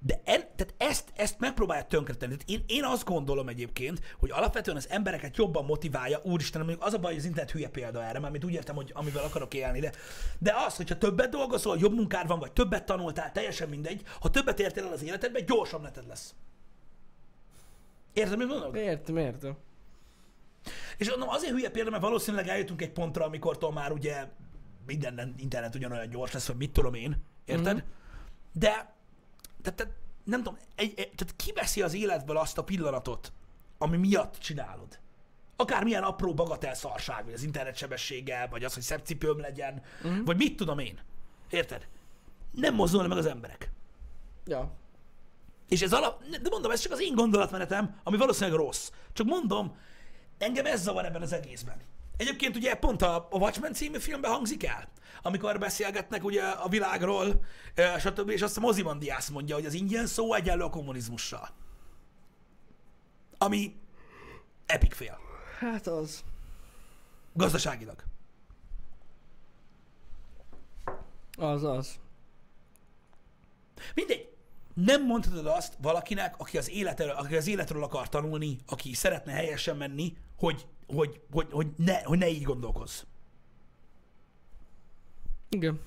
De 0.00 0.20
en, 0.24 0.40
tehát 0.56 0.74
ezt, 0.76 1.12
ezt 1.16 1.38
megpróbálja 1.38 1.84
tönkretenni. 1.84 2.36
Tehát 2.36 2.50
én, 2.50 2.76
én 2.76 2.84
azt 2.84 3.04
gondolom 3.04 3.48
egyébként, 3.48 4.00
hogy 4.18 4.30
alapvetően 4.30 4.76
az 4.76 4.88
embereket 4.88 5.36
jobban 5.36 5.64
motiválja, 5.64 6.20
úristen, 6.22 6.64
mondjuk 6.64 6.84
az 6.84 6.92
a 6.92 6.98
baj, 6.98 7.10
hogy 7.10 7.20
az 7.20 7.26
internet 7.26 7.52
hülye 7.52 7.68
példa 7.68 8.04
erre, 8.04 8.18
mert 8.18 8.44
úgy 8.44 8.52
értem, 8.52 8.74
hogy 8.74 8.90
amivel 8.94 9.24
akarok 9.24 9.54
élni, 9.54 9.80
de, 9.80 9.92
de 10.38 10.54
az, 10.66 10.76
hogyha 10.76 10.98
többet 10.98 11.30
dolgozol, 11.30 11.78
jobb 11.78 11.94
munkád 11.94 12.26
van, 12.26 12.38
vagy 12.38 12.52
többet 12.52 12.84
tanultál, 12.84 13.32
teljesen 13.32 13.68
mindegy, 13.68 14.02
ha 14.20 14.30
többet 14.30 14.60
értél 14.60 14.84
el 14.84 14.92
az 14.92 15.02
életedben, 15.02 15.44
gyorsabb 15.44 15.82
neted 15.82 16.06
lesz. 16.06 16.34
Érted, 18.12 18.38
mit 18.38 18.48
mondok? 18.48 18.76
Értem, 18.76 19.16
értem. 19.16 19.56
És 20.96 21.08
mondom, 21.08 21.28
azért 21.28 21.52
hülye 21.52 21.70
példa, 21.70 21.90
mert 21.90 22.02
valószínűleg 22.02 22.48
eljutunk 22.48 22.82
egy 22.82 22.92
pontra, 22.92 23.24
amikor 23.24 23.58
már 23.74 23.92
ugye 23.92 24.26
minden 24.86 25.34
internet 25.36 25.74
ugyanolyan 25.74 26.08
gyors 26.08 26.32
lesz, 26.32 26.46
vagy 26.46 26.56
mit 26.56 26.72
tudom 26.72 26.94
én, 26.94 27.24
érted? 27.44 27.74
Mm-hmm. 27.74 27.86
De, 28.52 28.96
tehát, 29.70 29.76
tehát 29.76 29.92
nem 30.24 30.42
tudom, 30.42 30.58
egy, 30.74 30.92
egy, 30.96 31.10
tehát 31.14 31.36
kiveszi 31.36 31.82
az 31.82 31.94
életből 31.94 32.36
azt 32.36 32.58
a 32.58 32.64
pillanatot, 32.64 33.32
ami 33.78 33.96
miatt 33.96 34.38
csinálod. 34.38 34.98
Akármilyen 35.56 36.02
apró 36.02 36.34
bagatel 36.34 36.74
szarság, 36.74 37.24
vagy 37.24 37.32
az 37.34 37.42
internet 37.42 37.76
sebessége, 37.76 38.46
vagy 38.50 38.64
az, 38.64 38.74
hogy 38.74 38.82
szebb 38.82 39.04
cipőm 39.04 39.40
legyen, 39.40 39.82
mm-hmm. 40.06 40.24
vagy 40.24 40.36
mit 40.36 40.56
tudom 40.56 40.78
én. 40.78 40.98
Érted? 41.50 41.88
Nem 42.50 42.74
mozdulnak 42.74 43.08
meg 43.08 43.18
az 43.18 43.26
emberek. 43.26 43.70
Ja. 44.46 44.72
És 45.68 45.82
ez 45.82 45.92
alap, 45.92 46.24
de 46.24 46.48
mondom, 46.50 46.70
ez 46.70 46.80
csak 46.80 46.92
az 46.92 47.00
én 47.00 47.14
gondolatmenetem, 47.14 48.00
ami 48.02 48.16
valószínűleg 48.16 48.58
rossz. 48.58 48.90
Csak 49.12 49.26
mondom, 49.26 49.76
engem 50.38 50.66
ez 50.66 50.82
zavar 50.82 51.04
ebben 51.04 51.22
az 51.22 51.32
egészben. 51.32 51.80
Egyébként 52.18 52.56
ugye 52.56 52.74
pont 52.74 53.02
a, 53.02 53.28
a 53.30 53.36
Watchmen 53.36 53.72
című 53.72 53.98
filmben 53.98 54.30
hangzik 54.30 54.64
el, 54.64 54.88
amikor 55.22 55.58
beszélgetnek 55.58 56.24
ugye 56.24 56.42
a 56.42 56.68
világról, 56.68 57.44
stb. 57.98 58.30
És 58.30 58.42
azt 58.42 58.56
a 58.56 58.60
Mozimandiász 58.60 59.28
mondja, 59.28 59.54
hogy 59.54 59.66
az 59.66 59.74
ingyen 59.74 60.06
szó 60.06 60.34
egyenlő 60.34 60.62
a 60.64 60.70
kommunizmussal. 60.70 61.48
Ami 63.38 63.76
epic 64.66 64.96
fél. 64.96 65.18
Hát 65.58 65.86
az. 65.86 66.24
Gazdaságilag. 67.32 68.02
Az 71.36 71.64
az. 71.64 71.98
Mindegy. 73.94 74.28
Nem 74.74 75.06
mondhatod 75.06 75.46
azt 75.46 75.74
valakinek, 75.80 76.34
aki 76.38 76.58
az, 76.58 76.70
életről, 76.70 77.10
aki 77.10 77.36
az 77.36 77.46
életről 77.46 77.82
akar 77.82 78.08
tanulni, 78.08 78.58
aki 78.66 78.94
szeretne 78.94 79.32
helyesen 79.32 79.76
menni, 79.76 80.16
hogy, 80.36 80.66
hogy, 80.88 81.20
hogy, 81.30 81.46
hogy, 81.50 81.66
ne, 81.76 82.02
hogy 82.02 82.18
ne 82.18 82.28
így 82.28 82.42
gondolkozz. 82.42 83.02
Igen. 85.48 85.80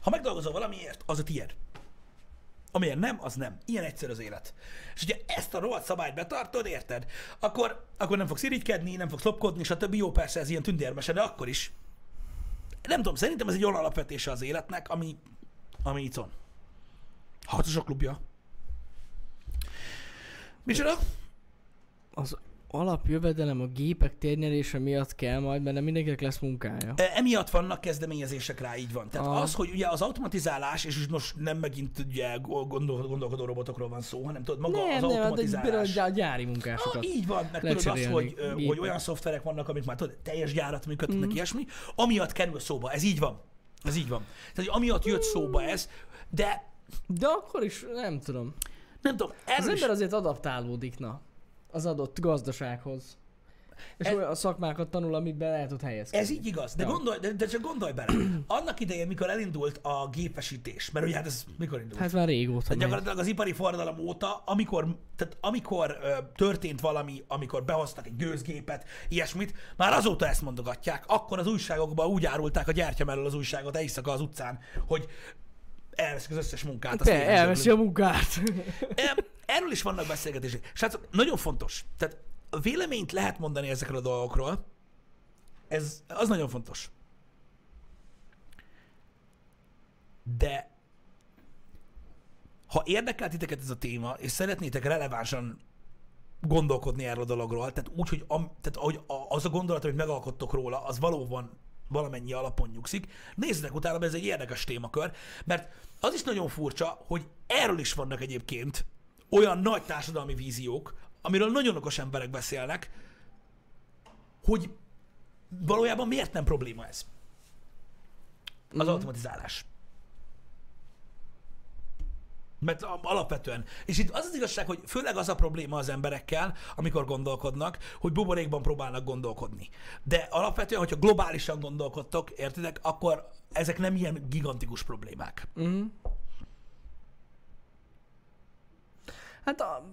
Ha 0.00 0.10
megdolgozol 0.10 0.52
valamiért, 0.52 1.02
az 1.06 1.18
a 1.18 1.22
tiéd. 1.22 1.54
Amiért 2.72 2.98
nem, 2.98 3.18
az 3.20 3.34
nem. 3.34 3.58
Ilyen 3.64 3.84
egyszer 3.84 4.10
az 4.10 4.18
élet. 4.18 4.54
És 4.94 5.02
ugye 5.02 5.16
ezt 5.26 5.54
a 5.54 5.58
rohadt 5.58 5.84
szabályt 5.84 6.14
betartod, 6.14 6.66
érted? 6.66 7.06
Akkor, 7.38 7.86
akkor 7.96 8.16
nem 8.16 8.26
fogsz 8.26 8.42
irigykedni, 8.42 8.96
nem 8.96 9.08
fogsz 9.08 9.22
lopkodni, 9.22 9.64
stb. 9.64 9.94
Jó, 9.94 10.10
persze 10.10 10.40
ez 10.40 10.48
ilyen 10.48 10.62
tündérmese, 10.62 11.12
de 11.12 11.20
akkor 11.20 11.48
is. 11.48 11.72
Nem 12.82 12.96
tudom, 12.96 13.14
szerintem 13.14 13.48
ez 13.48 13.54
egy 13.54 13.64
olyan 13.64 13.76
alapvetése 13.76 14.30
az 14.30 14.42
életnek, 14.42 14.88
ami, 14.88 15.16
ami 15.82 16.02
itt 16.02 16.14
van. 16.14 16.30
Harcosok 17.42 17.84
klubja. 17.84 18.20
Micsoda? 20.62 20.98
Az 22.14 22.36
alapjövedelem 22.74 23.60
a 23.60 23.66
gépek 23.66 24.18
térnyelése 24.18 24.78
miatt 24.78 25.14
kell 25.14 25.38
majd, 25.40 25.62
mert 25.62 25.74
nem 25.74 25.84
mindenkinek 25.84 26.20
lesz 26.20 26.38
munkája. 26.38 26.92
E, 26.96 27.10
emiatt 27.14 27.50
vannak 27.50 27.80
kezdeményezések 27.80 28.60
rá, 28.60 28.76
így 28.76 28.92
van. 28.92 29.08
Tehát 29.08 29.26
Aha. 29.26 29.40
az, 29.40 29.54
hogy 29.54 29.70
ugye 29.72 29.86
az 29.88 30.00
automatizálás, 30.02 30.84
és 30.84 31.06
most 31.10 31.34
nem 31.38 31.58
megint 31.58 31.98
ugye 31.98 32.36
gondol, 32.42 33.06
gondolkodó 33.06 33.44
robotokról 33.44 33.88
van 33.88 34.00
szó, 34.00 34.22
hanem 34.24 34.42
tudod, 34.44 34.60
maga 34.60 34.76
nem, 34.76 34.86
az 34.96 35.00
nem, 35.00 35.10
de 35.10 35.16
automatizálás. 35.16 35.68
például 35.92 36.10
a 36.10 36.14
gyári 36.14 36.42
Ah, 36.42 36.48
munkásokat. 36.48 37.04
így 37.04 37.26
van, 37.26 37.48
meg 37.52 37.60
tudod 37.60 37.86
azt, 37.86 38.04
hogy, 38.04 38.34
ö, 38.36 38.50
hogy 38.66 38.78
olyan 38.78 38.98
szoftverek 38.98 39.42
vannak, 39.42 39.68
amik 39.68 39.84
már 39.84 39.96
tudod, 39.96 40.14
teljes 40.22 40.52
gyárat 40.52 40.86
működtetnek, 40.86 41.22
Mhm. 41.24 41.32
mm. 41.32 41.34
ilyesmi, 41.36 41.66
amiatt 41.94 42.32
kerül 42.32 42.60
szóba. 42.60 42.90
Ez 42.90 43.02
így 43.02 43.18
van. 43.18 43.40
Ez 43.82 43.96
így 43.96 44.08
van. 44.08 44.22
Tehát, 44.54 44.56
hogy 44.56 44.80
amiatt 44.82 45.04
jött 45.04 45.22
szóba 45.22 45.62
ez, 45.62 45.88
de 46.30 46.72
De 47.06 47.26
akkor 47.26 47.62
is, 47.64 47.84
nem 47.94 48.20
tudom. 48.20 48.54
nem 49.02 49.16
tudom, 49.16 49.32
Az 49.46 49.52
erről 49.52 49.74
is, 49.74 49.80
ember 49.80 49.96
azért 49.96 50.12
adaptálódik, 50.12 50.98
na, 50.98 51.20
az 51.74 51.86
adott 51.86 52.20
gazdasághoz. 52.20 53.16
És 53.96 54.06
Ez- 54.06 54.14
olyan 54.14 54.34
szakmákat 54.34 54.88
tanul, 54.88 55.14
amiben 55.14 55.52
el 55.52 55.66
tud 55.66 55.80
helyezkedni. 55.82 56.26
ez 56.26 56.30
így 56.32 56.46
igaz, 56.46 56.74
de, 56.74 56.82
Ja. 56.82 56.88
gondolj, 56.90 57.18
de, 57.18 57.32
de 57.32 57.46
csak 57.46 57.60
gondolj 57.60 57.92
bele. 57.92 58.12
Annak 58.46 58.80
idején, 58.80 59.06
mikor 59.06 59.30
elindult 59.30 59.78
a 59.82 60.08
gépesítés, 60.12 60.90
mert 60.90 61.06
ugye 61.06 61.14
hát 61.14 61.26
ez 61.26 61.44
mikor 61.58 61.80
indult? 61.80 62.00
Hát 62.00 62.12
már 62.12 62.26
régóta 62.28 62.62
Tehát 62.62 62.78
gyakorlatilag 62.78 63.18
az 63.18 63.26
ipari 63.26 63.52
forradalom 63.52 63.98
óta, 63.98 64.42
amikor, 64.44 64.96
tehát 65.16 65.36
amikor 65.40 65.98
ö, 66.02 66.12
történt 66.36 66.80
valami, 66.80 67.22
amikor 67.28 67.64
behoztak 67.64 68.06
egy 68.06 68.16
gőzgépet, 68.16 68.84
ilyesmit, 69.08 69.54
már 69.76 69.92
azóta 69.92 70.26
ezt 70.26 70.42
mondogatják. 70.42 71.04
Akkor 71.06 71.38
az 71.38 71.46
újságokban 71.46 72.06
úgy 72.06 72.24
árulták 72.26 72.68
a 72.68 72.72
gyertya 72.72 73.04
mellől 73.04 73.26
az 73.26 73.34
újságot 73.34 73.76
éjszaka 73.78 74.12
az 74.12 74.20
utcán, 74.20 74.58
hogy 74.86 75.06
elveszik 75.96 76.30
az 76.30 76.36
összes 76.36 76.62
munkát. 76.62 76.92
azt 76.92 77.10
Te, 77.10 77.28
elveszi 77.28 77.70
a 77.70 77.76
munkát. 77.76 78.40
Erről 79.46 79.70
is 79.70 79.82
vannak 79.82 80.06
beszélgetések. 80.06 80.70
Srácok, 80.74 81.08
nagyon 81.10 81.36
fontos. 81.36 81.84
Tehát 81.98 82.16
a 82.50 82.58
véleményt 82.58 83.12
lehet 83.12 83.38
mondani 83.38 83.68
ezekről 83.68 83.96
a 83.96 84.00
dolgokról. 84.00 84.66
Ez, 85.68 86.02
az 86.08 86.28
nagyon 86.28 86.48
fontos. 86.48 86.90
De 90.38 90.72
ha 92.66 92.82
érdekel 92.84 93.28
titeket 93.28 93.60
ez 93.60 93.70
a 93.70 93.78
téma, 93.78 94.16
és 94.18 94.30
szeretnétek 94.30 94.84
relevánsan 94.84 95.60
gondolkodni 96.40 97.04
erről 97.04 97.22
a 97.22 97.26
dologról, 97.26 97.72
tehát 97.72 97.90
úgy, 97.94 98.08
hogy, 98.08 98.24
am, 98.26 98.50
tehát, 98.60 98.76
hogy 98.76 99.00
az 99.28 99.44
a 99.44 99.48
gondolat, 99.48 99.84
amit 99.84 99.96
megalkottok 99.96 100.52
róla, 100.52 100.84
az 100.84 100.98
valóban 100.98 101.58
valamennyi 101.88 102.32
alapon 102.32 102.68
nyugszik, 102.68 103.06
nézzetek 103.34 103.74
utána, 103.74 103.98
mert 103.98 104.12
ez 104.12 104.18
egy 104.18 104.24
érdekes 104.24 104.64
témakör, 104.64 105.12
mert 105.44 105.72
az 106.00 106.14
is 106.14 106.22
nagyon 106.22 106.48
furcsa, 106.48 106.98
hogy 107.06 107.26
erről 107.46 107.78
is 107.78 107.92
vannak 107.92 108.20
egyébként 108.20 108.84
olyan 109.30 109.58
nagy 109.58 109.82
társadalmi 109.82 110.34
víziók, 110.34 110.94
amiről 111.22 111.50
nagyon 111.50 111.76
okos 111.76 111.98
emberek 111.98 112.30
beszélnek, 112.30 112.90
hogy 114.44 114.70
valójában 115.48 116.08
miért 116.08 116.32
nem 116.32 116.44
probléma 116.44 116.86
ez? 116.86 117.06
Az 118.70 118.88
automatizálás. 118.88 119.64
Mert 122.64 122.82
alapvetően. 123.02 123.64
És 123.84 123.98
itt 123.98 124.10
az 124.10 124.26
az 124.26 124.34
igazság, 124.34 124.66
hogy 124.66 124.78
főleg 124.86 125.16
az 125.16 125.28
a 125.28 125.34
probléma 125.34 125.76
az 125.76 125.88
emberekkel, 125.88 126.54
amikor 126.76 127.04
gondolkodnak, 127.04 127.78
hogy 128.00 128.12
buborékban 128.12 128.62
próbálnak 128.62 129.04
gondolkodni. 129.04 129.68
De 130.02 130.28
alapvetően, 130.30 130.80
hogyha 130.80 130.96
globálisan 130.96 131.60
gondolkodtok, 131.60 132.30
értitek, 132.30 132.78
akkor 132.82 133.28
ezek 133.52 133.78
nem 133.78 133.96
ilyen 133.96 134.26
gigantikus 134.28 134.82
problémák. 134.82 135.48
Mhm. 135.54 135.82
Hát 139.44 139.60
a... 139.60 139.84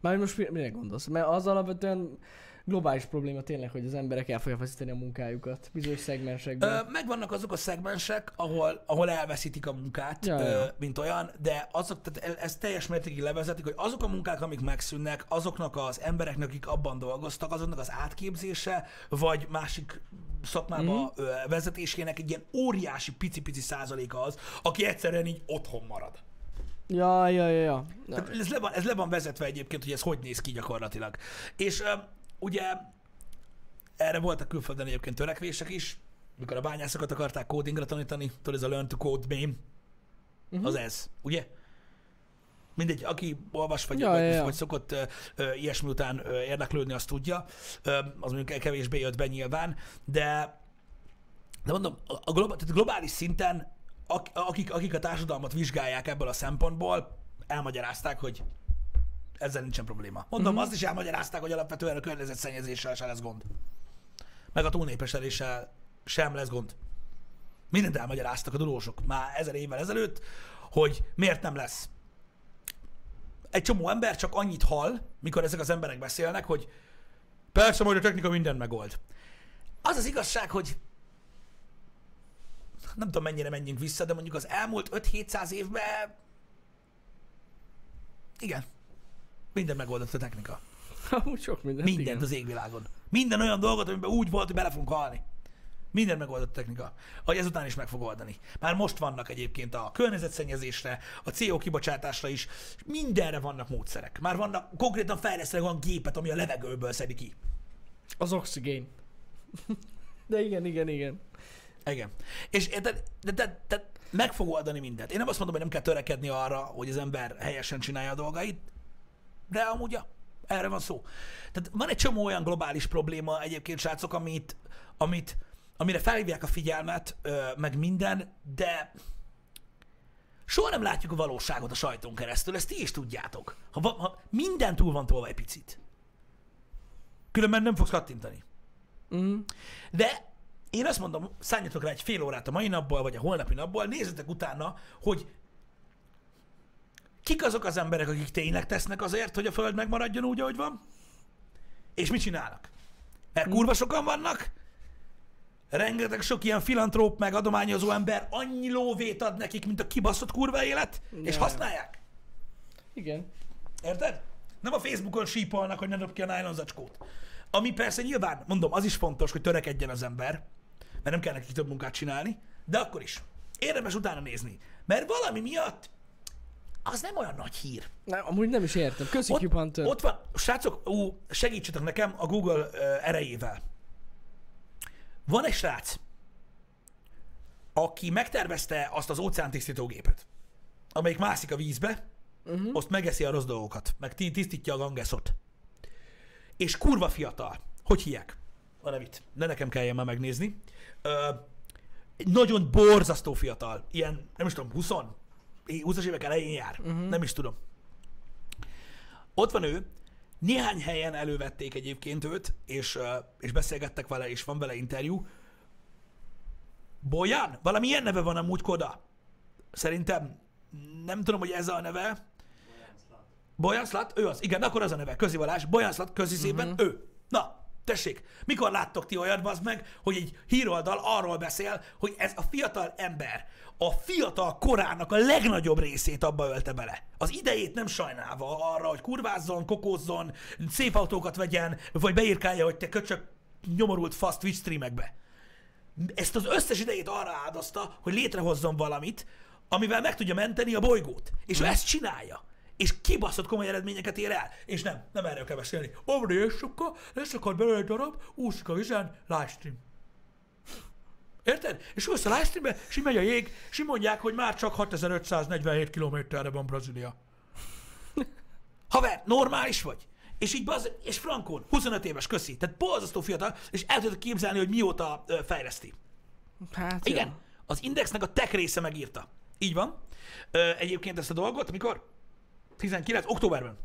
Már 0.00 0.16
most 0.16 0.36
mi- 0.36 0.48
mire 0.50 0.68
gondolsz? 0.68 1.06
Mert 1.06 1.26
az 1.26 1.46
alapvetően 1.46 2.18
globális 2.64 3.04
probléma 3.04 3.40
tényleg, 3.42 3.70
hogy 3.70 3.86
az 3.86 3.94
emberek 3.94 4.28
el 4.28 4.38
fogják 4.38 4.58
veszíteni 4.60 4.90
a 4.90 4.94
munkájukat 4.94 5.70
bizonyos 5.72 6.00
szegmensekben. 6.00 6.72
Ö, 6.72 6.90
megvannak 6.90 7.32
azok 7.32 7.52
a 7.52 7.56
szegmensek, 7.56 8.32
ahol, 8.36 8.82
ahol 8.86 9.10
elveszítik 9.10 9.66
a 9.66 9.72
munkát, 9.72 10.26
Ja, 10.26 10.38
ö, 10.40 10.64
mint 10.78 10.98
olyan, 10.98 11.30
de 11.42 11.68
azok, 11.72 12.00
tehát 12.02 12.38
ez 12.38 12.56
teljes 12.56 12.86
mértékig 12.86 13.20
levezetik, 13.20 13.64
hogy 13.64 13.74
azok 13.76 14.02
a 14.02 14.08
munkák, 14.08 14.40
amik 14.40 14.60
megszűnnek, 14.60 15.24
azoknak 15.28 15.76
az 15.76 16.00
embereknek, 16.00 16.48
akik 16.48 16.66
abban 16.66 16.98
dolgoztak, 16.98 17.52
azoknak 17.52 17.78
az 17.78 17.90
átképzése, 17.90 18.86
vagy 19.08 19.46
másik 19.50 20.00
szakmába 20.44 20.92
Mhm. 20.94 21.04
ö, 21.14 21.30
vezetésének 21.48 22.18
egy 22.18 22.28
ilyen 22.30 22.44
óriási 22.54 23.12
pici-pici 23.12 23.60
százaléka 23.60 24.22
az, 24.22 24.36
aki 24.62 24.84
egyszerűen 24.84 25.26
így 25.26 25.42
otthon 25.46 25.84
marad. 25.88 26.12
Ja, 26.86 27.28
ja, 27.28 27.48
ja, 27.48 27.62
ja. 27.62 27.84
Tehát 28.08 28.28
ez, 28.28 28.48
le 28.48 28.58
van, 28.58 28.72
ez 28.72 28.84
le 28.84 28.94
van 28.94 29.08
vezetve 29.08 29.44
egyébként, 29.44 29.84
hogy 29.84 29.92
ez 29.92 30.00
hogy 30.00 30.18
néz 30.22 30.40
ki 30.40 30.52
gyakorlatilag. 30.52 31.16
És 31.56 31.82
ugye 32.40 32.62
erre 33.96 34.18
voltak 34.18 34.48
külföldön 34.48 34.86
egyébként 34.86 35.16
törekvések 35.16 35.70
is, 35.70 35.98
mikor 36.36 36.56
a 36.56 36.60
bányászokat 36.60 37.10
akarták 37.10 37.46
codingra 37.46 37.84
tanítani, 37.84 38.30
tudod, 38.42 38.54
ez 38.54 38.66
a 38.66 38.68
learn 38.68 38.88
to 38.88 38.96
code 38.96 39.26
meme, 39.28 39.52
uh-huh. 40.50 40.66
az 40.66 40.74
ez, 40.74 41.10
ugye? 41.22 41.46
Mindegy, 42.74 43.04
aki 43.04 43.36
olvas, 43.52 43.86
vagy, 43.86 43.98
Ja, 43.98 44.10
vagy, 44.10 44.20
ja, 44.20 44.26
ja. 44.26 44.42
vagy 44.42 44.52
szokott 44.52 44.92
ö, 44.92 45.02
ö, 45.34 45.54
ilyesmi 45.54 45.88
után 45.88 46.26
ö, 46.26 46.40
érdeklődni, 46.40 46.92
azt 46.92 47.06
tudja. 47.06 47.44
Ö, 47.82 47.98
az 48.20 48.32
mondjuk 48.32 48.58
kevésbé 48.58 48.98
jött 48.98 49.16
be 49.16 49.26
nyilván, 49.26 49.76
de, 50.04 50.60
de 51.64 51.72
mondom, 51.72 51.96
a 52.06 52.32
globál, 52.32 52.56
tehát 52.56 52.74
globális 52.74 53.10
szinten, 53.10 53.72
ak, 54.06 54.26
akik, 54.32 54.72
akik 54.72 54.94
a 54.94 54.98
társadalmat 54.98 55.52
vizsgálják 55.52 56.08
ebből 56.08 56.28
a 56.28 56.32
szempontból, 56.32 57.18
elmagyarázták, 57.46 58.20
hogy 58.20 58.42
ezzel 59.40 59.62
nincsen 59.62 59.84
probléma. 59.84 60.26
Mondom, 60.28 60.52
Mhm. 60.54 60.62
azt 60.62 60.72
is 60.72 60.82
elmagyarázták, 60.82 61.40
hogy 61.40 61.52
alapvetően 61.52 61.96
a 61.96 62.00
környezetszennyezéssel 62.00 62.94
sem 62.94 63.06
lesz 63.06 63.20
gond. 63.20 63.42
Meg 64.52 64.64
a 64.64 64.68
túlnépesedéssel 64.68 65.72
sem 66.04 66.34
lesz 66.34 66.48
gond. 66.48 66.76
Mindent 67.68 67.96
elmagyaráztak 67.96 68.54
a 68.54 68.56
tudósok 68.56 69.06
már 69.06 69.32
ezer 69.36 69.54
évvel 69.54 69.78
ezelőtt, 69.78 70.20
hogy 70.70 71.02
miért 71.14 71.42
nem 71.42 71.54
lesz. 71.54 71.88
Egy 73.50 73.62
csomó 73.62 73.88
ember 73.88 74.16
csak 74.16 74.34
annyit 74.34 74.62
hall, 74.62 75.00
mikor 75.20 75.44
ezek 75.44 75.60
az 75.60 75.70
emberek 75.70 75.98
beszélnek, 75.98 76.44
hogy 76.44 76.68
persze 77.52 77.84
majd 77.84 77.96
a 77.96 78.00
technika 78.00 78.28
mindent 78.28 78.58
megold. 78.58 78.98
Az 79.82 79.96
az 79.96 80.04
igazság, 80.06 80.50
hogy 80.50 80.76
nem 82.94 83.06
tudom 83.06 83.22
mennyire 83.22 83.50
menjünk 83.50 83.78
vissza, 83.78 84.04
de 84.04 84.14
mondjuk 84.14 84.34
az 84.34 84.48
elmúlt 84.48 84.88
5-700 84.92 85.50
évben 85.50 86.14
igen, 88.38 88.64
minden 89.52 89.76
megoldott 89.76 90.14
a 90.14 90.18
technika. 90.18 90.60
Amúgy 91.10 91.42
sok 91.42 91.62
mindent, 91.62 91.88
Mindent 91.88 92.08
igen. 92.08 92.22
az 92.22 92.32
égvilágon. 92.32 92.86
Minden 93.08 93.40
olyan 93.40 93.60
dolgot, 93.60 93.88
amiben 93.88 94.10
úgy 94.10 94.30
volt, 94.30 94.46
hogy 94.46 94.54
bele 94.54 94.70
fogunk 94.70 94.88
halni. 94.88 95.22
Minden 95.92 96.18
megoldott 96.18 96.48
a 96.48 96.52
technika. 96.52 96.92
Ahogy 97.24 97.36
ezután 97.36 97.66
is 97.66 97.74
meg 97.74 97.88
fog 97.88 98.02
oldani. 98.02 98.38
Már 98.60 98.74
most 98.74 98.98
vannak 98.98 99.28
egyébként 99.28 99.74
a 99.74 99.90
környezetszennyezésre, 99.92 100.98
a 101.24 101.30
CO 101.30 101.58
kibocsátásra 101.58 102.28
is, 102.28 102.48
mindenre 102.84 103.38
vannak 103.38 103.68
módszerek. 103.68 104.20
Már 104.20 104.36
vannak, 104.36 104.76
konkrétan 104.76 105.16
fejlesztenek 105.16 105.66
olyan 105.66 105.80
gépet, 105.80 106.16
ami 106.16 106.30
a 106.30 106.34
levegőből 106.34 106.92
szedi 106.92 107.14
ki. 107.14 107.34
Az 108.18 108.32
oxigén. 108.32 108.88
De 110.26 110.40
igen, 110.40 110.64
igen, 110.64 110.88
igen. 110.88 111.20
Igen. 111.84 112.10
És 112.50 112.66
érted, 112.66 113.02
de, 113.20 113.32
de, 113.32 113.60
de 113.68 113.90
meg 114.10 114.32
fog 114.32 114.48
oldani 114.48 114.80
mindent. 114.80 115.12
Én 115.12 115.18
nem 115.18 115.28
azt 115.28 115.38
mondom, 115.38 115.56
hogy 115.60 115.70
nem 115.70 115.82
kell 115.82 115.92
törekedni 115.92 116.28
arra, 116.28 116.58
hogy 116.58 116.88
az 116.88 116.96
ember 116.96 117.36
helyesen 117.38 117.80
csinálja 117.80 118.10
a 118.10 118.14
dolgait, 118.14 118.60
de 119.50 119.60
amúgy 119.60 119.90
ja, 119.90 120.06
erre 120.46 120.68
van 120.68 120.80
szó. 120.80 121.02
Tehát 121.52 121.70
van 121.72 121.88
egy 121.88 121.96
csomó 121.96 122.24
olyan 122.24 122.42
globális 122.42 122.86
probléma 122.86 123.40
egyébként, 123.40 123.78
srácok, 123.78 124.12
amit, 124.12 124.56
amit, 124.96 125.36
amire 125.76 125.98
felhívják 125.98 126.42
a 126.42 126.46
figyelmet, 126.46 127.16
meg 127.56 127.78
minden, 127.78 128.32
de 128.54 128.92
soha 130.44 130.70
nem 130.70 130.82
látjuk 130.82 131.12
a 131.12 131.16
valóságot 131.16 131.70
a 131.70 131.74
sajton 131.74 132.14
keresztül, 132.14 132.54
ezt 132.54 132.68
ti 132.68 132.80
is 132.80 132.90
tudjátok. 132.90 133.56
Ha, 133.70 133.80
va- 133.80 133.98
ha 133.98 134.18
minden 134.28 134.76
túl 134.76 134.92
van 134.92 135.06
tolva 135.06 135.26
egy 135.26 135.34
picit. 135.34 135.78
Különben 137.32 137.62
nem 137.62 137.74
fogsz 137.74 137.90
kattintani. 137.90 138.42
Mm. 139.14 139.38
De 139.90 140.32
én 140.70 140.86
azt 140.86 140.98
mondom, 140.98 141.30
szálljatok 141.38 141.82
rá 141.82 141.90
egy 141.90 142.02
fél 142.02 142.22
órát 142.22 142.48
a 142.48 142.50
mai 142.50 142.68
napból, 142.68 143.02
vagy 143.02 143.16
a 143.16 143.20
holnapi 143.20 143.54
napból, 143.54 143.84
nézzetek 143.84 144.28
utána, 144.28 144.74
hogy 145.02 145.28
kik 147.22 147.44
azok 147.44 147.64
az 147.64 147.76
emberek, 147.76 148.08
akik 148.08 148.28
tényleg 148.28 148.66
tesznek 148.66 149.02
azért, 149.02 149.34
hogy 149.34 149.46
a 149.46 149.52
Föld 149.52 149.74
megmaradjon 149.74 150.24
úgy, 150.24 150.40
ahogy 150.40 150.56
van, 150.56 150.80
és 151.94 152.10
mit 152.10 152.20
csinálnak. 152.20 152.68
Mert 153.32 153.48
kurva 153.48 153.74
sokan 153.74 154.04
vannak, 154.04 154.50
rengeteg 155.70 156.20
sok 156.20 156.44
ilyen 156.44 156.60
filantróp 156.60 157.18
meg 157.18 157.34
adományozó 157.34 157.90
ember 157.90 158.26
annyi 158.30 158.70
lóvét 158.70 159.22
ad 159.22 159.36
nekik, 159.36 159.66
mint 159.66 159.80
a 159.80 159.86
kibaszott 159.86 160.30
kurva 160.30 160.64
élet, 160.64 161.02
és 161.24 161.34
Ja. 161.34 161.40
használják. 161.40 161.98
Igen. 162.92 163.32
Érted? 163.82 164.20
Nem 164.60 164.72
a 164.72 164.78
Facebookon 164.80 165.26
sípolnak, 165.26 165.78
hogy 165.78 165.88
ne 165.88 165.96
dob 165.96 166.12
ki 166.12 166.22
a 166.22 166.36
nylon 166.36 166.54
zacskót. 166.54 166.98
Ami 167.50 167.72
persze 167.72 168.02
nyilván, 168.02 168.44
mondom, 168.46 168.72
az 168.72 168.84
is 168.84 168.94
fontos, 168.94 169.30
hogy 169.30 169.40
törekedjen 169.40 169.90
az 169.90 170.02
ember, 170.02 170.44
mert 170.92 171.10
nem 171.10 171.20
kell 171.20 171.32
neki 171.32 171.52
több 171.52 171.68
munkát 171.68 171.92
csinálni, 171.94 172.38
de 172.64 172.78
akkor 172.78 173.02
is. 173.02 173.22
Érdemes 173.58 173.94
utána 173.94 174.20
nézni. 174.20 174.58
Mert 174.86 175.08
valami 175.08 175.40
miatt 175.40 175.90
az 176.82 177.00
nem 177.02 177.16
olyan 177.16 177.34
nagy 177.34 177.54
hír. 177.54 177.88
Nem, 178.04 178.26
amúgy 178.26 178.48
nem 178.48 178.62
is 178.62 178.74
értem. 178.74 179.06
Köszi, 179.10 179.32
Ott, 179.32 179.52
Hunter. 179.52 179.86
ott 179.86 180.00
van, 180.00 180.20
srácok, 180.34 180.88
ú, 180.88 181.20
segítsetek 181.28 181.82
nekem 181.82 182.14
a 182.16 182.26
Google 182.26 182.58
uh, 182.58 183.08
erejével. 183.08 183.62
Van 185.24 185.44
egy 185.44 185.52
srác, 185.52 185.94
aki 187.72 188.10
megtervezte 188.10 188.88
azt 188.92 189.10
az 189.10 189.18
óceántisztítógépet, 189.18 190.26
amelyik 190.92 191.18
mászik 191.18 191.52
a 191.52 191.56
vízbe, 191.56 192.08
uh-huh. 192.44 192.70
azt 192.72 192.90
megeszi 192.90 193.24
a 193.24 193.30
rossz 193.30 193.44
dolgokat, 193.44 193.94
meg 193.98 194.14
ti- 194.14 194.30
tisztítja 194.30 194.74
a 194.74 194.78
gangeszot. 194.78 195.34
És 196.56 196.78
kurva 196.78 197.08
fiatal. 197.08 197.56
Hogy 197.84 198.02
hiek? 198.02 198.36
A 198.82 198.90
nevét. 198.90 199.22
Ne 199.32 199.46
nekem 199.46 199.68
kelljen 199.68 199.94
már 199.94 200.06
megnézni. 200.06 200.60
Ö, 201.02 201.28
nagyon 202.16 202.70
borzasztó 202.70 203.32
fiatal. 203.32 203.86
Ilyen, 203.90 204.28
nem 204.36 204.46
is 204.46 204.52
tudom, 204.52 204.72
20 204.72 204.90
20-as 205.66 206.04
évek 206.04 206.24
elején 206.24 206.52
jár. 206.52 206.76
Uh-huh. 206.80 207.08
Nem 207.08 207.22
is 207.22 207.32
tudom. 207.32 207.54
Ott 209.34 209.50
van 209.50 209.62
ő, 209.62 209.86
néhány 210.38 210.82
helyen 210.82 211.14
elővették 211.14 211.74
egyébként 211.74 212.24
őt, 212.24 212.54
és, 212.66 212.98
és 213.38 213.52
beszélgettek 213.52 214.08
vele, 214.08 214.28
és 214.28 214.44
van 214.44 214.58
vele 214.58 214.74
interjú. 214.74 215.26
Bojan? 217.00 217.58
Valami 217.62 217.86
ilyen 217.86 218.02
neve 218.02 218.20
van 218.20 218.36
amúgy 218.36 218.60
Koda. 218.60 219.00
Szerintem 219.72 220.38
nem 221.04 221.22
tudom, 221.22 221.40
hogy 221.40 221.50
ez 221.50 221.68
a 221.68 221.80
neve. 221.80 222.28
Bojan 223.56 223.84
Slat? 223.84 224.12
Ő 224.18 224.26
az. 224.28 224.42
Igen, 224.42 224.62
akkor 224.62 224.82
az 224.82 224.92
a 224.92 224.96
neve. 224.96 225.16
Közivalás. 225.16 225.64
Bojan 225.66 225.92
Slat, 225.92 226.12
közizében 226.12 226.68
uh-huh. 226.68 226.86
ő. 226.86 227.08
Na, 227.28 227.59
tessék, 227.90 228.22
mikor 228.44 228.70
láttok 228.70 229.06
ti 229.06 229.16
olyat, 229.16 229.42
bazd 229.42 229.64
meg, 229.64 229.98
hogy 230.02 230.16
egy 230.16 230.38
híroldal 230.46 231.00
arról 231.02 231.36
beszél, 231.36 231.82
hogy 231.98 232.14
ez 232.18 232.32
a 232.36 232.42
fiatal 232.50 232.94
ember 232.96 233.48
a 233.78 233.90
fiatal 233.90 234.58
korának 234.58 235.12
a 235.12 235.16
legnagyobb 235.16 235.78
részét 235.78 236.24
abba 236.24 236.48
ölte 236.48 236.72
bele. 236.72 237.02
Az 237.18 237.32
idejét 237.32 237.74
nem 237.74 237.86
sajnálva 237.86 238.74
arra, 238.74 238.88
hogy 238.88 239.00
kurvázzon, 239.00 239.66
kokózzon, 239.66 240.32
szép 240.68 240.94
autókat 240.94 241.36
vegyen, 241.36 241.78
vagy 241.92 242.14
beírkálja, 242.14 242.64
hogy 242.64 242.76
te 242.76 242.88
köcsök 242.88 243.24
nyomorult 243.76 244.14
fasz 244.14 244.38
Twitch 244.38 244.58
streamekbe. 244.58 245.14
Ezt 246.14 246.36
az 246.36 246.46
összes 246.46 246.80
idejét 246.80 247.08
arra 247.08 247.32
áldozta, 247.44 247.98
hogy 248.00 248.12
létrehozzon 248.12 248.76
valamit, 248.76 249.26
amivel 249.68 250.00
meg 250.00 250.14
tudja 250.14 250.34
menteni 250.34 250.74
a 250.74 250.80
bolygót. 250.80 251.32
És 251.46 251.60
ő 251.60 251.64
ezt 251.64 251.86
csinálja. 251.86 252.44
És 252.80 253.00
kibaszott 253.00 253.46
komoly 253.46 253.68
eredményeket 253.68 254.18
ér 254.18 254.30
el. 254.30 254.50
És 254.66 254.82
nem, 254.82 255.04
nem 255.12 255.24
erről 255.24 255.44
kell 255.44 255.56
beszélni. 255.56 255.90
Omri, 256.04 256.34
és 256.34 256.54
sokkal 256.54 256.96
lesz 257.14 257.34
akar 257.34 257.56
belőle 257.56 257.76
egy 257.76 257.84
darab, 257.84 258.22
úszik 258.34 258.68
a 258.68 258.72
vizen, 258.72 259.16
livestream. 259.26 259.78
Érted? 261.42 261.82
És 261.94 262.06
ülsz 262.06 262.24
a 262.24 262.28
livestreambe, 262.28 262.76
és 262.88 262.96
így 262.96 263.04
megy 263.04 263.16
a 263.16 263.20
jég, 263.20 263.52
és 263.70 263.78
így 263.78 263.86
mondják, 263.86 264.20
hogy 264.20 264.34
már 264.34 264.54
csak 264.54 264.74
6547 264.74 265.90
kilométerre 265.90 266.50
van 266.50 266.66
Brazília. 266.66 267.16
Haver, 268.88 269.22
normális 269.24 269.82
vagy? 269.82 270.06
És 270.38 270.54
így 270.54 270.64
baz, 270.64 270.90
és 271.04 271.18
Frankon, 271.18 271.64
25 271.68 272.04
éves, 272.04 272.26
köszi. 272.26 272.56
Tehát 272.56 272.76
borzasztó 272.76 273.20
fiatal, 273.20 273.56
és 273.70 273.84
el 273.86 274.00
tudod 274.00 274.18
képzelni, 274.18 274.58
hogy 274.58 274.68
mióta 274.68 275.24
ö, 275.26 275.38
fejleszti. 275.46 275.94
Hát, 276.72 277.06
Igen, 277.06 277.26
jó. 277.26 277.32
az 277.66 277.82
Indexnek 277.82 278.22
a 278.22 278.32
tech 278.32 278.54
része 278.54 278.80
megírta. 278.80 279.28
Így 279.58 279.74
van. 279.74 279.98
Ö, 280.50 280.70
egyébként 280.78 281.18
ezt 281.18 281.30
a 281.30 281.34
dolgot, 281.34 281.68
amikor 281.68 282.08
19. 282.80 283.24
októberben. 283.26 283.76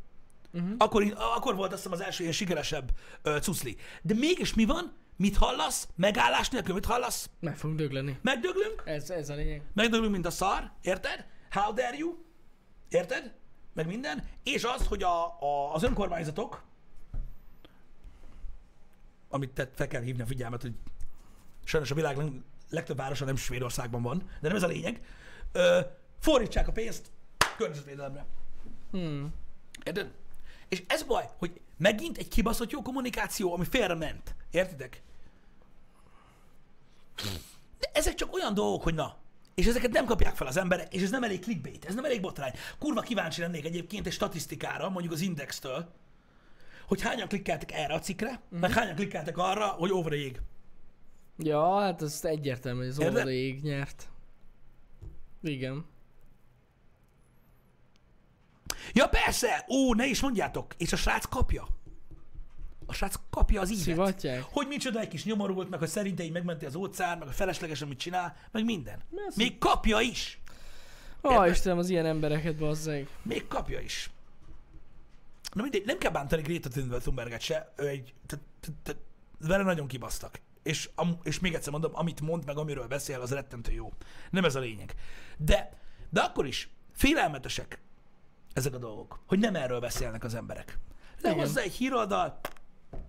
Uh-huh. 0.54 0.72
Akkor, 0.78 1.14
akkor 1.36 1.56
volt 1.56 1.74
azt 1.74 1.84
hiszem 1.84 1.98
az 2.00 2.06
első 2.06 2.22
ilyen 2.22 2.34
sikeresebb 2.36 2.92
ö, 3.22 3.38
cuszli. 3.40 3.78
De 4.02 4.14
mégis 4.14 4.54
mi 4.54 4.66
van? 4.66 4.94
Mit 5.18 5.38
hallasz? 5.38 5.88
Megállás 5.96 6.50
nélkül 6.50 6.74
mit 6.74 6.86
hallasz? 6.86 7.30
Meg 7.40 7.58
fogunk 7.58 7.80
dögleni. 7.80 8.20
Megdöglünk? 8.22 8.82
Ez, 8.86 9.10
ez 9.10 9.30
a 9.30 9.36
lényeg. 9.36 9.62
Megdöglünk, 9.74 10.12
mint 10.12 10.26
a 10.26 10.30
szar, 10.30 10.72
érted? 10.82 11.26
How 11.52 11.74
dare 11.74 11.98
you? 11.98 12.16
Érted? 12.90 13.34
Meg 13.74 13.88
minden. 13.88 14.24
És 14.44 14.64
az, 14.64 14.88
hogy 14.88 15.04
a, 15.04 15.26
a, 15.40 15.74
az 15.74 15.84
önkormányzatok, 15.84 16.64
amit 19.30 19.52
te 19.52 19.70
fel 19.76 19.88
kell 19.88 20.02
hívni 20.02 20.22
a 20.22 20.26
figyelmet, 20.26 20.62
hogy 20.62 20.74
sajnos 21.64 21.92
a 21.92 21.96
világ 21.96 22.18
leg- 22.18 22.42
legtöbb 22.70 22.98
városa 22.98 23.26
nem 23.26 23.36
Svédországban 23.36 24.02
van, 24.02 24.18
de 24.42 24.48
nem 24.48 24.56
ez 24.56 24.64
a 24.64 24.68
lényeg, 24.68 25.02
ö, 25.52 25.80
fordítsák 26.20 26.68
a 26.68 26.72
pénzt 26.72 27.12
környezetvédelemre. 27.58 28.26
Hmm. 28.96 29.34
Érted? 29.84 30.12
És 30.68 30.84
ez 30.88 31.04
baj, 31.04 31.30
hogy 31.38 31.62
megint 31.78 32.18
egy 32.18 32.28
kibaszott 32.28 32.72
jó 32.72 32.82
kommunikáció, 32.82 33.54
ami 33.54 33.66
félre 33.66 33.94
ment. 33.94 34.36
Értitek? 34.52 35.02
De 37.80 37.90
ezek 37.94 38.14
csak 38.16 38.34
olyan 38.34 38.54
dolgok, 38.54 38.84
hogy 38.84 38.94
na, 38.94 39.18
és 39.56 39.66
ezeket 39.66 39.92
nem 39.92 40.06
kapják 40.06 40.36
fel 40.36 40.48
az 40.48 40.58
emberek, 40.58 40.94
és 40.94 41.02
ez 41.02 41.10
nem 41.10 41.24
elég 41.24 41.40
clickbait, 41.40 41.86
ez 41.86 41.96
nem 41.96 42.06
elég 42.06 42.22
botrány. 42.22 42.54
Kurva 42.80 43.02
kíváncsi 43.02 43.42
lennék 43.42 43.66
egyébként 43.66 44.06
egy 44.06 44.14
statisztikára, 44.14 44.90
mondjuk 44.90 45.14
az 45.14 45.22
Indextől, 45.22 45.92
hogy 46.88 47.02
hányan 47.02 47.28
klikkeltek 47.28 47.72
erre 47.72 47.94
a 47.94 48.00
cikkre, 48.00 48.30
mm-hmm. 48.30 48.60
meg 48.60 48.72
hányan 48.72 48.96
klikkeltek 48.96 49.38
arra, 49.38 49.68
hogy 49.68 49.92
over 49.92 50.12
a 50.12 50.16
jég. 50.16 50.42
Ja, 51.38 51.80
hát 51.80 52.02
ez 52.02 52.20
egyértelmű, 52.24 52.80
hogy 52.80 52.88
az 52.88 53.00
Érted? 53.00 53.14
Olvada 53.14 53.32
ég 53.32 53.62
nyert. 53.62 54.10
Igen. 55.42 55.86
Ja 58.94 59.08
persze! 59.08 59.66
Ó, 59.70 59.94
ne 59.94 60.06
is 60.06 60.22
mondjátok! 60.22 60.74
És 60.78 60.94
a 60.94 60.96
srác 60.96 61.26
kapja. 61.26 61.68
A 62.86 62.94
srác 62.94 63.16
kapja 63.30 63.62
az 63.62 63.72
ívet. 63.72 63.84
Szivatják? 63.84 64.42
Hogy 64.44 64.68
micsoda 64.68 65.00
egy 65.00 65.08
kis 65.08 65.26
nyomorult, 65.26 65.70
meg 65.70 65.80
hogy 65.80 65.88
szerintem 65.88 66.26
így 66.26 66.32
megmenti 66.32 66.66
az 66.66 66.76
óceán, 66.76 67.18
meg 67.18 67.28
a 67.28 67.32
felesleges, 67.32 67.82
amit 67.82 68.00
csinál, 68.00 68.36
meg 68.52 68.66
minden. 68.66 69.00
ez- 69.28 69.36
Még 69.36 69.58
kapja 69.58 70.00
is. 70.00 70.40
Ó, 71.24 71.32
Érted? 71.32 71.50
Istenem, 71.50 71.78
az 71.78 71.90
ilyen 71.90 72.06
embereket 72.06 72.56
bazzeg. 72.56 73.08
Még 73.22 73.48
kapja 73.48 73.80
is. 73.80 74.10
Na 75.54 75.62
mindegy, 75.62 75.86
nem 75.86 75.98
kell 75.98 76.12
bántani 76.12 76.42
Greta 76.42 76.70
Thunberget 77.00 77.42
se, 77.42 77.74
ő 77.76 77.88
egy, 77.88 78.14
vele 79.40 79.64
nagyon 79.64 79.88
kibasztak. 79.88 80.40
És, 80.64 80.90
am, 80.96 81.20
és 81.24 81.40
még 81.40 81.54
egyszer 81.54 81.72
mondom, 81.72 81.92
amit 81.96 82.22
mond, 82.22 82.46
meg 82.46 82.58
amiről 82.58 82.88
beszél, 82.88 83.22
az 83.22 83.32
rettentő 83.32 83.72
jó. 83.72 83.94
Nem 84.30 84.46
ez 84.46 84.56
a 84.56 84.60
lényeg. 84.60 84.96
De, 85.38 85.74
de 86.10 86.22
akkor 86.22 86.46
is, 86.48 86.70
Félelmetesek 86.94 87.80
ezek 88.56 88.74
a 88.74 88.78
dolgok, 88.78 89.20
hogy 89.28 89.40
nem 89.40 89.56
erről 89.56 89.80
beszélnek 89.80 90.24
az 90.24 90.34
emberek. 90.36 90.78
De 91.22 91.30
Igen. 91.32 91.40
hozzá 91.46 91.62
egy 91.62 91.74
híroldal, 91.74 92.40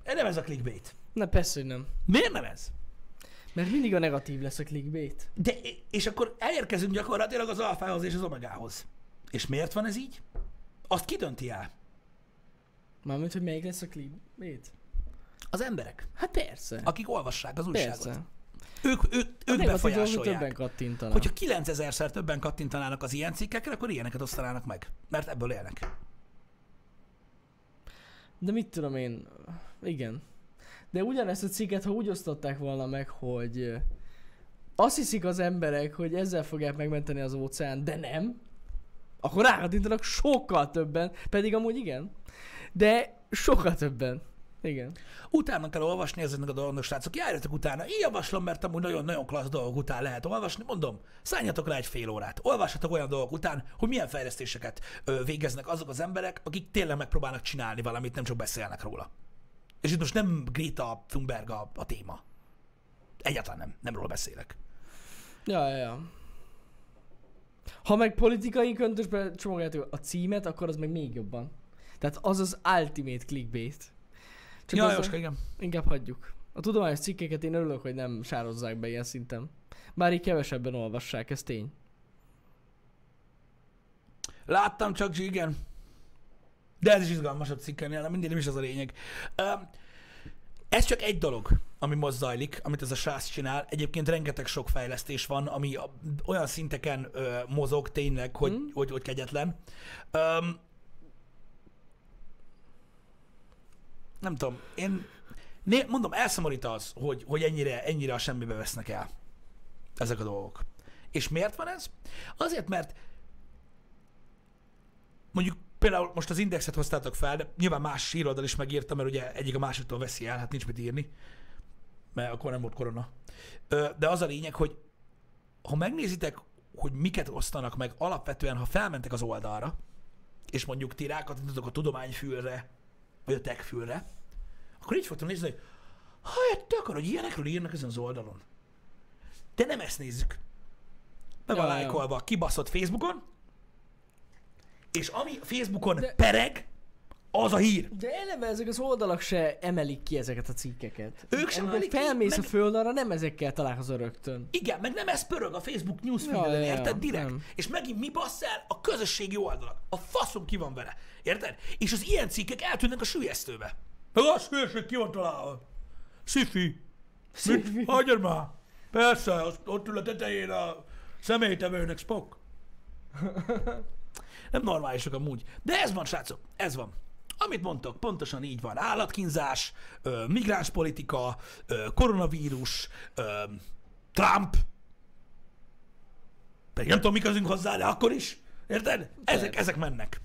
nem 0.04 0.26
ez 0.26 0.36
a 0.36 0.42
clickbait. 0.42 0.94
Na 1.12 1.26
persze, 1.26 1.60
hogy 1.60 1.68
nem. 1.68 1.86
Miért 2.06 2.32
nem 2.32 2.44
ez? 2.44 2.72
Mert 3.52 3.70
mindig 3.70 3.94
a 3.94 3.98
negatív 3.98 4.40
lesz 4.40 4.58
a 4.58 4.64
clickbait. 4.64 5.28
De, 5.34 5.52
és 5.90 6.06
akkor 6.06 6.34
elérkezünk 6.38 6.92
gyakorlatilag 6.92 7.48
az 7.48 7.58
alfához 7.58 8.02
és 8.02 8.14
az 8.14 8.22
omegához. 8.22 8.86
És 9.30 9.46
miért 9.46 9.72
van 9.72 9.86
ez 9.86 9.96
így? 9.96 10.20
Azt 10.88 11.04
ki 11.04 11.16
dönti 11.16 11.50
el? 11.50 11.70
Mármint, 13.04 13.32
hogy 13.32 13.42
melyik 13.42 13.64
lesz 13.64 13.82
a 13.82 13.88
clickbait? 13.88 14.72
Az 15.50 15.60
emberek, 15.62 16.08
Hát 16.14 16.30
persze. 16.30 16.80
akik 16.84 17.08
olvassák 17.10 17.58
az 17.58 17.66
újságot. 17.66 18.02
persze. 18.04 18.20
Ők, 18.86 19.14
ők, 19.14 19.26
ők 19.46 19.56
dolgok 19.56 19.66
befolyásolják. 19.66 20.38
többen 20.38 20.52
kattintanak. 20.52 21.12
Hogyha 21.12 21.62
9000-szer 21.62 22.10
többen 22.10 22.40
kattintanának 22.40 23.02
az 23.02 23.12
ilyen 23.12 23.32
cikkekre, 23.32 23.72
akkor 23.72 23.90
ilyeneket 23.90 24.22
osztanának 24.22 24.66
meg. 24.66 24.90
Mert 25.08 25.28
ebből 25.28 25.52
élnek. 25.52 25.96
De 28.38 28.52
mit 28.52 28.66
tudom 28.66 28.96
én, 28.96 29.26
igen. 29.82 30.22
De 30.90 31.02
ugyanezt 31.02 31.44
a 31.44 31.48
cikket, 31.48 31.84
ha 31.84 31.90
úgy 31.90 32.08
osztották 32.08 32.58
volna 32.58 32.86
meg, 32.86 33.08
hogy 33.08 33.76
azt 34.76 34.96
hiszik 34.96 35.24
az 35.24 35.38
emberek, 35.38 35.94
hogy 35.94 36.14
ezzel 36.14 36.44
fogják 36.44 36.76
megmenteni 36.76 37.20
az 37.20 37.34
óceán, 37.34 37.84
de 37.84 37.96
nem, 37.96 38.40
akkor 39.20 39.44
rákattintanak 39.44 40.02
sokkal 40.02 40.70
többen, 40.70 41.12
pedig 41.30 41.54
amúgy 41.54 41.76
igen. 41.76 42.10
De 42.72 43.20
sokkal 43.30 43.74
többen. 43.74 44.22
Igen. 44.62 44.96
Utána 45.30 45.68
kell 45.68 45.82
olvasni 45.82 46.22
ezeknek 46.22 46.48
a 46.48 46.52
dolgoknak, 46.52 46.84
srácok. 46.84 47.16
Járjatok 47.16 47.52
utána. 47.52 47.86
Én 47.86 47.98
javaslom, 48.00 48.44
mert 48.44 48.64
amúgy 48.64 48.82
nagyon-nagyon 48.82 49.26
klassz 49.26 49.48
dolgok 49.48 49.76
után 49.76 50.02
lehet 50.02 50.26
olvasni. 50.26 50.64
Mondom, 50.66 51.00
szálljatok 51.22 51.68
rá 51.68 51.76
egy 51.76 51.86
fél 51.86 52.08
órát. 52.08 52.40
Olvassatok 52.42 52.90
olyan 52.92 53.08
dolgok 53.08 53.32
után, 53.32 53.64
hogy 53.78 53.88
milyen 53.88 54.08
fejlesztéseket 54.08 54.80
ö, 55.04 55.24
végeznek 55.24 55.68
azok 55.68 55.88
az 55.88 56.00
emberek, 56.00 56.40
akik 56.44 56.70
tényleg 56.70 56.96
megpróbálnak 56.96 57.42
csinálni 57.42 57.82
valamit, 57.82 58.14
nem 58.14 58.24
csak 58.24 58.36
beszélnek 58.36 58.82
róla. 58.82 59.10
És 59.80 59.92
itt 59.92 59.98
most 59.98 60.14
nem 60.14 60.44
Greta 60.52 61.04
Thunberg 61.08 61.50
a, 61.50 61.70
a 61.74 61.86
téma. 61.86 62.22
Egyáltalán 63.22 63.58
nem. 63.58 63.74
Nem 63.80 63.94
róla 63.94 64.06
beszélek. 64.06 64.56
Ja, 65.44 65.68
ja, 65.68 65.76
ja. 65.76 66.10
Ha 67.84 67.96
meg 67.96 68.14
politikai 68.14 68.72
köntösbe 68.72 69.30
csomagoljátok 69.30 69.86
a 69.90 69.96
címet, 69.96 70.46
akkor 70.46 70.68
az 70.68 70.76
meg 70.76 70.90
még 70.90 71.14
jobban. 71.14 71.50
Tehát 71.98 72.18
az 72.20 72.38
az 72.38 72.58
ultimate 72.78 73.24
clickbait. 73.24 73.94
Csak 74.66 74.78
Ja, 74.78 74.92
Jóska, 74.92 75.16
igen. 75.16 75.38
Inkább 75.58 75.86
hagyjuk. 75.86 76.34
A 76.52 76.60
tudományos 76.60 76.98
cikkeket 76.98 77.44
én 77.44 77.54
örülök, 77.54 77.82
hogy 77.82 77.94
nem 77.94 78.22
sározzák 78.22 78.76
be 78.76 78.88
ilyen 78.88 79.04
szinten. 79.04 79.50
Bár 79.94 80.12
így 80.12 80.20
kevesebben 80.20 80.74
olvassák, 80.74 81.30
ez 81.30 81.42
tény. 81.42 81.72
Láttam 84.46 84.92
csak, 84.92 85.18
igen. 85.18 85.56
De 86.80 86.92
ez 86.92 87.02
is 87.02 87.10
izgalmasabb 87.10 87.58
cikkelnél, 87.58 88.02
de 88.02 88.08
mindig 88.08 88.28
nem 88.28 88.38
is 88.38 88.46
az 88.46 88.56
a 88.56 88.60
lényeg. 88.60 88.92
Ez 90.68 90.84
csak 90.84 91.02
egy 91.02 91.18
dolog, 91.18 91.48
ami 91.78 91.94
most 91.94 92.16
zajlik, 92.16 92.60
amit 92.62 92.82
ez 92.82 92.90
a 92.90 92.94
srác 92.94 93.26
csinál. 93.26 93.66
Egyébként 93.68 94.08
rengeteg 94.08 94.46
sok 94.46 94.68
fejlesztés 94.68 95.26
van, 95.26 95.46
ami 95.46 95.76
olyan 96.26 96.46
szinteken 96.46 97.08
ö, 97.12 97.38
mozog 97.48 97.90
tényleg, 97.90 98.36
hogy, 98.36 98.52
Hmm. 98.52 98.70
hogy, 98.74 98.90
hogy 98.90 99.02
kegyetlen. 99.02 99.56
Nem 104.20 104.36
tudom, 104.36 104.58
én 104.74 105.06
né, 105.62 105.84
mondom, 105.88 106.12
elszomorít 106.12 106.64
az, 106.64 106.92
hogy, 106.94 107.24
hogy 107.26 107.42
ennyire, 107.42 107.84
ennyire 107.84 108.14
a 108.14 108.18
semmibe 108.18 108.54
vesznek 108.54 108.88
el 108.88 109.08
ezek 109.96 110.20
a 110.20 110.24
dolgok. 110.24 110.64
És 111.10 111.28
miért 111.28 111.56
van 111.56 111.68
ez? 111.68 111.86
Azért, 112.36 112.68
mert 112.68 112.98
mondjuk 115.30 115.56
például 115.78 116.10
most 116.14 116.30
az 116.30 116.38
indexet 116.38 116.74
hoztátok 116.74 117.14
fel, 117.14 117.36
de 117.36 117.52
nyilván 117.56 117.80
más 117.80 118.12
híroldal 118.12 118.44
is 118.44 118.56
megírta, 118.56 118.94
mert 118.94 119.08
ugye 119.08 119.32
egyik 119.32 119.54
a 119.54 119.58
másiktól 119.58 119.98
veszi 119.98 120.26
el, 120.26 120.38
hát 120.38 120.50
nincs 120.50 120.66
mit 120.66 120.78
írni, 120.78 121.10
mert 122.12 122.32
akkor 122.32 122.50
nem 122.50 122.60
volt 122.60 122.74
korona. 122.74 123.08
De 123.98 124.08
az 124.08 124.22
a 124.22 124.26
lényeg, 124.26 124.54
hogy 124.54 124.78
ha 125.62 125.76
megnézitek, 125.76 126.38
hogy 126.74 126.92
miket 126.92 127.28
osztanak 127.28 127.76
meg, 127.76 127.94
alapvetően, 127.98 128.56
ha 128.56 128.64
felmentek 128.64 129.12
az 129.12 129.22
oldalra, 129.22 129.76
és 130.50 130.64
mondjuk 130.64 130.94
ti 130.94 131.06
rákattintotok 131.06 131.66
a 131.66 131.70
tudományfülre, 131.70 132.75
vagy 133.26 133.34
a 133.34 133.40
techfülre, 133.40 134.10
akkor 134.82 134.96
így 134.96 135.06
fogtok 135.06 135.28
nézni, 135.28 135.50
hogy 135.50 135.60
ha 136.22 136.66
te 136.68 136.76
akarod, 136.78 137.00
hogy 137.02 137.10
ilyenekről 137.10 137.46
írnak 137.46 137.72
ezen 137.72 137.88
az 137.88 137.96
oldalon. 137.98 138.42
De 139.54 139.64
nem 139.64 139.80
ezt 139.80 139.98
nézzük. 139.98 140.38
Be 141.46 141.54
van 141.54 141.66
Ja, 141.66 141.72
lájkolva, 141.72 142.18
kibaszott 142.18 142.68
Facebookon, 142.68 143.22
és 144.92 145.08
ami 145.08 145.38
Facebookon 145.42 145.96
De- 145.96 146.14
pereg, 146.14 146.68
az 147.42 147.52
a 147.52 147.56
hír. 147.56 147.88
De 147.98 148.10
eleve 148.12 148.46
ezek 148.46 148.68
az 148.68 148.78
oldalak 148.78 149.20
se 149.20 149.58
emelik 149.58 150.02
ki 150.02 150.18
ezeket 150.18 150.48
a 150.48 150.52
cikkeket. 150.52 151.26
Ők 151.28 151.48
sem 151.50 151.66
emelik 151.66 151.90
ki, 151.90 151.96
felmész 151.96 152.36
meg- 152.36 152.46
a 152.46 152.48
földalra, 152.48 152.92
nem 152.92 153.10
ezekkel 153.10 153.52
találkozol 153.52 153.96
rögtön. 153.96 154.48
Igen, 154.50 154.80
meg 154.80 154.94
nem 154.94 155.08
ez 155.08 155.26
pörög 155.26 155.54
a 155.54 155.60
Facebook 155.60 155.98
Ja, 156.02 156.10
newsfeed-en, 156.10 156.50
ja, 156.52 156.58
ja, 156.58 156.64
érted? 156.72 156.96
Direkt. 156.96 157.24
nem. 157.24 157.42
És 157.54 157.68
megint 157.68 157.98
mi 157.98 158.10
bassz 158.10 158.42
el? 158.42 158.64
A 158.68 158.80
közösségi 158.80 159.36
oldalak. 159.36 159.76
A 159.88 159.96
faszom 159.96 160.44
ki 160.44 160.56
van 160.56 160.74
vele. 160.74 160.96
Érted? 161.22 161.54
És 161.78 161.92
az 161.92 162.06
ilyen 162.06 162.28
cikkek 162.28 162.62
eltűnnek 162.62 163.00
a 163.00 163.04
sülyeztőbe. 163.04 163.74
Meg 164.12 164.24
az 164.34 164.46
hülyeség 164.48 164.86
ki 164.86 164.96
van 164.96 165.10
találva. 165.10 165.68
Szifi. 166.24 166.80
Szifi. 167.32 167.84
Hagyjad 167.84 168.20
már. 168.20 168.46
Persze, 168.90 169.42
az, 169.42 169.58
ott 169.66 169.88
ül 169.88 169.98
a 169.98 170.02
tetején 170.02 170.50
a 170.50 170.84
személytevőnek 171.20 171.98
Spock. 171.98 172.36
Nem 174.50 174.62
normálisak 174.62 175.14
amúgy. 175.14 175.42
De 175.62 175.80
ez 175.80 175.92
van, 175.92 176.04
srácok, 176.04 176.40
ez 176.56 176.74
van. 176.74 176.92
Amit 177.38 177.62
mondtok, 177.62 178.00
pontosan 178.00 178.42
így 178.42 178.60
van. 178.60 178.78
Állatkínzás, 178.78 179.72
migránspolitika, 180.28 181.36
koronavírus, 181.94 182.88
Trump. 184.12 184.56
Pedig 186.72 186.88
nem 186.88 186.98
tudom, 186.98 187.12
mi 187.12 187.20
közünk 187.20 187.46
hozzá, 187.46 187.76
de 187.76 187.84
akkor 187.84 188.12
is. 188.12 188.38
Érted? 188.66 189.10
Ezek, 189.24 189.56
ezek 189.56 189.76
mennek. 189.76 190.20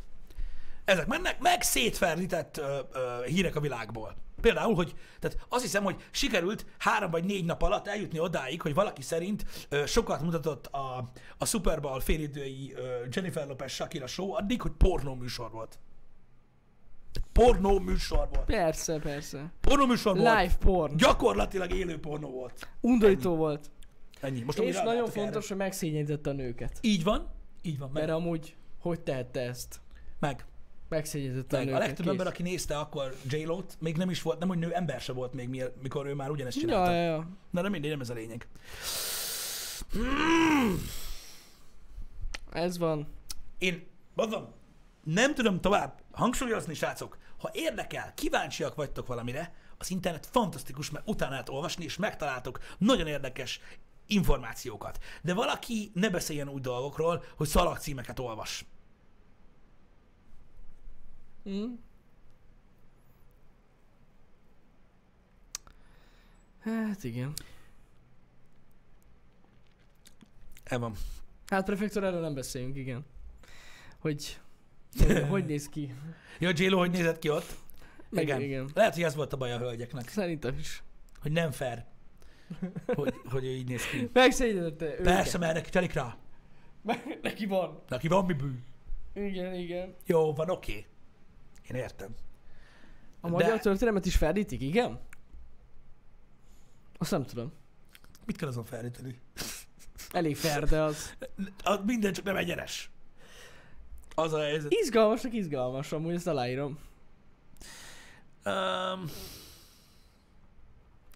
Ezek 0.86 1.08
mennek, 1.08 1.40
meg 1.40 1.62
szétferdített 1.62 2.58
ö, 2.58 2.80
ö, 2.92 3.24
hírek 3.26 3.56
a 3.56 3.60
világból. 3.60 4.16
Például, 4.42 4.76
hogy 4.76 4.96
tehát 5.20 5.46
azt 5.50 5.64
hiszem, 5.64 5.84
hogy 5.84 6.04
sikerült 6.12 6.66
három 6.78 7.12
vagy 7.12 7.24
négy 7.24 7.46
nap 7.46 7.62
alatt 7.62 7.88
eljutni 7.88 8.20
odáig, 8.20 8.62
hogy 8.62 8.74
valaki 8.74 9.02
szerint 9.02 9.46
ö, 9.70 9.86
sokat 9.86 10.22
mutatott 10.22 10.66
a, 10.66 11.12
a 11.38 11.46
Super 11.46 11.82
Bowl 11.82 12.00
félidői 12.00 12.74
ö, 12.76 13.04
Jennifer 13.10 13.48
Lopez 13.48 13.72
Shakira 13.72 14.08
show 14.08 14.32
addig, 14.32 14.62
hogy 14.62 14.72
pornó 14.72 15.16
műsor 15.16 15.52
volt. 15.52 15.80
Pornó 17.34 17.80
műsor 17.80 18.28
volt. 18.34 18.46
Persze, 18.46 19.00
persze. 19.00 19.52
Pornó 19.62 19.86
műsor 19.86 20.18
volt. 20.18 20.42
Live 20.42 20.56
porn. 20.60 20.98
Gyakorlatilag 20.98 21.72
élő 21.72 22.00
pornó 22.00 22.30
volt. 22.30 22.68
Undorító 22.82 23.36
volt. 23.36 23.72
Ennyi. 24.22 24.42
Most 24.42 24.60
És 24.60 24.82
nagyon 24.82 25.08
fontos, 25.08 25.48
hogy 25.48 25.58
megszégyenítette 25.58 26.30
a 26.30 26.34
nőket. 26.34 26.70
Erre. 26.70 26.80
Így 26.82 27.04
van. 27.04 27.28
Így 27.62 27.78
van. 27.80 27.90
Meg. 27.94 28.04
Mert 28.04 28.18
amúgy, 28.18 28.56
hogy 28.80 29.02
tehette 29.02 29.40
ezt? 29.42 29.80
meg. 30.20 30.46
Megszégyenítette 30.90 31.56
a 31.58 31.60
meg. 31.60 31.68
A 31.68 31.72
nőket. 31.72 31.88
legtöbb 31.88 32.06
kész. 32.06 32.12
ember, 32.12 32.28
aki 32.28 32.44
nézte 32.44 32.78
akkor 32.78 33.16
j 33.30 33.44
t 33.68 33.78
még 33.80 33.98
nem 33.98 34.10
is 34.10 34.22
volt, 34.22 34.40
nem 34.40 34.48
hogy 34.48 34.58
nő, 34.58 34.74
ember 34.74 35.00
se 35.02 35.14
volt 35.14 35.34
még, 35.34 35.50
mi- 35.50 35.64
mikor 35.82 36.06
ő 36.06 36.14
már 36.14 36.30
ugyanezt 36.30 36.60
csinálta. 36.60 36.92
Ja, 36.92 36.98
ja, 37.02 37.10
ja. 37.12 37.28
Na, 37.50 37.62
de 37.62 37.70
mindegy, 37.70 37.92
nem 37.92 38.02
ez 38.02 38.10
a 38.10 38.14
lényeg. 38.14 38.48
Ez 42.52 42.78
van. 42.78 43.08
Én, 43.58 43.88
mondom, 44.14 44.48
nem 45.04 45.36
tudom 45.36 45.62
tovább 45.62 46.02
hangsúlyozni, 46.12 46.74
srácok, 46.74 47.18
ha 47.42 47.50
érdekel, 47.54 48.14
kíváncsiak 48.14 48.76
vagytok 48.76 49.08
valamire, 49.08 49.54
az 49.78 49.92
internet 49.92 50.26
fantasztikus, 50.26 50.90
mert 50.90 51.08
utána 51.08 51.32
lehet 51.32 51.50
olvasni, 51.50 51.84
és 51.84 51.98
megtaláltok 51.98 52.60
nagyon 52.78 53.08
érdekes 53.08 53.60
információkat. 54.08 55.04
De 55.22 55.34
valaki 55.34 55.92
ne 55.94 56.10
beszéljen 56.10 56.50
úgy 56.50 56.62
dolgokról, 56.62 57.24
hogy 57.36 57.48
szalagcímeket 57.48 58.20
olvas. 58.20 58.66
Hm? 61.44 61.66
Hát 66.60 67.04
igen. 67.04 67.34
El 70.64 70.80
van. 70.80 70.96
Hát 71.48 71.66
prefektor, 71.66 72.04
erről 72.04 72.22
nem 72.22 72.34
beszéljünk, 72.34 72.76
igen. 72.76 73.06
Hogy, 74.00 74.40
hogy 75.30 75.46
néz 75.46 75.70
ki? 75.70 75.94
Jó, 76.40 76.50
J-Lo, 76.54 76.78
hogy 76.78 76.92
nézett 76.92 77.20
ki 77.20 77.30
ott? 77.30 77.56
Meg 78.10 78.24
igen. 78.24 78.42
igen. 78.42 78.70
Lehet, 78.74 78.94
hogy 78.94 79.04
ez 79.04 79.16
volt 79.16 79.34
a 79.34 79.38
baj 79.38 79.52
a 79.52 79.58
hölgyeknek, 79.58 80.10
Szerintem 80.10 80.58
is. 80.58 80.84
hogy 81.22 81.32
nem 81.32 81.52
fair, 81.52 81.86
hogy, 82.86 83.14
hogy 83.26 83.46
ő 83.46 83.50
így 83.50 83.68
néz 83.68 83.86
ki. 83.86 84.10
Megszégyenítette. 84.14 85.04
Persze, 85.04 85.38
mert 85.38 85.54
neki 85.54 85.70
telik 85.70 85.94
rá. 85.94 86.18
Neki 87.22 87.46
van. 87.46 87.82
Neki 87.88 88.08
van 88.08 88.26
mi 88.26 88.34
bű. 88.34 88.52
Igen, 89.14 89.54
igen. 89.54 89.96
Jó, 90.06 90.34
van, 90.34 90.50
oké. 90.50 90.72
Okay. 90.72 90.86
Én 91.70 91.76
értem. 91.76 92.16
A 93.22 93.30
magyar 93.30 93.50
De- 93.50 93.60
történelmet 93.60 94.06
is 94.06 94.16
ferdítik, 94.16 94.62
igen? 94.62 95.00
Azt 96.98 97.12
nem 97.12 97.26
tudom. 97.26 97.54
Mit 98.26 98.38
kell 98.38 98.48
azon 98.48 98.64
felríteni? 98.64 99.20
Elég 100.12 100.36
fair, 100.36 100.64
de 100.64 100.82
az... 100.82 101.16
A, 101.64 101.80
minden 101.86 102.14
csak 102.14 102.26
nem 102.26 102.36
egyenes. 102.36 102.92
Az 104.16 104.34
a 104.34 104.40
helyzet. 104.40 104.72
Izgalmasnak 104.74 105.34
izgalmas, 105.34 105.92
amúgy 105.92 106.14
ezt 106.14 106.28
aláírom. 106.28 106.80
Um, 108.46 109.10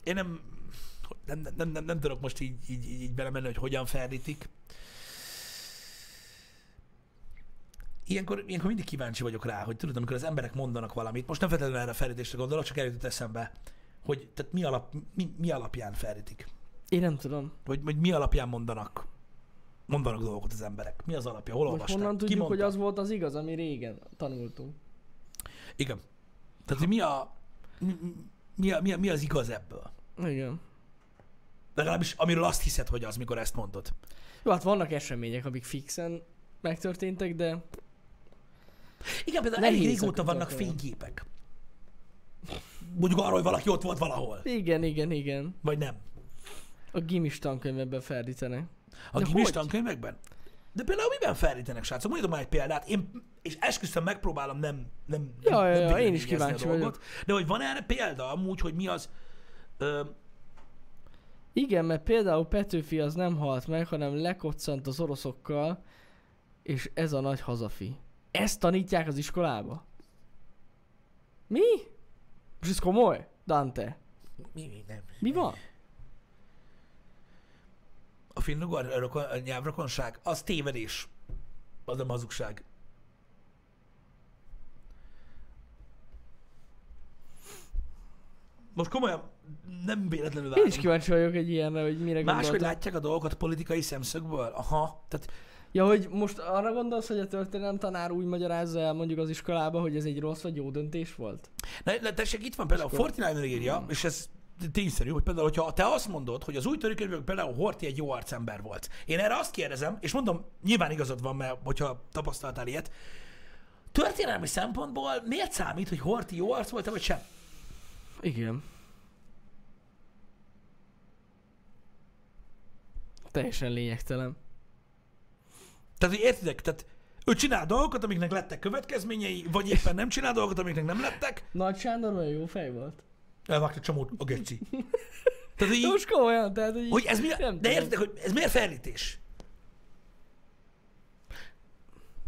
én 0.03 0.13
nem, 0.13 0.39
nem, 1.25 1.39
nem, 1.39 1.53
nem, 1.57 1.69
nem, 1.69 1.85
nem 1.85 1.99
tudok 1.99 2.21
most 2.21 2.39
így, 2.39 2.55
így, 2.69 2.89
így, 2.89 3.13
belemenni, 3.13 3.45
hogy 3.45 3.57
hogyan 3.57 3.85
ferdítik. 3.85 4.49
Ilyenkor, 8.07 8.43
ilyenkor 8.47 8.67
mindig 8.67 8.85
kíváncsi 8.85 9.23
vagyok 9.23 9.45
rá, 9.45 9.63
hogy 9.63 9.77
tudod, 9.77 9.95
amikor 9.97 10.15
az 10.15 10.23
emberek 10.23 10.53
mondanak 10.53 10.93
valamit, 10.93 11.27
most 11.27 11.39
nem 11.39 11.49
feltétlenül 11.49 11.81
erre 11.81 11.91
a 11.91 11.93
ferdítésre 11.93 12.37
gondolok, 12.37 12.63
csak 12.63 12.77
eljutott 12.77 13.03
eszembe, 13.03 13.51
hogy 14.03 14.27
tehát 14.33 14.51
mi, 14.51 14.63
alap, 14.63 14.93
mi, 15.13 15.33
mi 15.37 15.51
alapján 15.51 15.93
ferdítik. 15.93 16.47
Én 16.89 16.99
nem 16.99 17.17
tudom. 17.17 17.51
Vagy, 17.65 17.83
vagy 17.83 17.97
mi 17.97 18.11
alapján 18.11 18.47
mondanak 18.47 19.05
mondanak 19.85 20.21
dolgokat 20.21 20.53
az 20.53 20.61
emberek. 20.61 21.05
Mi 21.05 21.15
az 21.15 21.25
alapja? 21.25 21.53
Hol 21.53 21.67
olvasták? 21.67 21.97
honnan 21.97 22.17
Ki 22.17 22.25
tudjuk, 22.25 22.47
hogy 22.47 22.61
az 22.61 22.75
volt 22.75 22.97
az 22.97 23.09
igaz, 23.09 23.35
ami 23.35 23.53
régen 23.53 23.99
tanultunk. 24.17 24.75
Igen. 25.75 25.99
Tehát, 26.65 26.83
hogy 26.83 26.91
mi 26.91 26.99
a, 26.99 27.35
mi, 27.79 27.95
mi, 28.55 28.71
a, 28.71 28.81
mi, 28.81 28.91
a, 28.91 28.97
mi 28.97 29.09
az 29.09 29.21
igaz 29.21 29.49
ebből? 29.49 29.91
Igen. 30.17 30.59
Legalábbis 31.75 32.13
amiről 32.13 32.43
azt 32.43 32.61
hiszed, 32.61 32.87
hogy 32.87 33.03
az, 33.03 33.15
mikor 33.15 33.37
ezt 33.37 33.55
mondod. 33.55 33.93
Jó, 34.43 34.51
hát 34.51 34.63
vannak 34.63 34.91
események, 34.91 35.45
amik 35.45 35.63
fixen 35.63 36.23
megtörténtek, 36.61 37.35
de 37.35 37.63
Igen, 39.25 39.41
például 39.41 39.61
Nehéz 39.61 39.79
elég 39.79 39.89
régóta 39.89 40.23
vannak 40.23 40.49
fényképek. 40.49 41.25
Mondjuk 42.97 43.19
arról, 43.19 43.31
hogy 43.31 43.43
valaki 43.43 43.69
ott 43.69 43.81
volt 43.81 43.97
valahol. 43.97 44.39
igen, 44.43 44.83
igen, 44.83 45.11
igen. 45.11 45.55
Vagy 45.61 45.77
nem. 45.77 45.95
A 46.91 46.99
gimis 46.99 47.39
tankönyvebben 47.39 48.01
ferdítenek. 48.01 48.63
A 49.11 49.31
hogy? 49.31 49.51
tankönyvekben? 49.51 50.17
De 50.75 50.83
például 50.83 51.09
miben 51.19 51.35
ferdítenek, 51.35 51.83
srácok? 51.83 52.11
Mondjatok 52.11 52.35
már 52.35 52.45
egy 52.45 52.49
példát. 52.49 52.87
Én, 52.87 53.23
és 53.41 53.57
esküszöm, 53.59 54.03
megpróbálom 54.03 54.59
nem, 54.59 54.85
nem, 55.05 55.33
Ja, 55.41 55.61
nem, 55.61 55.73
ja, 55.73 55.89
nem 55.89 55.97
én 55.97 56.13
is 56.13 56.25
kíváncsi 56.25 56.65
dolgot. 56.65 56.99
De 57.25 57.33
hogy 57.33 57.47
van 57.47 57.61
erre 57.61 57.81
példa 57.81 58.31
amúgy, 58.31 58.59
hogy 58.59 58.73
mi 58.73 58.87
az... 58.87 59.09
Ö, 59.77 60.03
Igen, 61.53 61.85
mert 61.85 62.03
például 62.03 62.45
Petőfi 62.45 62.99
az 62.99 63.13
nem 63.13 63.37
halt 63.37 63.67
meg, 63.67 63.87
hanem 63.87 64.15
lekoccant 64.21 64.87
az 64.87 64.99
oroszokkal, 64.99 65.83
és 66.63 66.91
ez 66.93 67.13
a 67.13 67.19
nagy 67.19 67.41
hazafi. 67.41 67.95
Ezt 68.31 68.59
tanítják 68.59 69.07
az 69.07 69.17
iskolába? 69.17 69.85
Mi? 71.47 71.61
Most 72.59 72.71
ez 72.71 72.79
komoly? 72.79 73.27
Dante. 73.45 73.97
mi, 74.53 74.67
mi, 74.67 74.83
nem. 74.87 75.01
Mi 75.19 75.31
van? 75.31 75.53
A 78.45 78.47
finnugor 78.47 78.85
rokon, 78.97 79.23
a 79.23 79.37
nyelvrokonság, 79.37 80.19
az 80.23 80.41
tévedés. 80.43 81.07
Az 81.85 81.99
a 81.99 82.05
hazugság. 82.07 82.63
Most 88.73 88.89
komolyan 88.89 89.21
nem 89.85 90.09
véletlenül 90.09 90.49
Én 90.49 90.55
is 90.55 90.61
várom. 90.63 90.79
kíváncsi 90.79 91.11
vagyok 91.11 91.35
egy 91.35 91.49
ilyenre, 91.49 91.81
hogy 91.81 91.99
mire 91.99 92.23
Máshogy 92.23 92.41
gondoltam. 92.43 92.67
látják 92.67 92.95
a 92.95 92.99
dolgokat 92.99 93.33
politikai 93.33 93.81
szemszögből? 93.81 94.51
Aha. 94.55 95.05
Tehát 95.07 95.31
Ja, 95.71 95.85
hogy 95.85 96.07
most 96.11 96.37
arra 96.37 96.73
gondolsz, 96.73 97.07
hogy 97.07 97.19
a 97.19 97.27
történelem 97.27 97.77
tanár 97.77 98.11
úgy 98.11 98.25
magyarázza 98.25 98.79
el 98.79 98.93
mondjuk 98.93 99.19
az 99.19 99.29
iskolába, 99.29 99.79
hogy 99.81 99.95
ez 99.95 100.05
egy 100.05 100.19
rossz 100.19 100.41
vagy 100.41 100.55
jó 100.55 100.69
döntés 100.71 101.15
volt? 101.15 101.49
Ne, 101.83 101.93
ne, 102.01 102.13
tessék, 102.13 102.45
itt 102.45 102.55
van 102.55 102.67
például 102.67 102.89
akkor- 102.89 102.99
Fortnite 102.99 103.45
írja, 103.45 103.85
és 103.87 104.03
ez 104.03 104.29
tényszerű, 104.71 105.09
hogy 105.09 105.23
például, 105.23 105.47
hogyha 105.47 105.73
te 105.73 105.85
azt 105.85 106.07
mondod, 106.07 106.43
hogy 106.43 106.55
az 106.55 106.65
új 106.65 106.77
törőkönyvek 106.77 107.19
például 107.19 107.53
Horti 107.53 107.85
egy 107.85 107.97
jó 107.97 108.11
arcember 108.11 108.61
volt. 108.61 108.89
Én 109.05 109.19
erre 109.19 109.37
azt 109.37 109.51
kérdezem, 109.51 109.97
és 109.99 110.11
mondom, 110.11 110.45
nyilván 110.63 110.91
igazad 110.91 111.21
van, 111.21 111.35
mert 111.35 111.57
hogyha 111.63 112.01
tapasztaltál 112.11 112.67
ilyet, 112.67 112.91
történelmi 113.91 114.47
szempontból 114.47 115.11
miért 115.25 115.51
számít, 115.51 115.89
hogy 115.89 115.99
Horti 115.99 116.35
jó 116.35 116.51
arc 116.53 116.69
volt, 116.69 116.89
vagy 116.89 117.01
sem? 117.01 117.19
Igen. 118.21 118.63
Teljesen 123.31 123.71
lényegtelen. 123.71 124.37
Tehát, 125.97 126.15
hogy 126.15 126.23
értitek, 126.23 126.61
tehát 126.61 126.85
ő 127.25 127.33
csinál 127.33 127.65
dolgokat, 127.65 128.03
amiknek 128.03 128.31
lettek 128.31 128.59
következményei, 128.59 129.45
vagy 129.51 129.69
éppen 129.69 129.95
nem 129.95 130.09
csinál 130.09 130.33
dolgokat, 130.33 130.59
amiknek 130.59 130.85
nem 130.85 131.01
lettek, 131.01 131.47
Nagy 131.51 131.77
Sándor 131.77 132.13
olyan 132.13 132.31
jó 132.31 132.45
fej 132.45 132.71
volt. 132.71 133.03
Elvágta 133.45 133.79
csomót 133.79 134.11
a 134.17 134.23
geci. 134.23 134.59
Tehát, 135.55 135.73
hogy, 135.73 135.83
így, 135.83 136.05
komolyan, 136.11 136.53
tehát 136.53 136.71
hogy, 136.71 136.89
hogy 136.89 137.05
ez 137.05 137.19
mi, 137.19 137.27
nem 137.37 137.61
de 137.61 137.71
értitek, 137.71 137.97
hogy 137.97 138.11
ez 138.23 138.31
miért 138.31 138.51
ferdítés? 138.51 139.19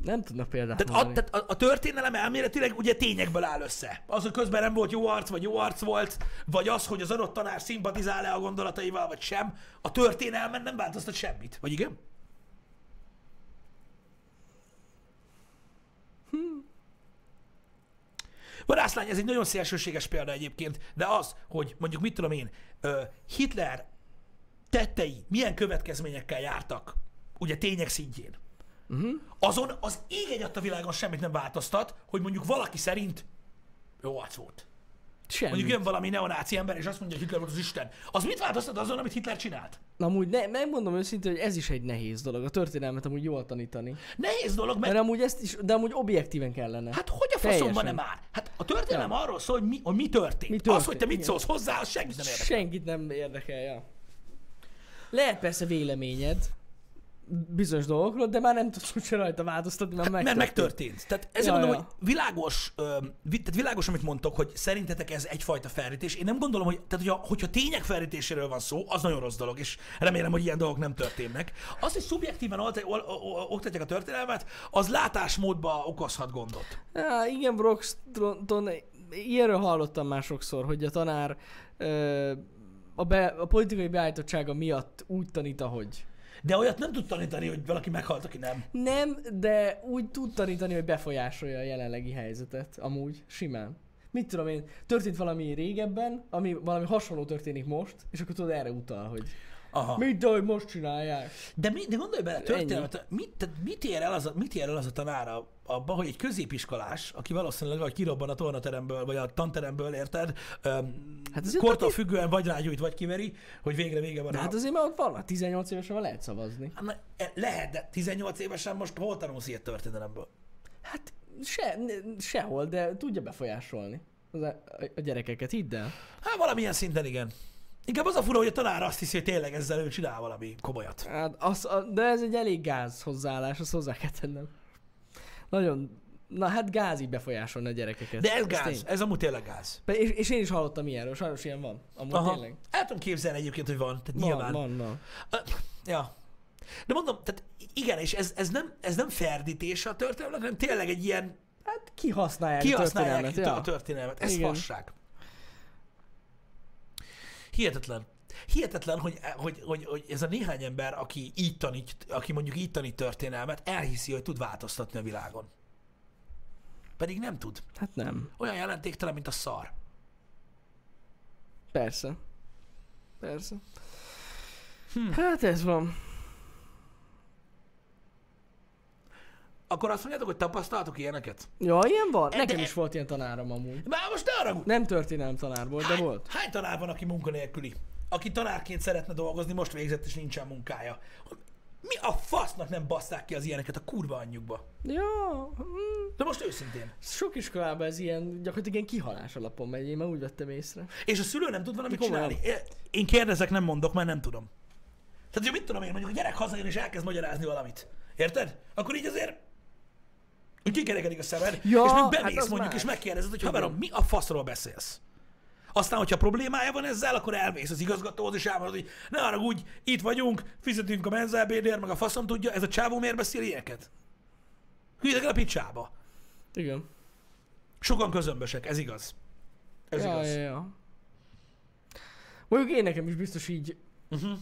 Nem 0.03 0.21
tudnak 0.21 0.49
példát 0.49 0.77
Tehát 0.77 1.05
a, 1.05 1.11
tehát 1.13 1.35
a, 1.35 1.45
a 1.47 1.55
történelem 1.55 2.15
elméletileg 2.15 2.77
ugye 2.77 2.95
tényekből 2.95 3.43
áll 3.43 3.61
össze. 3.61 4.03
Az, 4.05 4.21
hogy 4.23 4.31
közben 4.31 4.61
nem 4.61 4.73
volt 4.73 4.91
jó 4.91 5.07
arc, 5.07 5.29
vagy 5.29 5.41
jó 5.41 5.57
arc 5.57 5.79
volt, 5.79 6.17
vagy 6.45 6.67
az, 6.67 6.87
hogy 6.87 7.01
az 7.01 7.11
adott 7.11 7.33
tanár 7.33 7.61
szimpatizál-e 7.61 8.33
a 8.33 8.39
gondolataival, 8.39 9.07
vagy 9.07 9.21
sem, 9.21 9.57
a 9.81 9.91
történelmen 9.91 10.61
nem 10.61 10.75
változtat 10.75 11.13
semmit. 11.13 11.57
Vagy 11.61 11.71
igen? 11.71 11.97
Vadászlány, 18.67 19.09
ez 19.09 19.17
egy 19.17 19.25
nagyon 19.25 19.45
szélsőséges 19.45 20.07
példa 20.07 20.31
egyébként, 20.31 20.79
de 20.93 21.05
az, 21.05 21.35
hogy 21.47 21.75
mondjuk 21.77 22.01
mit 22.01 22.13
tudom 22.13 22.31
én, 22.31 22.49
Hitler 23.35 23.85
tettei 24.69 25.25
milyen 25.27 25.55
következményekkel 25.55 26.39
jártak, 26.39 26.93
ugye 27.37 27.57
tények 27.57 27.87
szintjén. 27.87 28.35
Uh-huh. 28.89 29.21
Azon 29.39 29.71
az 29.79 29.99
ég 30.07 30.31
egy 30.31 30.51
a 30.57 30.61
világon 30.61 30.91
semmit 30.91 31.19
nem 31.19 31.31
változtat, 31.31 31.95
hogy 32.05 32.21
mondjuk 32.21 32.45
valaki 32.45 32.77
szerint 32.77 33.25
jó 34.03 34.19
arc 34.19 34.35
volt. 34.35 34.66
Semmi. 35.27 35.51
Mondjuk 35.51 35.71
jön 35.71 35.81
valami 35.81 36.09
neonáci 36.09 36.57
ember, 36.57 36.77
és 36.77 36.85
azt 36.85 36.99
mondja, 36.99 37.17
hogy 37.17 37.25
Hitler 37.27 37.41
volt 37.43 37.53
az 37.53 37.59
Isten. 37.59 37.89
Az 38.11 38.23
mit 38.23 38.39
változtat 38.39 38.77
azon, 38.77 38.97
amit 38.97 39.13
Hitler 39.13 39.35
csinált? 39.37 39.79
Na, 39.97 40.05
amúgy 40.05 40.27
ne, 40.27 40.47
megmondom 40.47 40.95
őszintén, 40.95 41.31
hogy 41.31 41.39
ez 41.41 41.55
is 41.55 41.69
egy 41.69 41.81
nehéz 41.81 42.21
dolog. 42.21 42.43
A 42.43 42.49
történelmet 42.49 43.05
amúgy 43.05 43.23
jól 43.23 43.45
tanítani. 43.45 43.95
Nehéz 44.17 44.55
dolog, 44.55 44.77
mert 44.79 44.93
Mert 44.93 45.03
amúgy 45.05 45.21
ezt 45.21 45.41
is, 45.41 45.55
de 45.61 45.73
amúgy 45.73 45.91
objektíven 45.93 46.51
kellene. 46.53 46.93
hát 46.93 47.09
hogy 47.09 47.29
a 47.35 47.39
Teljesen. 47.39 47.83
nem 47.85 47.95
már? 47.95 48.19
Hát 48.31 48.51
a 48.57 48.65
történelem 48.65 49.11
arról 49.11 49.39
szól, 49.39 49.59
hogy 49.59 49.67
mi, 49.67 49.79
hogy 49.83 49.95
mi 49.95 50.09
történt. 50.09 50.49
Mi 50.51 50.57
Az, 50.57 50.63
történt, 50.63 50.85
hogy 50.85 50.97
te 50.97 51.05
mit 51.05 51.23
szólsz 51.23 51.45
hozzá, 51.45 51.79
az 51.79 51.89
senkit 51.89 52.17
nem 52.17 52.25
érdekel. 52.25 52.45
Senkit 52.45 52.85
nem 52.85 53.09
érdekel, 53.11 53.59
ja. 53.59 53.83
Lehet 55.09 55.39
persze 55.39 55.65
véleményed 55.65 56.37
bizonyos 57.47 57.85
dolgokról, 57.85 58.27
de 58.27 58.39
már 58.39 58.53
nem 58.55 58.71
tudsz 58.71 58.95
úgyse 58.95 59.15
rajta 59.15 59.43
változtatni, 59.43 59.95
mert 59.95 60.07
Hát, 60.07 60.13
megtörtént. 60.23 60.37
mert 60.37 60.57
megtörtént. 60.57 61.07
Tehát 61.07 61.29
ezért 61.31 61.45
Ja, 61.45 61.59
mondom, 61.59 61.71
ja. 61.71 61.75
hogy 61.97 62.07
világos, 62.07 62.73
ö, 62.75 62.83
tehát 63.29 63.55
világos, 63.55 63.87
amit 63.87 64.01
mondtok, 64.01 64.35
hogy 64.35 64.51
szerintetek 64.55 65.11
ez 65.11 65.25
egyfajta 65.25 65.69
felrítés. 65.69 66.15
Én 66.15 66.25
nem 66.25 66.39
gondolom, 66.39 66.65
hogy 66.67 66.81
tehát 66.81 67.05
hogyha, 67.05 67.27
hogyha 67.27 67.49
tények 67.49 67.83
felrítéséről 67.83 68.47
van 68.47 68.59
szó, 68.59 68.83
az 68.87 69.01
nagyon 69.01 69.19
rossz 69.19 69.35
dolog, 69.35 69.59
és 69.59 69.77
remélem, 69.99 70.31
hogy 70.31 70.43
ilyen 70.43 70.57
dolgok 70.57 70.77
nem 70.77 70.93
történnek. 70.95 71.51
Az, 71.79 71.93
hogy 71.93 72.01
szubjektíven 72.01 72.59
oktatják 73.49 73.83
a 73.83 73.85
történelmet, 73.85 74.45
az 74.71 74.89
látásmódba 74.89 75.83
okozhat 75.85 76.31
gondot. 76.31 76.79
Ja, 76.93 77.25
igen, 77.37 77.55
Broxton, 77.55 78.69
ilyenről 79.09 79.57
hallottam 79.57 80.07
már 80.07 80.23
sokszor, 80.23 80.65
hogy 80.65 80.83
a 80.83 80.89
tanár 80.89 81.37
ö, 81.77 82.31
a, 82.95 83.03
be, 83.03 83.25
a 83.25 83.45
politikai 83.45 83.87
beállítottsága 83.87 84.53
miatt 84.53 85.03
úgy 85.07 85.27
tanít, 85.31 85.61
ahogy. 85.61 86.05
De 86.47 86.57
olyat 86.57 86.79
nem 86.79 86.91
tud 86.91 87.05
tanítani, 87.05 87.47
hogy 87.47 87.65
valaki 87.65 87.89
meghalt, 87.89 88.25
aki 88.25 88.37
nem. 88.37 88.63
Nem, 88.71 89.17
de 89.33 89.79
úgy 89.83 90.09
tud 90.09 90.33
tanítani, 90.33 90.73
hogy 90.73 90.85
befolyásolja 90.85 91.59
a 91.59 91.61
jelenlegi 91.61 92.11
helyzetet, 92.11 92.77
amúgy, 92.79 93.23
simán. 93.25 93.77
Mit 94.11 94.27
tudom 94.27 94.47
én, 94.47 94.63
történt 94.85 95.17
valami 95.17 95.53
régebben, 95.53 96.23
ami 96.29 96.53
valami 96.53 96.85
hasonló 96.85 97.25
történik 97.25 97.65
most, 97.65 97.95
és 98.11 98.21
akkor 98.21 98.35
tudod 98.35 98.51
erre 98.51 98.71
utal, 98.71 99.07
hogy 99.07 99.23
Aha. 99.71 99.97
mit, 99.97 100.17
de 100.17 100.27
hogy 100.27 100.43
most 100.43 100.67
csinálják. 100.67 101.31
De, 101.55 101.69
mi, 101.69 101.85
de 101.89 101.95
gondolj 101.95 102.23
bele, 102.23 102.39
történelmet, 102.41 103.05
mit, 103.09 103.29
tehát 103.37 103.55
mit, 103.63 103.83
ér 103.83 104.01
el 104.01 104.13
az 104.13 104.25
a, 104.25 104.31
mit 104.35 104.55
ér 104.55 104.69
el 104.69 104.77
az 104.77 104.85
a 104.85 104.91
tanára 104.91 105.47
abba, 105.65 105.93
hogy 105.93 106.07
egy 106.07 106.15
középiskolás, 106.15 107.11
aki 107.15 107.33
valószínűleg 107.33 107.79
vagy 107.79 107.93
kirobban 107.93 108.29
a 108.29 108.33
tornateremből, 108.35 109.05
vagy 109.05 109.15
a 109.15 109.25
tanteremből, 109.25 109.93
érted? 109.93 110.37
Öm, 110.61 111.21
Hát 111.33 111.57
kortól 111.57 111.89
függően 111.89 112.29
vagy 112.29 112.45
rágyújt, 112.45 112.79
vagy 112.79 112.93
kiveri, 112.93 113.33
hogy 113.61 113.75
végre 113.75 113.99
vége 113.99 114.21
van. 114.21 114.31
De 114.31 114.37
a- 114.37 114.41
hát 114.41 114.53
azért 114.53 114.73
már 114.73 114.83
ott 114.83 114.97
vannak, 114.97 115.25
18 115.25 115.71
évesen 115.71 115.93
már 115.95 116.03
lehet 116.03 116.21
szavazni. 116.21 116.71
Hát, 116.75 116.83
na, 116.83 116.93
e- 117.17 117.31
lehet, 117.35 117.71
de 117.71 117.89
18 117.91 118.39
évesen 118.39 118.75
most 118.75 118.97
hol 118.97 119.17
tanulsz 119.17 119.47
ilyet 119.47 119.61
történelemből? 119.61 120.27
Hát 120.81 121.13
se, 121.43 121.77
sehol, 122.19 122.65
de 122.65 122.97
tudja 122.97 123.21
befolyásolni 123.21 124.01
a, 124.31 124.45
a 124.95 125.01
gyerekeket, 125.03 125.51
hidd 125.51 125.75
el. 125.75 125.91
Hát 126.21 126.35
valamilyen 126.37 126.73
szinten 126.73 127.05
igen. 127.05 127.31
Inkább 127.87 128.05
az 128.05 128.15
a 128.15 128.23
fura, 128.23 128.37
hogy 128.37 128.47
a 128.47 128.51
tanár 128.51 128.83
azt 128.83 128.99
hiszi, 128.99 129.17
hogy 129.17 129.25
tényleg 129.25 129.53
ezzel 129.53 129.79
ő 129.79 129.87
csinál 129.87 130.19
valami 130.21 130.55
komolyat. 130.61 131.01
Hát 131.03 131.35
az, 131.39 131.65
a, 131.65 131.81
de 131.81 132.01
ez 132.01 132.21
egy 132.21 132.35
elég 132.35 132.61
gáz 132.61 133.01
hozzáállás, 133.01 133.59
azt 133.59 133.71
hozzá 133.71 133.93
kell 133.93 134.09
tennem. 134.19 134.47
Nagyon, 135.49 136.01
na 136.27 136.47
hát 136.47 136.71
gázi 136.71 137.07
befolyásolni 137.07 137.67
a 137.67 137.71
gyerekeket. 137.71 138.21
De 138.21 138.33
ez 138.33 138.47
gáz, 138.47 138.63
tény. 138.63 138.81
ez 138.85 139.01
amúgy 139.01 139.17
tényleg 139.17 139.43
gáz. 139.43 139.81
És, 139.85 140.09
és 140.09 140.29
én 140.29 140.39
is 140.41 140.49
hallottam 140.49 140.87
ilyenről, 140.87 141.15
sajnos 141.15 141.43
ilyen 141.45 141.61
van. 141.61 141.81
Amúgy 141.95 142.13
Aha. 142.13 142.31
tényleg. 142.31 142.55
El 142.71 142.81
tudom 142.85 142.99
képzelni 142.99 143.37
egyébként, 143.37 143.67
hogy 143.67 143.77
van. 143.77 144.01
Tehát 144.03 144.21
Van, 144.21 144.29
nyilván. 144.29 144.51
van, 144.51 144.77
van. 144.77 144.99
Ja. 145.85 146.15
De 146.87 146.93
mondom, 146.93 147.17
tehát 147.23 147.43
igen, 147.73 147.99
és 147.99 148.13
ez, 148.13 148.33
ez, 148.35 148.49
nem, 148.49 148.73
ez 148.81 148.95
nem 148.95 149.09
ferdítés 149.09 149.85
a 149.85 149.95
történelmet, 149.95 150.39
hanem 150.39 150.57
tényleg 150.57 150.89
egy 150.89 151.05
ilyen 151.05 151.35
Hát 151.63 151.91
kihasználják, 151.95 152.61
kihasználják 152.61 153.23
a 153.23 153.27
a 153.27 153.31
történelmet. 153.31 153.63
történelmet. 153.63 154.19
Ez 154.21 154.31
Igen. 154.31 154.47
fasság. 154.53 154.91
Hihetetlen. 157.57 158.05
Hihetetlen, 158.47 158.99
hogy, 158.99 159.19
hogy, 159.35 159.61
hogy, 159.65 159.85
hogy 159.85 160.05
ez 160.09 160.21
a 160.21 160.27
néhány 160.27 160.63
ember, 160.63 160.99
aki 160.99 161.31
így 161.35 161.57
tanít, 161.57 161.95
aki 162.09 162.33
mondjuk 162.33 162.57
így 162.57 162.71
tanít 162.71 162.95
történelmet, 162.95 163.69
elhiszi, 163.69 164.11
hogy 164.11 164.21
tud 164.21 164.37
változtatni 164.37 164.99
a 164.99 165.01
világon. 165.01 165.49
Pedig 166.97 167.19
nem 167.19 167.39
tud. 167.39 167.63
Hát 167.75 167.95
nem. 167.95 168.31
Olyan 168.37 168.55
jelentéktelen, 168.55 169.13
mint 169.13 169.27
a 169.27 169.31
szar. 169.31 169.71
Persze. 171.71 172.15
Persze. 173.19 173.55
Hm. 174.93 175.11
Hát 175.11 175.43
ez 175.43 175.63
van. 175.63 175.95
Akkor 179.67 179.89
azt 179.89 179.99
mondjátok, 179.99 180.27
hogy 180.27 180.37
tapasztaltok 180.37 180.97
ilyeneket? 180.97 181.47
Ja, 181.57 181.79
ilyen 181.85 182.07
van? 182.11 182.29
De- 182.29 182.37
Nekem 182.37 182.57
is 182.59 182.73
volt 182.73 182.93
ilyen 182.93 183.05
tanárom 183.05 183.51
amúgy. 183.51 183.81
Már 183.87 184.09
most 184.09 184.25
ne 184.25 184.31
haragudj! 184.31 184.63
Nem 184.65 184.85
történelem 184.85 185.35
tanár 185.35 185.67
volt, 185.69 185.87
de 185.87 185.93
Hány, 185.93 186.03
volt. 186.03 186.27
hány 186.29 186.51
tanár 186.51 186.79
van, 186.79 186.89
aki 186.89 187.05
munkanélküli? 187.05 187.73
Aki 188.09 188.31
tanárként 188.31 188.81
szeretne 188.81 189.13
dolgozni, 189.13 189.53
most 189.53 189.71
végzett 189.73 190.05
és 190.05 190.13
nincsen 190.13 190.47
munkája. 190.47 190.99
Mi 191.81 191.95
a 192.01 192.11
fasznak 192.11 192.69
nem 192.69 192.87
basszák 192.87 193.25
ki 193.25 193.35
az 193.35 193.43
ilyeneket 193.43 193.75
a 193.75 193.83
kurva 193.83 194.15
anyjukba? 194.15 194.65
Ja, 194.83 195.49
hm, 195.57 195.63
De 196.17 196.23
most 196.23 196.45
őszintén. 196.45 196.91
sok 196.99 197.35
iskolában 197.35 197.87
ez 197.87 197.99
ilyen, 197.99 198.23
gyakorlatilag 198.41 198.73
ilyen 198.73 198.85
kihalás 198.85 199.35
alapon 199.35 199.67
megy, 199.67 199.87
én 199.87 199.97
már 199.97 200.07
úgy 200.07 200.19
vettem 200.19 200.49
észre. 200.49 200.85
És 201.05 201.19
a 201.19 201.23
szülő 201.23 201.49
nem 201.49 201.63
tud 201.63 201.75
valamit 201.75 201.97
Komolyan. 201.99 202.29
csinálni. 202.29 202.57
Én 202.91 203.05
kérdezek, 203.05 203.49
nem 203.49 203.63
mondok, 203.63 203.93
mert 203.93 204.07
nem 204.07 204.21
tudom. 204.21 204.49
Tehát, 205.31 205.49
hogy 205.49 205.59
mit 205.59 205.67
tudom 205.67 205.81
én, 205.83 205.91
mondjuk 205.91 206.11
a 206.11 206.15
gyerek 206.15 206.35
hazajön 206.35 206.65
és 206.65 206.75
elkezd 206.75 207.05
magyarázni 207.05 207.45
valamit. 207.45 207.87
Érted? 208.15 208.57
Akkor 208.73 208.95
így 208.95 209.05
azért 209.05 209.37
hogy 210.67 210.77
kikerekedik 210.77 211.19
a 211.19 211.23
szemed, 211.23 211.53
Ja, 211.63 211.83
és 211.85 211.91
még 211.91 212.01
hát 212.01 212.09
bemész 212.09 212.37
az 212.37 212.47
mondjuk, 212.49 212.71
más. 212.71 212.81
és 212.81 212.87
megkérdezed, 212.87 213.29
hogy 213.29 213.41
haverom, 213.41 213.73
mi 213.73 213.89
a 213.91 214.01
faszról 214.03 214.43
beszélsz? 214.43 214.99
Aztán, 215.73 215.99
hogyha 215.99 216.17
problémája 216.17 216.71
van 216.71 216.85
ezzel, 216.85 217.15
akkor 217.15 217.33
elmész 217.33 217.69
az 217.69 217.79
igazgatóhoz, 217.79 218.35
és 218.35 218.45
elmondod, 218.45 218.75
hogy 218.75 218.89
ne 219.09 219.21
arra 219.21 219.37
úgy, 219.37 219.63
itt 219.83 220.01
vagyunk, 220.01 220.43
fizetünk 220.59 221.05
a 221.05 221.09
menzelbédért, 221.09 221.79
meg 221.79 221.89
a 221.89 221.95
faszom 221.95 222.25
tudja, 222.25 222.51
ez 222.51 222.63
a 222.63 222.67
csávó 222.67 222.99
miért 222.99 223.15
beszél 223.15 223.41
ilyeneket? 223.41 223.89
Hülyedek 224.99 225.23
el 225.23 225.29
a 225.29 225.33
picsába. 225.33 225.91
Igen. 226.53 226.85
Sokan 227.79 228.11
közömbösek, 228.11 228.65
ez 228.65 228.77
igaz. 228.77 229.15
Ez 229.89 230.03
ja, 230.03 230.09
igaz. 230.11 230.27
ja, 230.33 230.39
ja. 230.41 230.69
Mondjuk 232.47 232.77
én 232.77 232.83
nekem 232.83 233.07
is 233.07 233.15
biztos 233.15 233.47
így, 233.47 233.77
Uh-huh. 234.09 234.37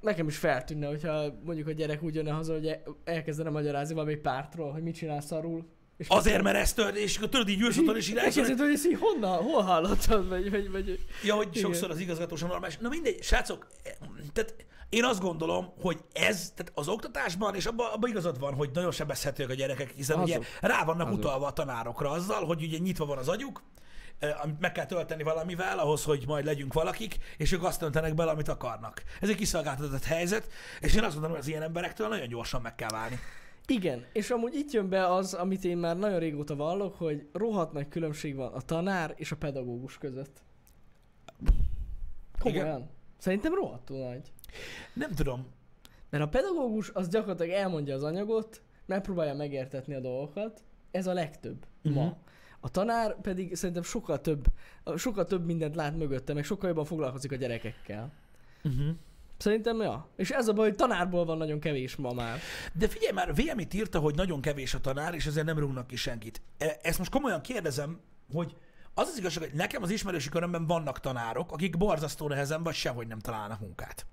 Nekem 0.00 0.28
is 0.28 0.36
feltűnne, 0.36 0.86
hogyha 0.86 1.24
mondjuk 1.44 1.68
a 1.68 1.72
gyerek 1.72 2.02
úgy 2.02 2.14
jönne 2.14 2.30
haza, 2.30 2.52
hogy 2.52 2.66
el- 2.66 2.82
elkezdene 3.04 3.50
magyarázni 3.50 3.94
valami 3.94 4.14
pártról, 4.14 4.72
hogy 4.72 4.82
mit 4.82 4.94
csinál 4.94 5.20
szarul. 5.20 5.66
És 5.96 6.06
Azért, 6.08 6.42
mert 6.42 6.56
ezt 6.56 6.76
tört, 6.76 6.96
és 6.96 7.18
tudod, 7.18 7.48
így 7.48 7.60
ülsz 7.60 7.76
otthon, 7.78 7.96
és 7.96 8.08
így 8.08 8.14
hogy 8.18 8.22
Elkezded, 8.24 8.58
hogy 8.58 8.72
ezt 8.72 8.86
így 8.86 8.98
honnan, 9.00 9.42
hol 9.42 9.62
hallottad, 9.62 10.28
vagy, 10.28 10.50
vagy, 10.50 10.70
vagy 10.70 10.98
Ja, 11.24 11.34
hogy 11.34 11.48
Igen. 11.50 11.62
sokszor 11.62 11.90
az 11.90 11.98
igazgató 11.98 12.36
sem 12.36 12.48
normális. 12.48 12.76
Na 12.78 12.88
mindegy, 12.88 13.22
srácok, 13.22 13.66
eh, 13.84 13.92
tehát 14.32 14.54
én 14.88 15.04
azt 15.04 15.20
gondolom, 15.20 15.72
hogy 15.80 15.98
ez, 16.12 16.52
tehát 16.56 16.72
az 16.74 16.88
oktatásban, 16.88 17.54
és 17.54 17.66
abban 17.66 17.92
abba 17.92 18.08
igazad 18.08 18.38
van, 18.38 18.54
hogy 18.54 18.70
nagyon 18.74 18.90
sebezhetőek 18.90 19.50
a 19.50 19.54
gyerekek, 19.54 19.90
hiszen 19.90 20.18
Azok. 20.18 20.36
ugye 20.36 20.46
rá 20.60 20.84
vannak 20.84 21.06
Azok. 21.06 21.18
utalva 21.18 21.46
a 21.46 21.52
tanárokra 21.52 22.10
azzal, 22.10 22.44
hogy 22.44 22.62
ugye 22.62 22.78
nyitva 22.78 23.04
van 23.06 23.18
az 23.18 23.28
agyuk, 23.28 23.62
amit 24.42 24.60
meg 24.60 24.72
kell 24.72 24.86
tölteni 24.86 25.22
valamivel, 25.22 25.78
ahhoz, 25.78 26.04
hogy 26.04 26.24
majd 26.26 26.44
legyünk 26.44 26.72
valakik, 26.72 27.16
és 27.36 27.52
ők 27.52 27.64
azt 27.64 27.78
töntenek 27.78 28.14
bele, 28.14 28.30
amit 28.30 28.48
akarnak. 28.48 29.02
Ez 29.20 29.28
egy 29.28 29.36
kiszolgáltatott 29.36 30.04
helyzet, 30.04 30.48
és 30.80 30.94
én 30.94 31.02
azt 31.02 31.12
gondolom, 31.12 31.30
hogy 31.30 31.44
az 31.44 31.48
ilyen 31.48 31.62
emberektől 31.62 32.08
nagyon 32.08 32.28
gyorsan 32.28 32.62
meg 32.62 32.74
kell 32.74 32.88
válni. 32.88 33.18
Igen, 33.66 34.04
és 34.12 34.30
amúgy 34.30 34.54
itt 34.54 34.70
jön 34.70 34.88
be 34.88 35.06
az, 35.14 35.34
amit 35.34 35.64
én 35.64 35.76
már 35.76 35.96
nagyon 35.96 36.18
régóta 36.18 36.56
vallok, 36.56 36.94
hogy 36.94 37.28
rohadt 37.32 37.72
nagy 37.72 37.88
különbség 37.88 38.36
van 38.36 38.52
a 38.52 38.60
tanár 38.60 39.14
és 39.16 39.32
a 39.32 39.36
pedagógus 39.36 39.98
között. 39.98 40.42
Komolyan. 42.38 42.90
Szerintem 43.18 43.54
rohadtul 43.54 43.98
nagy. 43.98 44.32
Nem 44.94 45.10
tudom. 45.10 45.46
Mert 46.10 46.24
a 46.24 46.28
pedagógus 46.28 46.90
az 46.94 47.08
gyakorlatilag 47.08 47.52
elmondja 47.52 47.94
az 47.94 48.02
anyagot, 48.02 48.62
megpróbálja 48.86 49.34
megértetni 49.34 49.94
a 49.94 50.00
dolgokat, 50.00 50.62
ez 50.90 51.06
a 51.06 51.12
legtöbb 51.12 51.66
uh-huh. 51.84 52.02
Mhm. 52.02 52.04
ma. 52.04 52.16
A 52.60 52.70
tanár 52.70 53.20
pedig 53.20 53.54
szerintem 53.54 53.82
sokkal 53.82 54.20
több, 54.20 54.44
sokkal 54.96 55.24
több 55.24 55.44
mindent 55.44 55.74
lát 55.74 55.96
mögötte, 55.96 56.34
meg 56.34 56.44
sokkal 56.44 56.68
jobban 56.68 56.84
foglalkozik 56.84 57.32
a 57.32 57.36
gyerekekkel. 57.36 58.12
Uh-huh. 58.64 58.96
Szerintem, 59.36 59.80
ja. 59.80 60.08
És 60.16 60.30
ez 60.30 60.48
a 60.48 60.52
baj, 60.52 60.68
hogy 60.68 60.76
tanárból 60.76 61.24
van 61.24 61.36
nagyon 61.38 61.60
kevés 61.60 61.96
ma 61.96 62.12
már. 62.12 62.38
De 62.72 62.88
figyelj 62.88 63.12
már, 63.12 63.32
itt 63.60 63.74
írta, 63.74 63.98
hogy 63.98 64.14
nagyon 64.14 64.40
kevés 64.40 64.74
a 64.74 64.80
tanár, 64.80 65.14
és 65.14 65.26
ezért 65.26 65.46
nem 65.46 65.58
rúgnak 65.58 65.86
ki 65.86 65.96
senkit. 65.96 66.40
E- 66.58 66.78
Ezt 66.82 66.98
most 66.98 67.10
komolyan 67.10 67.40
kérdezem, 67.40 68.00
hogy 68.32 68.56
az 68.94 69.08
az 69.08 69.18
igazság, 69.18 69.42
hogy 69.42 69.58
nekem 69.58 69.82
az 69.82 69.90
ismerősi 69.90 70.28
körömben 70.28 70.66
vannak 70.66 71.00
tanárok, 71.00 71.52
akik 71.52 71.76
borzasztó 71.76 72.28
nehezen 72.28 72.62
vagy 72.62 72.74
sehogy 72.74 73.06
nem 73.06 73.18
találnak 73.18 73.60
munkát. 73.60 74.06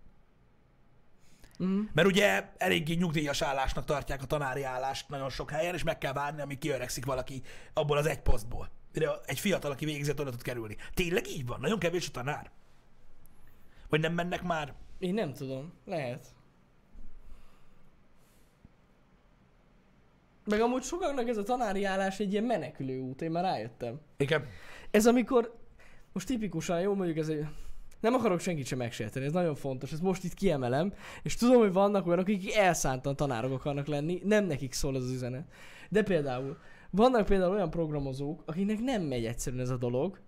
Mm. 1.64 1.82
Mert 1.94 2.08
ugye 2.08 2.50
eléggé 2.58 2.94
nyugdíjas 2.94 3.42
állásnak 3.42 3.86
tartják 3.86 4.22
a 4.22 4.26
tanári 4.26 4.64
állást 4.64 5.10
nagyon 5.10 5.30
sok 5.30 5.52
helyen, 5.52 5.74
és 5.74 5.84
meg 5.84 5.98
kell 5.98 6.14
várni, 6.14 6.42
amíg 6.42 6.58
kiöregszik 6.58 7.06
valaki 7.06 7.42
abból 7.74 7.98
az 7.98 8.06
egy 8.06 8.22
posztból. 8.22 8.70
Mire 8.94 9.12
egy 9.26 9.40
fiatal, 9.40 9.72
aki 9.72 9.86
végzett, 9.86 10.20
oda 10.20 10.30
tud 10.30 10.42
kerülni. 10.42 10.78
Tényleg 10.94 11.28
így 11.28 11.46
van? 11.46 11.60
Nagyon 11.60 11.80
kevés 11.80 12.08
a 12.08 12.12
tanár? 12.12 12.52
Vagy 13.90 14.00
nem 14.00 14.14
mennek 14.14 14.44
már? 14.44 14.74
Én 15.00 15.14
nem 15.14 15.34
tudom. 15.34 15.74
Lehet. 15.86 16.28
Meg 20.46 20.62
amúgy 20.62 20.84
sokaknak 20.84 21.28
ez 21.28 21.38
a 21.38 21.44
tanári 21.44 21.84
állás 21.84 22.20
egy 22.20 22.32
ilyen 22.32 22.44
menekülő 22.44 23.00
út, 23.00 23.22
én 23.22 23.32
már 23.32 23.44
rájöttem. 23.44 24.00
Igen. 24.18 24.48
Ez 24.92 25.08
amikor, 25.08 25.58
most 26.14 26.28
tipikusan, 26.28 26.80
jó 26.80 26.94
mondjuk 26.94 27.18
ez 27.18 27.28
egy, 27.28 27.48
nem 28.00 28.14
akarok 28.14 28.40
senkit 28.40 28.66
sem 28.66 28.78
megsérteni, 28.78 29.26
ez 29.26 29.32
nagyon 29.32 29.56
fontos, 29.56 29.92
ezt 29.92 30.02
most 30.02 30.24
itt 30.24 30.34
kiemelem, 30.34 30.94
és 31.24 31.36
tudom, 31.36 31.58
hogy 31.58 31.74
vannak 31.74 32.06
olyanok, 32.06 32.28
akik 32.28 32.56
elszántan 32.56 33.16
tanárok 33.16 33.52
akarnak 33.52 33.88
lenni, 33.88 34.22
nem 34.24 34.46
nekik 34.46 34.74
szól 34.74 34.96
ez 34.96 35.04
az 35.04 35.12
üzenet. 35.12 35.46
De 35.90 36.04
például, 36.04 36.58
vannak 36.90 37.26
például 37.26 37.54
olyan 37.54 37.70
programozók, 37.70 38.44
akiknek 38.46 38.80
nem 38.80 39.02
megy 39.02 39.26
egyszerűen 39.26 39.62
ez 39.62 39.70
a 39.70 39.78
dolog, 39.78 40.20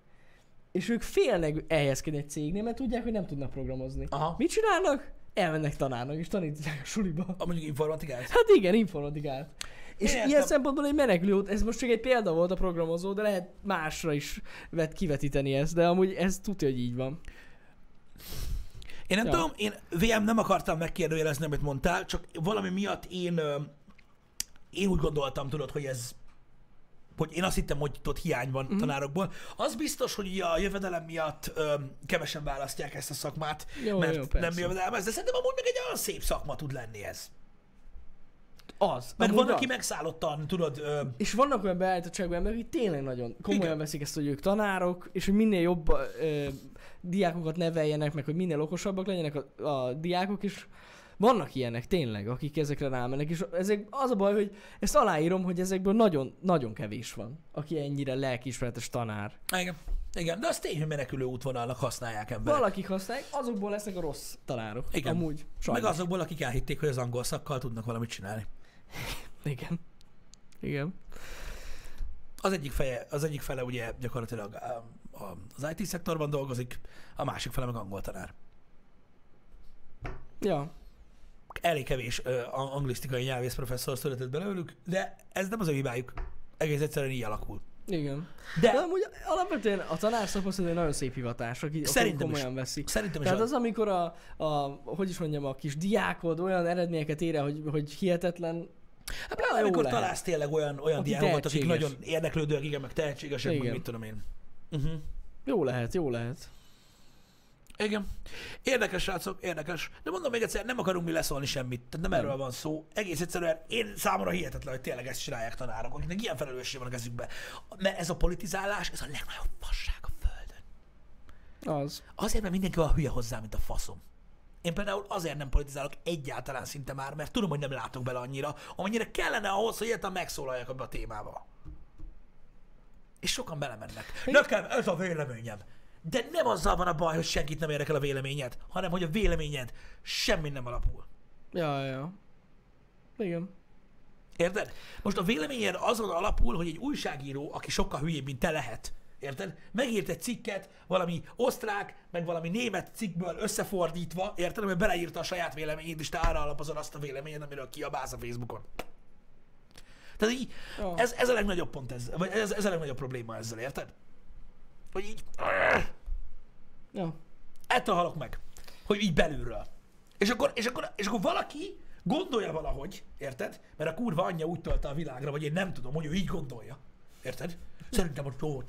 és 0.72 0.90
ők 0.90 1.02
félnek 1.02 1.64
elhelyezkedni 1.68 2.20
egy 2.20 2.30
cégnél, 2.30 2.64
mert 2.64 2.76
tudják, 2.76 3.04
hogy 3.04 3.12
nem 3.12 3.26
tudnak 3.26 3.50
programozni. 3.50 4.06
Aha. 4.10 4.36
Mit 4.38 4.50
csinálnak? 4.50 5.12
Elmennek 5.34 5.76
tanárnak, 5.76 6.18
és 6.18 6.28
tanítják 6.28 6.80
a 6.84 6.86
suliba. 6.86 7.36
A 7.38 7.46
mondjuk 7.46 7.68
informatikát? 7.68 8.22
Hát 8.22 8.46
igen, 8.56 8.74
informatikát. 8.74 9.50
És 9.98 10.14
Értem. 10.14 10.30
ilyen 10.30 10.42
szempontból 10.42 10.86
egy 10.86 10.94
menekülő 10.94 11.34
út, 11.34 11.50
ez 11.50 11.64
most 11.64 11.80
csak 11.80 11.90
egy 11.90 12.00
példa 12.00 12.34
volt 12.34 12.52
a 12.52 12.56
programozó, 12.56 13.14
de 13.14 13.22
lehet 13.22 13.50
másra 13.64 14.14
is 14.14 14.42
vet, 14.70 14.94
kivetíteni 14.94 15.54
ezt, 15.54 15.76
de 15.76 15.88
amúgy 15.88 16.14
ez 16.14 16.40
tudja, 16.40 16.68
hogy 16.68 16.80
így 16.80 16.96
van. 16.96 17.20
Én 19.08 19.18
nem 19.18 19.26
Ja. 19.26 19.32
tudom, 19.32 19.52
én 19.56 19.74
VM 19.90 20.24
nem 20.24 20.38
akartam 20.38 20.78
megkérdőjelezni, 20.78 21.46
amit 21.46 21.62
mondtál, 21.62 22.06
csak 22.06 22.24
valami 22.34 22.70
miatt 22.70 23.06
én, 23.06 23.40
én 24.70 24.88
úgy 24.88 25.00
gondoltam, 25.00 25.50
tudod, 25.50 25.72
hogy 25.72 25.86
ez 25.86 26.12
hogy 27.18 27.34
én 27.34 27.44
azt 27.44 27.56
hittem, 27.56 27.78
hogy 27.78 28.00
ott 28.06 28.18
hiány 28.20 28.52
van 28.52 28.70
mm. 28.74 28.78
tanárokból. 28.78 29.32
Az 29.58 29.76
biztos, 29.76 30.16
hogy 30.16 30.40
a 30.40 30.58
jövedelem 30.58 31.04
miatt 31.04 31.52
ö, 31.56 31.74
kevesen 32.06 32.44
választják 32.44 32.94
ezt 32.96 33.10
a 33.10 33.14
szakmát, 33.14 33.68
Jó, 33.86 34.00
mert 34.00 34.16
jó, 34.16 34.24
nem 34.32 34.54
jövedelmez, 34.58 35.06
de 35.06 35.12
szerintem 35.12 35.36
amúgy 35.36 35.54
meg 35.56 35.66
egy 35.66 35.82
olyan 35.86 35.98
szép 35.98 36.22
szakma 36.22 36.56
tud 36.56 36.72
lenni 36.72 37.04
ez. 37.04 37.30
Az. 38.78 39.14
Mert 39.18 39.32
amúgy 39.32 39.46
van, 39.46 39.54
aki 39.54 39.64
az. 39.64 39.70
megszállottan, 39.70 40.48
tudod, 40.48 40.78
ö, 40.78 41.02
És 41.18 41.34
vannak 41.34 41.64
olyan 41.64 41.78
beállítottságú 41.78 42.34
emberek, 42.34 42.58
akik 42.60 42.70
tényleg 42.70 43.04
nagyon 43.04 43.36
komolyan 43.42 43.66
Igen. 43.66 43.78
veszik 43.78 44.02
ezt, 44.02 44.16
hogy 44.16 44.28
ők 44.28 44.40
tanárok, 44.40 45.10
és 45.12 45.26
hogy 45.26 45.34
minél 45.34 45.62
jobb 45.62 45.90
ö, 46.20 46.48
diákokat 47.02 47.56
neveljenek, 47.56 48.14
meg 48.14 48.26
hogy 48.26 48.36
minél 48.36 48.62
okosabbak 48.62 49.06
legyenek 49.06 49.36
a, 49.36 49.68
a 49.68 49.94
diákok, 49.94 50.44
és 50.44 50.66
vannak 51.18 51.56
ilyenek 51.56 51.88
tényleg, 51.88 52.28
akik 52.28 52.58
ezekre 52.58 52.88
rámennek, 52.88 53.30
és 53.30 53.46
ezek, 53.54 53.88
az 53.90 54.12
a 54.12 54.16
baj, 54.16 54.34
hogy 54.34 54.56
ezt 54.80 54.96
aláírom, 54.96 55.44
hogy 55.44 55.60
ezekből 55.60 55.94
nagyon, 55.94 56.36
nagyon 56.42 56.74
kevés 56.74 57.14
van, 57.14 57.40
aki 57.52 57.80
ennyire 57.80 58.16
lelkiismeretes 58.16 58.90
tanár. 58.90 59.34
igen, 59.58 59.76
igen, 60.14 60.40
de 60.40 60.48
az 60.48 60.60
tény, 60.60 60.78
hogy 60.78 60.88
menekülő 60.88 61.24
útvonalnak 61.24 61.78
használják 61.78 62.32
emberek. 62.32 62.60
Valakik 62.60 62.88
használják, 62.88 63.28
azokból 63.32 63.70
lesznek 63.70 63.98
a 63.98 64.02
rossz 64.02 64.36
tanárok. 64.46 64.88
Igen. 64.92 65.16
Amúgy. 65.16 65.46
Sajnos. 65.60 65.84
Meg 65.84 65.92
azokból, 65.92 66.20
akik 66.20 66.42
elhitték, 66.42 66.80
hogy 66.80 66.90
az 66.90 66.98
angol 66.98 67.24
szakkal 67.24 67.58
tudnak 67.58 67.86
valamit 67.86 68.10
csinálni. 68.10 68.46
Igen. 69.44 69.80
Igen. 70.60 70.94
Az 72.42 72.52
egyik, 72.52 72.72
feje, 72.72 73.08
az 73.10 73.24
egyik 73.24 73.42
fele 73.42 73.64
ugye 73.64 73.92
gyakorlatilag 74.00 74.54
a, 74.54 74.84
az 75.56 75.76
IT 75.78 75.86
szektorban 75.86 76.30
dolgozik, 76.30 76.80
a 77.16 77.24
másik 77.24 77.52
fele 77.52 77.66
meg 77.66 77.76
angol 77.76 78.02
tanár. 78.02 78.34
Ja. 80.40 80.72
Elég 81.62 81.84
kevés 81.86 82.22
ö, 82.24 82.42
anglisztikai 82.52 83.24
nyelvész 83.24 83.56
professzor 83.56 83.98
született 83.98 84.30
belőlük, 84.30 84.76
de 84.88 85.16
ez 85.32 85.50
nem 85.50 85.60
az 85.60 85.68
ő 85.68 85.74
hibájuk. 85.74 86.14
Egész 86.58 86.82
egyszerűen 86.82 87.12
így 87.12 87.24
alakul. 87.24 87.62
Igen. 87.88 88.28
De 88.62 88.72
De 88.72 88.78
amúgy 88.78 89.02
alapvetően 89.28 89.80
a 89.80 89.98
tanárszakos 89.98 90.58
egy 90.60 90.74
nagyon 90.74 90.92
szép 90.92 91.14
hivatás, 91.14 91.64
aki, 91.64 91.86
Szerintem 91.86 92.30
is. 92.30 92.34
komolyan 92.34 92.56
veszik. 92.56 92.88
szerintem 92.88 93.22
is 93.22 93.28
Tehát 93.28 93.44
az, 93.44 93.52
az, 93.52 93.58
amikor 93.58 93.88
a, 93.88 94.16
a, 94.38 94.48
hogy 94.86 95.10
is 95.10 95.20
mondjam, 95.20 95.46
a 95.46 95.56
kis 95.56 95.78
diákod 95.78 96.40
olyan 96.40 96.66
eredményeket 96.66 97.22
ér 97.22 97.40
hogy, 97.42 97.62
hogy 97.72 97.92
hihetetlen, 97.92 98.70
hát 99.30 99.36
pláne 99.36 99.62
amikor 99.62 99.84
lehet. 99.84 100.00
találsz 100.00 100.22
tényleg 100.22 100.52
olyan, 100.52 100.80
olyan 100.80 101.00
Aki 101.00 101.10
diákokat, 101.10 101.46
akik 101.46 101.66
nagyon 101.66 101.92
érdeklődőek, 102.02 102.64
igen, 102.64 102.82
meg 102.82 102.94
tehetségesek, 102.94 103.52
meg 103.52 103.62
Igen. 103.62 103.74
mit 103.74 103.84
tudom 103.84 104.04
én. 104.04 104.24
Uh-huh. 104.72 104.92
jó 105.44 105.64
lehet, 105.64 105.94
jó 105.94 106.10
lehet. 106.10 106.50
Igen. 107.84 108.08
Érdekes, 108.64 109.04
srácok, 109.04 109.42
érdekes. 109.42 109.90
De 110.04 110.12
mondom 110.12 110.32
még 110.32 110.42
egyszer, 110.42 110.66
nem 110.66 110.80
akarunk 110.80 111.06
mi 111.06 111.12
leszólni 111.12 111.46
semmit. 111.46 111.82
Tehát 111.82 112.02
nem, 112.02 112.10
Nem. 112.10 112.20
erről 112.20 112.38
van 112.38 112.52
szó. 112.52 112.88
Egész 112.94 113.22
egyszerűen 113.22 113.62
én 113.68 113.94
számomra 113.98 114.32
hihetetlen, 114.32 114.74
hogy 114.74 114.82
tényleg 114.82 115.08
ezt 115.08 115.22
csinálják 115.22 115.56
tanárok, 115.56 115.94
akiknek 115.94 116.22
ilyen 116.22 116.38
felelősség 116.38 116.80
van 116.80 116.88
a 116.88 116.92
kezükbe. 116.92 117.28
Mert 117.78 118.00
ez 118.00 118.10
a 118.10 118.16
politizálás, 118.16 118.90
ez 118.90 119.02
a 119.02 119.06
legnagyobb 119.06 119.50
fasság 119.60 120.00
a 120.02 120.10
földön. 120.20 121.84
Az. 121.84 122.04
Azért, 122.16 122.42
mert 122.42 122.54
mindenki 122.54 122.80
olyan 122.80 122.94
hülye 122.94 123.10
hozzá, 123.10 123.40
mint 123.40 123.54
a 123.54 123.60
faszom. 123.60 124.02
Én 124.62 124.74
például 124.74 125.06
azért 125.08 125.38
nem 125.38 125.50
politizálok 125.50 125.94
egyáltalán 126.04 126.66
szinte 126.66 126.94
már, 126.94 127.14
mert 127.14 127.32
tudom, 127.32 127.50
hogy 127.50 127.60
nem 127.60 127.72
látok 127.72 128.04
bele 128.04 128.20
annyira, 128.20 128.56
amennyire 128.76 129.12
kellene 129.12 129.50
ahhoz, 129.50 129.78
hogy 129.78 129.88
egyáltalán 129.88 130.16
megszólaljak 130.16 130.70
abba 130.70 130.84
a 130.84 130.88
témába. 130.88 131.46
És 133.20 133.32
sokan 133.32 133.60
belemennek. 133.60 134.06
Nekem 134.26 134.66
ez 134.70 134.88
a 134.88 134.96
véleményem. 134.96 135.58
De 136.02 136.28
nem 136.32 136.48
azzal 136.48 136.76
van 136.76 136.88
a 136.88 136.94
baj, 136.94 137.16
hogy 137.16 137.26
senkit 137.26 137.60
nem 137.60 137.70
érdekel 137.70 137.96
a 137.96 138.00
véleményed, 138.00 138.58
hanem 138.70 138.92
hogy 138.92 139.04
a 139.04 139.10
véleményed 139.10 139.74
semmi 140.02 140.50
nem 140.50 140.66
alapul. 140.66 141.06
Ja, 141.52 141.86
ja. 141.86 142.14
Igen. 143.18 143.50
Érted? 144.36 144.74
Most 145.02 145.18
a 145.18 145.24
véleményed 145.24 145.78
azon 145.80 146.10
alapul, 146.10 146.56
hogy 146.56 146.68
egy 146.68 146.78
újságíró, 146.78 147.54
aki 147.54 147.72
sokkal 147.72 148.00
hülyébb, 148.00 148.26
mint 148.26 148.40
te 148.40 148.52
lehet, 148.52 148.94
érted? 149.20 149.58
Megírt 149.72 150.10
egy 150.10 150.22
cikket 150.22 150.70
valami 150.88 151.24
osztrák, 151.36 151.96
meg 152.12 152.26
valami 152.26 152.50
német 152.50 152.92
cikkből 152.96 153.36
összefordítva, 153.40 154.34
érted? 154.36 154.66
Mert 154.66 154.78
beleírta 154.78 155.20
a 155.20 155.24
saját 155.24 155.54
véleményét, 155.54 156.00
és 156.00 156.10
te 156.10 156.18
arra 156.18 156.42
alapozod 156.42 156.78
azt 156.78 156.96
a 156.96 157.00
véleményed, 157.00 157.42
amiről 157.42 157.70
kiabálsz 157.70 158.14
a 158.14 158.18
Facebookon. 158.18 158.62
Tehát 160.20 160.34
így, 160.36 160.52
Ja. 160.78 160.94
ez, 160.98 161.12
ez 161.12 161.30
a 161.30 161.34
legnagyobb 161.34 161.70
pont 161.70 161.92
ez, 161.92 162.12
vagy 162.18 162.30
ez, 162.30 162.52
ez 162.52 162.66
a 162.66 162.70
legnagyobb 162.70 162.98
probléma 162.98 163.38
ezzel, 163.38 163.60
érted? 163.60 163.94
Hogy 164.92 165.04
így, 165.04 165.24
Ja. 166.92 167.14
ettől 167.68 167.96
halok 167.96 168.16
meg, 168.16 168.40
hogy 168.86 169.02
így 169.02 169.14
belülről. 169.14 169.68
És 170.18 170.30
akkor, 170.30 170.52
és 170.56 170.66
akkor, 170.66 170.92
és 170.96 171.06
akkor 171.08 171.22
valaki 171.22 171.78
gondolja 172.04 172.52
valahogy, 172.52 173.04
érted? 173.18 173.60
Mert 173.78 173.90
a 173.90 173.94
kurva 173.94 174.24
anyja 174.24 174.46
úgy 174.46 174.62
tölte 174.62 174.88
a 174.88 174.94
világra, 174.94 175.32
vagy 175.32 175.44
én 175.44 175.54
nem 175.54 175.74
tudom, 175.74 175.94
hogy 175.94 176.06
ő 176.06 176.14
így 176.14 176.26
gondolja. 176.26 176.78
Érted? 177.24 177.58
Szerintem 177.92 178.26
ott 178.26 178.40
jó, 178.42 178.64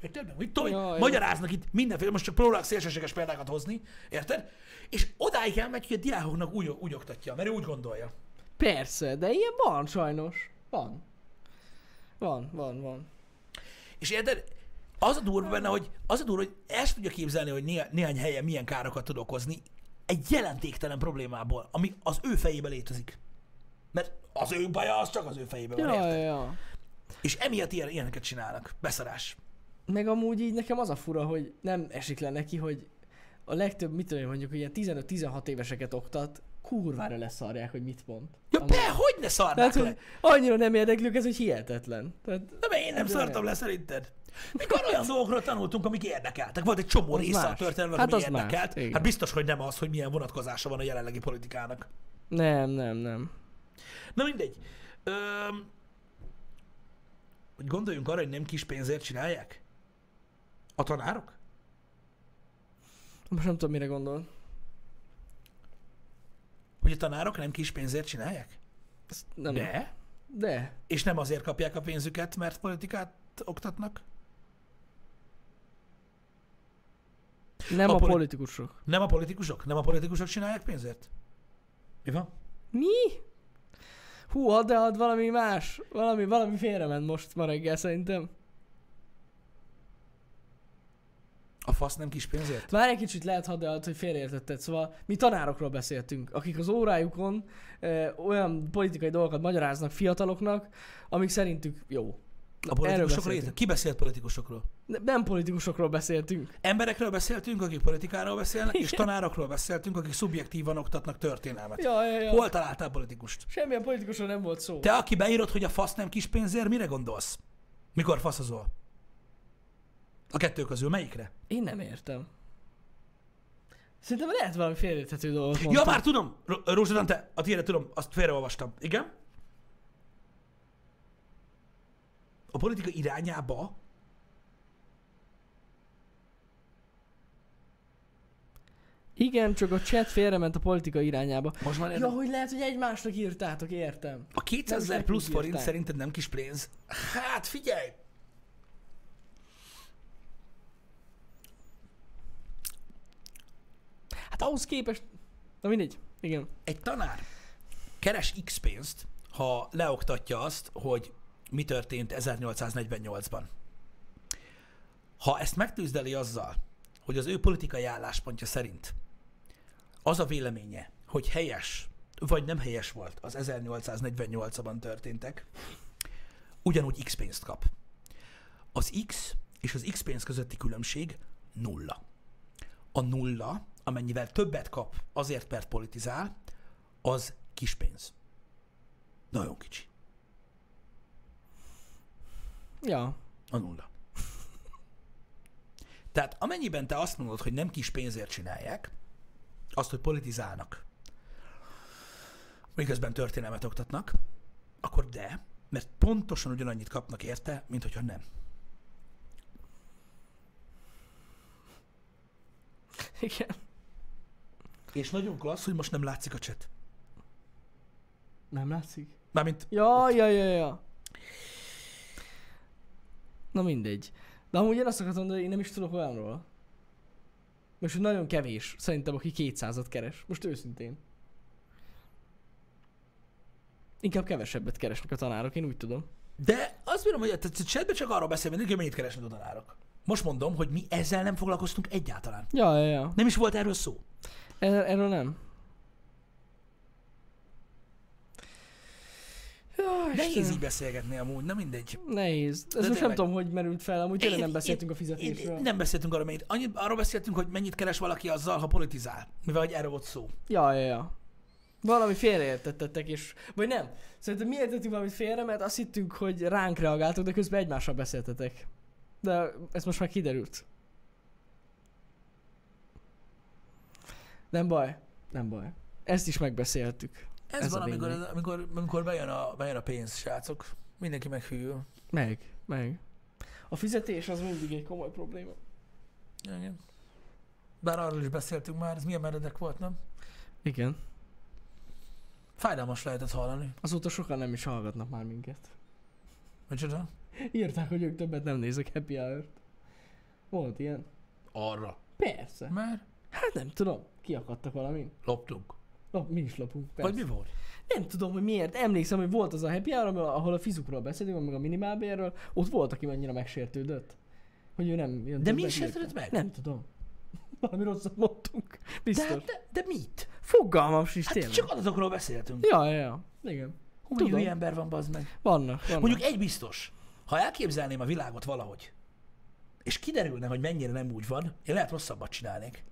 Érted? 0.00 0.26
Meg 0.26 0.36
Mit 0.36 0.52
tudom, 0.52 0.70
ja. 0.70 0.96
magyaráznak 0.98 1.52
itt 1.52 1.62
mindenféle, 1.72 2.10
most 2.10 2.24
csak 2.24 2.34
próbálok 2.34 2.64
szélsőséges 2.64 3.12
példákat 3.12 3.48
hozni, 3.48 3.80
érted? 4.08 4.50
És 4.90 5.08
odáig 5.16 5.58
elmegy, 5.58 5.86
hogy 5.86 5.96
a 5.96 6.00
diákoknak 6.00 6.52
úgy, 6.52 6.68
úgy 6.68 6.94
oktatja, 6.94 7.34
mert 7.34 7.48
ő 7.48 7.52
úgy 7.52 7.64
gondolja. 7.64 8.12
Persze, 8.56 9.16
de 9.16 9.30
ilyen 9.30 9.52
van 9.64 9.86
sajnos. 9.86 10.50
Van. 10.70 11.02
Van, 12.18 12.50
van, 12.52 12.80
van. 12.80 13.06
És 13.98 14.10
érted? 14.10 14.44
Az 14.98 15.16
a 15.16 15.20
durva 15.20 15.48
benne, 15.48 15.68
hogy 15.68 15.90
az 16.06 16.20
a 16.20 16.24
durva, 16.24 16.42
hogy 16.42 16.54
el 16.66 16.84
sem 16.84 16.94
tudja 16.94 17.10
képzelni, 17.10 17.50
hogy 17.50 17.64
néha, 17.64 17.86
néhány 17.90 18.18
helyen 18.18 18.44
milyen 18.44 18.64
károkat 18.64 19.04
tud 19.04 19.16
okozni 19.16 19.62
egy 20.06 20.30
jelentéktelen 20.30 20.98
problémából, 20.98 21.68
ami 21.70 21.94
az 22.02 22.20
ő 22.22 22.34
fejébe 22.34 22.68
létezik. 22.68 23.18
Mert 23.92 24.12
az 24.32 24.52
ő 24.52 24.70
baja, 24.70 24.98
az 24.98 25.10
csak 25.10 25.26
az 25.26 25.36
ő 25.36 25.44
fejében 25.44 25.78
van, 25.78 25.94
Ja, 25.94 26.00
ja, 26.00 26.06
érted? 26.06 26.24
ja. 26.24 26.54
És 27.20 27.34
emiatt 27.36 27.72
ilyen, 27.72 27.88
ilyeneket 27.88 28.22
csinálnak. 28.22 28.74
Beszarás. 28.80 29.36
Meg 29.86 30.08
amúgy 30.08 30.40
így 30.40 30.54
nekem 30.54 30.78
az 30.78 30.90
a 30.90 30.96
fura, 30.96 31.24
hogy 31.24 31.54
nem 31.60 31.86
esik 31.90 32.20
le 32.20 32.30
neki, 32.30 32.56
hogy 32.56 32.86
a 33.44 33.54
legtöbb, 33.54 33.94
mit 33.94 34.06
tudom 34.06 34.22
én 34.22 34.28
mondjuk, 34.28 34.52
ilyen 34.54 34.70
15-16 34.74 35.46
éveseket 35.46 35.94
oktat, 35.94 36.42
kurvára 36.64 37.16
leszarják, 37.16 37.70
hogy 37.70 37.82
mit 37.82 38.06
mond. 38.06 38.28
Ja, 38.50 38.58
Amúgy. 38.58 38.70
be, 38.70 38.90
hogy 38.90 39.16
ne 39.20 39.28
szarnák 39.28 39.72
Tehát, 39.72 39.88
le? 39.88 39.96
annyira 40.20 40.56
nem 40.56 40.74
érdeklük 40.74 41.14
ez, 41.14 41.24
hogy 41.24 41.36
hihetetlen. 41.36 42.14
Tehát, 42.24 42.58
De 42.58 42.80
én 42.86 42.94
nem 42.94 43.06
szartam 43.06 43.44
le 43.44 43.54
szerinted. 43.54 44.12
Mikor 44.52 44.80
olyan 44.88 45.06
dolgokról 45.06 45.42
tanultunk, 45.42 45.84
amik 45.84 46.04
érdekeltek. 46.04 46.64
Volt 46.64 46.78
egy 46.78 46.86
csomó 46.86 47.14
Az 47.14 47.20
része 47.20 47.40
a 47.40 47.48
más. 47.48 47.58
történelemnek, 47.58 48.00
Hát 48.00 48.12
ami 48.12 48.22
az 48.22 48.28
érdekelt. 48.42 48.92
Hát 48.92 49.02
biztos, 49.02 49.30
hogy 49.32 49.44
nem 49.44 49.60
az, 49.60 49.78
hogy 49.78 49.90
milyen 49.90 50.10
vonatkozása 50.10 50.68
van 50.68 50.78
a 50.78 50.82
jelenlegi 50.82 51.18
politikának. 51.18 51.88
nem, 52.28 52.70
nem, 52.70 52.96
nem. 52.96 53.30
Na 54.14 54.24
mindegy. 54.24 54.56
Öm, 55.04 55.64
hogy 57.56 57.66
gondoljunk 57.66 58.08
arra, 58.08 58.18
hogy 58.20 58.28
nem 58.28 58.44
kis 58.44 58.64
pénzért 58.64 59.02
csinálják? 59.02 59.60
A 60.74 60.82
tanárok? 60.82 61.32
Most 63.28 63.44
nem 63.44 63.52
tudom, 63.56 63.70
mire 63.70 63.86
gondol. 63.86 64.26
Hogy 66.84 66.92
a 66.92 66.96
tanárok 66.96 67.36
nem 67.36 67.50
kis 67.50 67.72
pénzért 67.72 68.06
csinálják? 68.06 68.58
Ezt 69.08 69.24
nem. 69.34 69.54
De? 69.54 69.92
De. 70.26 70.72
És 70.86 71.02
nem 71.02 71.18
azért 71.18 71.42
kapják 71.42 71.76
a 71.76 71.80
pénzüket, 71.80 72.36
mert 72.36 72.60
politikát 72.60 73.12
oktatnak? 73.44 74.02
Nem 77.70 77.90
A 77.90 77.94
a, 77.94 77.96
poli- 77.96 78.12
politikusok. 78.12 78.82
Nem 78.84 79.02
a 79.02 79.06
politikusok? 79.06 79.64
Nem 79.64 79.76
a 79.76 79.80
politikusok 79.80 80.26
csinálják 80.26 80.62
pénzért? 80.62 81.10
Mi 82.04 82.10
van? 82.10 82.28
Mi? 82.70 83.22
Hú, 84.28 84.48
add 84.48 84.66
de 84.66 84.76
ad 84.76 84.96
valami 84.96 85.28
más. 85.28 85.80
Valami, 85.90 86.24
valami 86.24 86.56
félrement 86.56 87.06
most 87.06 87.34
ma 87.34 87.44
reggel 87.44 87.76
szerintem. 87.76 88.28
A 91.66 91.72
fasz 91.72 91.96
nem 91.96 92.08
kis 92.08 92.26
pénzért? 92.26 92.70
Már 92.70 92.88
egy 92.88 92.98
kicsit 92.98 93.24
lehet 93.24 93.46
hadd 93.46 93.64
ad, 93.64 93.84
hogy 93.84 93.96
félreértetted. 93.96 94.58
Szóval 94.60 94.94
mi 95.06 95.16
tanárokról 95.16 95.68
beszéltünk, 95.68 96.30
akik 96.32 96.58
az 96.58 96.68
órájukon 96.68 97.44
ö, 97.80 98.06
olyan 98.16 98.70
politikai 98.70 99.10
dolgokat 99.10 99.40
magyaráznak 99.40 99.90
fiataloknak, 99.90 100.68
amik 101.08 101.28
szerintük 101.28 101.84
jó. 101.88 102.18
A 102.68 102.74
politikusokról 102.74 103.34
érted? 103.34 103.52
Ki 103.52 103.64
beszélt 103.66 103.96
politikusokról? 103.96 104.62
Ne- 104.86 104.98
Nem 105.04 105.22
politikusokról 105.22 105.88
beszéltünk. 105.88 106.50
Emberekről 106.60 107.10
beszéltünk, 107.10 107.62
akik 107.62 107.80
politikáról 107.80 108.36
beszélnek, 108.36 108.74
és 108.74 108.92
Igen. 108.92 109.06
tanárokról 109.06 109.46
beszéltünk, 109.46 109.96
akik 109.96 110.12
szubjektívan 110.12 110.76
oktatnak 110.76 111.18
történelmet. 111.18 111.82
Ja, 111.82 112.06
ja, 112.06 112.20
ja. 112.20 112.30
Hol 112.30 112.48
találtál 112.48 112.90
politikust? 112.90 113.44
Semmilyen 113.48 113.82
politikusról 113.82 114.26
nem 114.26 114.42
volt 114.42 114.60
szó. 114.60 114.80
Te, 114.80 114.92
aki 114.92 115.14
beírod, 115.14 115.50
hogy 115.50 115.64
a 115.64 115.68
fasz 115.68 115.94
nem 115.94 116.08
kis 116.08 116.26
pénzért, 116.26 116.68
mire 116.68 116.84
gondolsz? 116.86 117.38
Mikor 117.94 118.18
faszazol? 118.18 118.66
A 120.34 120.36
kettő 120.36 120.64
közül 120.64 120.88
melyikre? 120.88 121.30
Én 121.46 121.62
nem 121.62 121.80
értem. 121.80 122.26
Szerintem 123.98 124.32
lehet 124.38 124.54
valami 124.54 124.74
félreérthető 124.74 125.32
dolgot 125.32 125.58
Ja, 125.58 125.64
mondtam. 125.64 125.86
már 125.86 126.00
tudom! 126.00 126.34
Rózsa 126.64 126.92
Dante, 126.92 127.30
a 127.34 127.42
tiédet 127.42 127.64
tudom, 127.64 127.88
azt 127.94 128.12
félreolvastam. 128.12 128.72
Igen? 128.78 129.12
A 132.50 132.58
politika 132.58 132.88
irányába 132.92 133.76
Igen, 139.16 139.54
csak 139.54 139.72
a 139.72 139.80
chat 139.80 140.06
félrement 140.06 140.56
a 140.56 140.58
politika 140.58 141.00
irányába. 141.00 141.52
most 141.62 141.80
már 141.80 141.98
Ja, 141.98 142.08
hogy 142.10 142.28
lehet, 142.28 142.50
hogy 142.50 142.60
egymásnak 142.60 143.16
írtátok, 143.16 143.70
értem. 143.70 144.26
A 144.32 144.42
200 144.42 144.70
Nem 144.70 144.78
is 144.78 144.88
ezer 144.88 145.04
plusz 145.04 145.28
forint 145.28 145.58
szerinted 145.58 145.96
nem 145.96 146.10
kis 146.10 146.28
pénz? 146.28 146.68
Hát 147.12 147.46
figyelj! 147.46 147.88
Hát 154.34 154.42
ahhoz 154.42 154.64
képest... 154.64 155.02
Na 155.60 155.68
mindegy, 155.68 155.98
igen. 156.20 156.48
Egy 156.64 156.80
tanár 156.80 157.22
keres 157.98 158.34
X 158.44 158.56
pénzt, 158.56 159.06
ha 159.30 159.68
leoktatja 159.70 160.40
azt, 160.40 160.70
hogy 160.72 161.12
mi 161.50 161.64
történt 161.64 162.14
1848-ban. 162.16 163.42
Ha 165.18 165.38
ezt 165.38 165.56
megtűzdeli 165.56 166.14
azzal, 166.14 166.54
hogy 167.00 167.18
az 167.18 167.26
ő 167.26 167.40
politikai 167.40 167.84
álláspontja 167.84 168.46
szerint 168.46 168.94
az 170.02 170.20
a 170.20 170.24
véleménye, 170.24 170.90
hogy 171.06 171.28
helyes 171.28 171.88
vagy 172.18 172.44
nem 172.44 172.58
helyes 172.58 172.90
volt 172.90 173.18
az 173.20 173.36
1848-ban 173.38 174.78
történtek, 174.78 175.46
ugyanúgy 176.62 177.04
X 177.04 177.14
pénzt 177.14 177.44
kap. 177.44 177.64
Az 178.72 179.04
X 179.06 179.34
és 179.60 179.74
az 179.74 179.86
X 179.90 180.00
pénz 180.00 180.22
közötti 180.22 180.56
különbség 180.56 181.18
nulla. 181.52 182.02
A 182.92 183.00
nulla, 183.00 183.66
amennyivel 183.84 184.32
többet 184.32 184.68
kap 184.68 185.02
azért, 185.12 185.50
mert 185.50 185.68
politizál, 185.68 186.36
az 187.02 187.34
kis 187.54 187.74
pénz. 187.74 188.12
Nagyon 189.30 189.58
kicsi. 189.58 189.84
Ja. 192.82 193.16
A 193.50 193.56
nulla. 193.56 193.88
Tehát 196.12 196.36
amennyiben 196.38 196.86
te 196.86 196.98
azt 196.98 197.18
mondod, 197.18 197.40
hogy 197.40 197.52
nem 197.52 197.70
kis 197.70 197.90
pénzért 197.90 198.30
csinálják, 198.30 198.90
azt, 199.70 199.90
hogy 199.90 199.98
politizálnak, 199.98 200.84
miközben 202.74 203.12
történelmet 203.12 203.64
oktatnak, 203.64 204.12
akkor 204.80 205.08
de, 205.08 205.44
mert 205.68 205.88
pontosan 205.98 206.52
ugyanannyit 206.52 206.88
kapnak 206.88 207.22
érte, 207.22 207.64
mint 207.66 207.82
hogyha 207.82 208.00
nem. 208.00 208.22
Igen. 213.20 213.56
És 214.94 215.10
nagyon 215.10 215.38
klassz, 215.38 215.64
hogy 215.64 215.74
most 215.74 215.90
nem 215.90 216.02
látszik 216.02 216.34
a 216.34 216.38
chat. 216.38 216.68
Nem 218.48 218.68
látszik? 218.68 219.18
Mármint 219.30 219.66
Ja, 219.70 220.10
ja, 220.10 220.26
ja, 220.26 220.44
ja. 220.44 220.82
Na 223.52 223.62
mindegy. 223.62 224.12
De 224.50 224.58
amúgy 224.58 224.76
én 224.76 224.86
azt 224.86 225.00
akartam 225.00 225.20
mondani, 225.20 225.40
hogy 225.40 225.50
én 225.50 225.56
nem 225.56 225.66
is 225.66 225.72
tudok 225.72 225.92
olyanról. 225.92 226.44
Most 227.78 227.98
nagyon 227.98 228.26
kevés, 228.26 228.74
szerintem, 228.78 229.14
aki 229.14 229.32
200-at 229.36 229.86
keres. 229.88 230.24
Most 230.26 230.44
őszintén. 230.44 230.98
Inkább 234.00 234.24
kevesebbet 234.24 234.76
keresnek 234.76 235.12
a 235.12 235.16
tanárok, 235.16 235.54
én 235.54 235.64
úgy 235.64 235.76
tudom. 235.76 236.04
De 236.36 236.80
azt 236.84 237.04
mondom, 237.04 237.22
hogy 237.22 237.38
a 237.42 237.48
chatben 237.48 237.94
csak 237.94 238.10
arról 238.10 238.28
beszél 238.28 238.50
mindig, 238.50 238.68
hogy 238.68 238.76
mennyit 238.76 238.94
keresnek 238.94 239.24
a 239.24 239.28
tanárok. 239.28 239.76
Most 240.04 240.24
mondom, 240.24 240.56
hogy 240.56 240.68
mi 240.70 240.84
ezzel 240.88 241.22
nem 241.22 241.36
foglalkoztunk 241.36 241.92
egyáltalán. 241.92 242.46
Ja, 242.50 242.76
ja, 242.78 242.86
ja. 242.86 243.12
Nem 243.16 243.26
is 243.26 243.36
volt 243.36 243.54
erről 243.54 243.74
szó. 243.74 244.00
Er- 244.58 244.88
erről 244.88 245.08
nem. 245.08 245.36
Ja, 249.76 249.84
Nehéz 250.14 250.28
Istenem. 250.28 250.50
így 250.52 250.58
beszélgetni 250.58 251.18
amúgy, 251.18 251.44
na 251.44 251.54
mindegy. 251.54 251.98
Nehéz. 252.08 252.66
Ez 252.68 252.74
most 252.74 252.88
nem 252.88 252.98
tényleg. 252.98 253.16
tudom, 253.16 253.32
hogy 253.32 253.50
merült 253.50 253.82
fel, 253.82 254.00
amúgy 254.00 254.18
tényleg 254.18 254.38
nem 254.38 254.52
beszéltünk 254.52 254.90
a 254.90 254.94
fizetésről. 254.94 255.58
Nem 255.58 255.76
beszéltünk 255.76 256.12
arról, 256.14 256.24
mennyit. 256.24 256.44
Annyi, 256.46 256.66
arról 256.74 256.96
beszéltünk, 256.96 257.36
hogy 257.36 257.46
mennyit 257.46 257.74
keres 257.74 257.98
valaki 257.98 258.28
azzal, 258.28 258.58
ha 258.58 258.66
politizál. 258.66 259.28
Mivel 259.46 259.60
hogy 259.60 259.72
erről 259.72 259.90
volt 259.90 260.02
szó. 260.02 260.28
Ja, 260.48 260.72
ja, 260.72 260.86
ja. 260.86 261.12
Valami 261.80 262.14
félreértettetek, 262.14 263.08
és... 263.08 263.34
Vagy 263.54 263.68
nem. 263.68 263.90
Szerintem 264.18 264.48
mi 264.48 264.56
értettünk 264.56 264.90
valamit 264.90 265.12
félre, 265.12 265.44
mert 265.44 265.62
azt 265.62 265.76
hittünk, 265.76 266.12
hogy 266.12 266.42
ránk 266.42 266.78
reagáltok, 266.78 267.24
de 267.24 267.32
közben 267.32 267.60
egymással 267.60 267.94
beszéltetek. 267.94 268.66
De 269.20 269.52
ez 269.72 269.84
most 269.84 270.00
már 270.00 270.08
kiderült. 270.08 270.64
Nem 274.54 274.68
baj. 274.68 274.96
Nem 275.30 275.48
baj. 275.48 275.72
Ezt 276.04 276.28
is 276.28 276.38
megbeszéltük. 276.38 277.26
Ez, 277.46 277.60
Ez 277.60 277.72
van, 277.72 277.82
amikor, 277.82 278.10
amikor, 278.10 278.68
amikor 278.74 279.04
bejön, 279.04 279.28
a, 279.28 279.54
bejön 279.56 279.76
a 279.76 279.80
pénz, 279.80 280.16
srácok. 280.16 280.66
Mindenki 280.98 281.28
meghűl. 281.28 281.86
Meg. 282.10 282.54
Meg. 282.64 282.98
A 283.68 283.76
fizetés 283.76 284.28
az 284.28 284.40
mindig 284.40 284.72
egy 284.72 284.82
komoly 284.84 285.10
probléma. 285.10 285.52
Igen. 286.42 286.78
Bár 287.80 287.98
arról 287.98 288.20
is 288.20 288.28
beszéltünk 288.28 288.78
már, 288.78 288.96
ez 288.96 289.04
milyen 289.04 289.20
meredek 289.20 289.58
volt, 289.58 289.78
nem? 289.78 289.98
Igen. 290.62 290.96
Fájdalmas 292.54 293.02
lehetett 293.02 293.30
hallani. 293.30 293.74
Azóta 293.80 294.08
sokan 294.08 294.38
nem 294.38 294.52
is 294.52 294.64
hallgatnak 294.64 295.08
már 295.10 295.24
minket. 295.24 295.70
Micsoda? 296.68 297.08
Írták, 297.52 297.88
hogy 297.88 298.02
ők 298.02 298.16
többet 298.16 298.44
nem 298.44 298.56
nézek 298.56 298.92
happy 298.92 299.16
hour 299.16 299.46
Volt 300.48 300.78
ilyen? 300.78 301.04
Arra. 301.52 301.96
Persze. 302.16 302.68
Mert 302.68 303.02
Hát 303.34 303.52
nem 303.54 303.68
tudom. 303.68 304.04
Kiakadtak 304.24 304.72
valamin. 304.72 305.10
loptunk. 305.24 305.74
Lop, 306.10 306.28
mi 306.30 306.40
is 306.40 306.56
lopunk. 306.56 306.86
Persze. 306.94 307.10
Vagy 307.12 307.24
mi 307.24 307.30
volt? 307.32 307.48
Nem 307.88 308.06
tudom, 308.08 308.32
hogy 308.32 308.42
miért. 308.42 308.74
Emlékszem, 308.74 309.18
hogy 309.18 309.30
volt 309.30 309.52
az 309.52 309.62
a 309.62 309.70
happy 309.72 309.92
hour, 309.92 310.16
ahol- 310.16 310.54
a 310.54 310.58
fizukról 310.58 311.00
beszélünk, 311.00 311.44
meg 311.44 311.54
a 311.54 311.58
minimálbérről. 311.58 312.32
Ott 312.52 312.68
volt, 312.68 312.92
aki 312.92 313.06
mennyire 313.06 313.32
megsértődött. 313.32 314.16
Hogy 314.76 314.88
ő 314.88 314.94
nem 314.94 315.26
jön 315.26 315.42
De 315.42 315.52
mi 315.52 315.68
sértődött 315.68 316.12
meg? 316.12 316.30
Nem 316.30 316.50
tudom. 316.50 316.84
Valami 317.60 317.84
rosszat 317.84 318.16
mondtunk. 318.16 318.78
Biztos. 319.04 319.28
De, 319.28 319.36
de, 319.36 319.64
de 319.72 319.84
mit? 319.86 320.28
Fogalmam 320.40 321.04
sincs 321.04 321.24
Hát 321.24 321.34
tényleg. 321.34 321.52
csak 321.52 321.70
adatokról 321.70 322.10
beszéltünk. 322.10 322.66
Ja, 322.70 322.84
ja, 322.84 323.00
ja. 323.00 323.24
Igen. 323.42 323.74
Hú, 324.02 324.16
tudom. 324.16 324.32
hülye 324.32 324.50
ember 324.50 324.74
van, 324.74 324.88
bazd 324.88 325.12
meg. 325.12 325.38
Vannak, 325.42 325.86
vannak. 325.86 326.00
Mondjuk 326.02 326.22
egy 326.22 326.38
biztos. 326.38 326.92
Ha 327.24 327.38
elképzelném 327.38 328.00
a 328.00 328.04
világot 328.04 328.44
valahogy, 328.44 328.92
és 329.82 329.98
kiderülne, 329.98 330.46
hogy 330.46 330.60
mennyire 330.60 330.92
nem 330.92 331.10
úgy 331.12 331.26
van, 331.26 331.52
én 331.64 331.74
lehet 331.74 331.90
rosszabbat 331.90 332.30
csinálnék. 332.30 332.84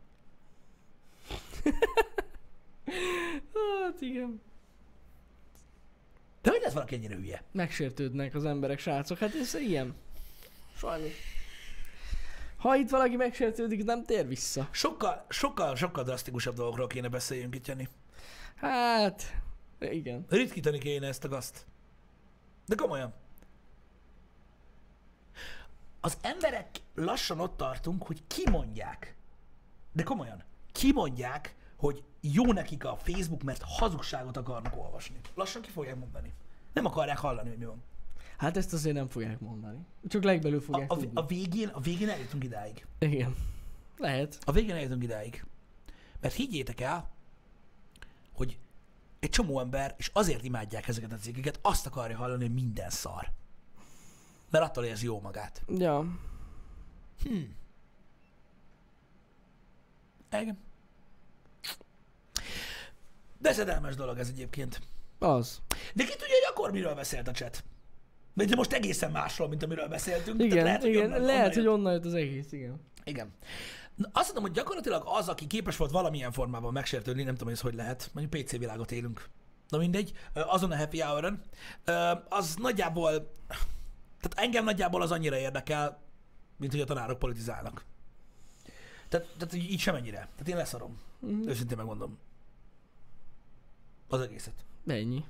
Hát 3.55 4.01
igen. 4.01 4.41
De 6.43 6.51
hogy 6.51 6.59
lehet 6.59 6.75
valaki 6.75 6.95
ennyire 6.95 7.15
hülye? 7.15 7.43
Megsértődnek 7.53 8.35
az 8.35 8.45
emberek, 8.45 8.79
srácok. 8.79 9.19
Hát 9.19 9.35
ez 9.35 9.55
ilyen. 9.55 9.95
Sajnos. 10.77 11.13
Ha 12.57 12.77
itt 12.77 12.91
valaki 12.91 13.17
megsértődik, 13.17 13.85
nem 13.85 14.05
tér 14.05 14.27
vissza. 14.27 14.69
Sokkal, 14.71 15.27
sokkal, 15.29 15.77
sokkal 15.77 16.05
drasztikusabb 16.05 16.55
dolgokról 16.55 16.87
kéne 16.87 17.09
beszéljünk 17.09 17.55
itt, 17.55 17.67
Jani. 17.67 17.89
Hát, 18.57 19.43
igen. 19.79 20.27
Ritkítani 20.29 20.79
kéne 20.79 21.07
ezt 21.07 21.25
a 21.25 21.29
gazt. 21.29 21.67
De 22.67 22.75
komolyan. 22.75 23.15
Az 26.01 26.19
emberek 26.21 26.69
lassan 26.95 27.41
ott 27.41 27.57
tartunk, 27.57 28.03
hogy 28.03 28.23
kimondják. 28.27 29.17
De 29.93 30.03
komolyan. 30.03 30.43
Kimondják, 30.73 31.55
hogy 31.77 32.03
jó 32.21 32.53
nekik 32.53 32.85
a 32.85 32.97
Facebook, 32.97 33.43
mert 33.43 33.63
hazugságot 33.67 34.37
akarnak 34.37 34.77
olvasni. 34.77 35.17
Lassan 35.35 35.63
ki 35.63 35.71
fogják 35.71 35.97
mondani. 35.97 36.33
Nem 36.73 36.85
akarják 36.85 37.19
hallani, 37.19 37.49
hogy 37.49 37.59
mi 37.59 37.65
van. 37.65 37.83
Hát 38.37 38.57
ezt 38.57 38.73
azért 38.73 38.95
nem 38.95 39.09
fogják 39.09 39.41
mondani. 39.41 39.79
Csak 40.09 40.23
legbelül 40.23 40.59
A, 40.59 40.63
fogják 40.63 40.93
a, 40.93 40.97
tudni. 40.97 41.11
a, 41.15 41.27
végén, 41.27 41.69
a 41.69 41.81
végén 41.81 42.09
eljutunk 42.09 42.45
idáig. 42.45 42.87
Igen. 42.99 43.35
Lehet. 43.99 44.39
A 44.45 44.53
végén 44.53 44.75
eljutunk 44.75 45.03
idáig. 45.03 45.45
Mert 46.21 46.35
higgyétek 46.35 46.81
el, 46.81 47.11
hogy 48.33 48.59
egy 49.21 49.31
csomó 49.31 49.61
ember, 49.61 49.95
és 49.99 50.11
azért 50.13 50.45
imádják 50.45 50.89
ezeket 50.89 51.13
a 51.13 51.17
cikkeket, 51.17 51.59
azt 51.63 51.87
akarja 51.87 52.17
hallani, 52.17 52.45
hogy 52.45 52.55
minden 52.55 52.91
szar. 52.91 53.31
Mert 54.51 54.65
attól 54.65 54.85
érzi 54.85 55.05
jó 55.05 55.21
magát. 55.21 55.63
Ja. 55.69 56.07
Igen. 60.41 60.59
Veszedelmes 63.39 63.95
dolog 63.95 64.19
ez 64.19 64.29
egyébként. 64.29 64.81
Az. 65.19 65.61
De 65.95 66.05
ki 66.05 66.11
tudja, 66.11 66.27
hogy 66.27 66.47
akkor 66.51 66.71
miről 66.71 66.95
beszélt 66.95 67.29
a 67.29 67.31
chat? 67.31 67.65
De 68.35 68.57
most 68.57 68.73
egészen 68.73 69.11
másról, 69.11 69.49
mint 69.49 69.63
amiről 69.63 69.89
beszéltünk. 69.89 70.37
Tehát 70.37 70.53
Igen, 70.53 70.65
lehet, 70.65 70.81
hogy 70.81 70.91
igen. 70.91 71.05
onnan- 71.05 71.21
lehet, 71.21 71.41
onnan 71.43 71.55
hogy 71.55 71.67
onnan 71.67 71.93
jött 71.93 72.05
az 72.05 72.15
egész, 72.15 72.53
igen. 72.53 72.81
Igen. 73.05 73.33
Na, 73.95 74.09
azt 74.13 74.25
mondom, 74.27 74.43
hogy 74.43 74.53
gyakorlatilag 74.53 75.03
az, 75.07 75.29
aki 75.29 75.47
képes 75.47 75.77
volt 75.77 75.91
valamilyen 75.91 76.33
formában 76.33 76.73
megsértődni, 76.73 77.23
nem 77.23 77.33
tudom, 77.33 77.49
hogy 77.49 77.57
ez 77.57 77.63
hogy 77.63 77.75
lehet, 77.75 78.11
mondjuk 78.13 78.45
PC 78.45 78.51
világot 78.59 78.93
élünk. 78.93 79.29
Na 79.69 79.79
mindegy, 79.79 80.13
azon 80.35 80.71
a 80.73 80.77
happy 80.77 81.01
hour 81.01 81.39
az 82.29 82.55
nagyjából, 82.59 83.11
tehát 84.21 84.35
engem 84.35 84.65
nagyjából 84.65 85.03
az 85.03 85.11
annyira 85.11 85.37
érdekel, 85.37 86.01
mint 86.57 86.73
hogy 86.73 86.81
a 86.81 86.85
tanárok 86.85 87.19
politizálnak. 87.19 87.85
Tehát, 89.13 89.29
tehát 89.39 89.55
így 89.55 89.79
semennyire. 89.79 90.17
Tehát 90.17 90.49
én 90.49 90.57
leszarom. 90.57 90.99
Mhm. 91.19 91.49
Őszintén 91.49 91.77
megmondom. 91.77 92.19
Az 94.09 94.21
egészet. 94.21 94.55
Ennyi. 94.87 95.25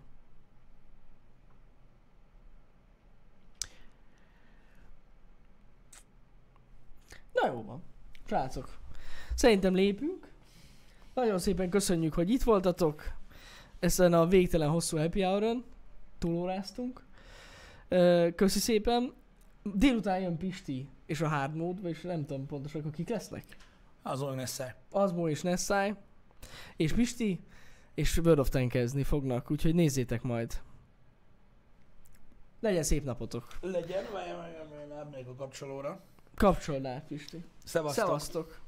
Na 7.33 7.47
jó 7.47 7.63
van. 7.63 7.83
Srácok. 8.27 8.79
Szerintem 9.35 9.75
lépünk. 9.75 10.29
Nagyon 11.15 11.39
szépen 11.39 11.71
köszönjük, 11.71 12.15
hogy 12.15 12.31
itt 12.31 12.43
voltatok. 12.43 13.03
Ezen 13.79 14.13
a 14.13 14.27
végtelen 14.27 14.69
hosszú 14.69 14.97
happy 14.97 15.23
hour 15.23 15.65
túlóráztunk. 16.19 17.05
Köszi 18.35 18.59
szépen. 18.59 19.13
Délután 19.63 20.21
jön 20.21 20.37
Pisti 20.37 20.89
és 21.07 21.21
a 21.21 21.29
hard 21.29 21.55
mode, 21.55 21.81
vagyis 21.81 22.01
nem 22.01 22.27
tudom 22.27 22.47
pontosan, 22.47 22.81
akkor 22.81 22.93
kik 24.03 24.37
lesznek. 24.37 24.37
Azon 24.37 24.37
lesz 24.37 24.61
Azmo 24.91 25.29
és 25.29 25.43
Nessai, 25.43 25.95
és 26.77 26.93
Pisti, 26.93 27.41
és 27.95 28.16
World 28.16 28.39
of 28.39 28.49
Tankezni 28.49 29.03
fognak, 29.03 29.51
úgyhogy 29.51 29.74
nézzétek 29.74 30.23
majd. 30.23 30.61
Legyen 32.61 32.83
szép 32.83 33.05
napotok. 33.05 33.49
Legyen, 33.61 34.05
várjál, 34.12 34.37
várjál, 34.37 34.69
várjál, 34.69 35.24
a 35.29 35.35
kapcsolóra. 35.35 36.01
Kapcsold 36.35 36.85
át, 36.85 37.07
Pisti. 37.07 37.45
Szevasztok. 37.65 38.05
Szevasztok. 38.05 38.61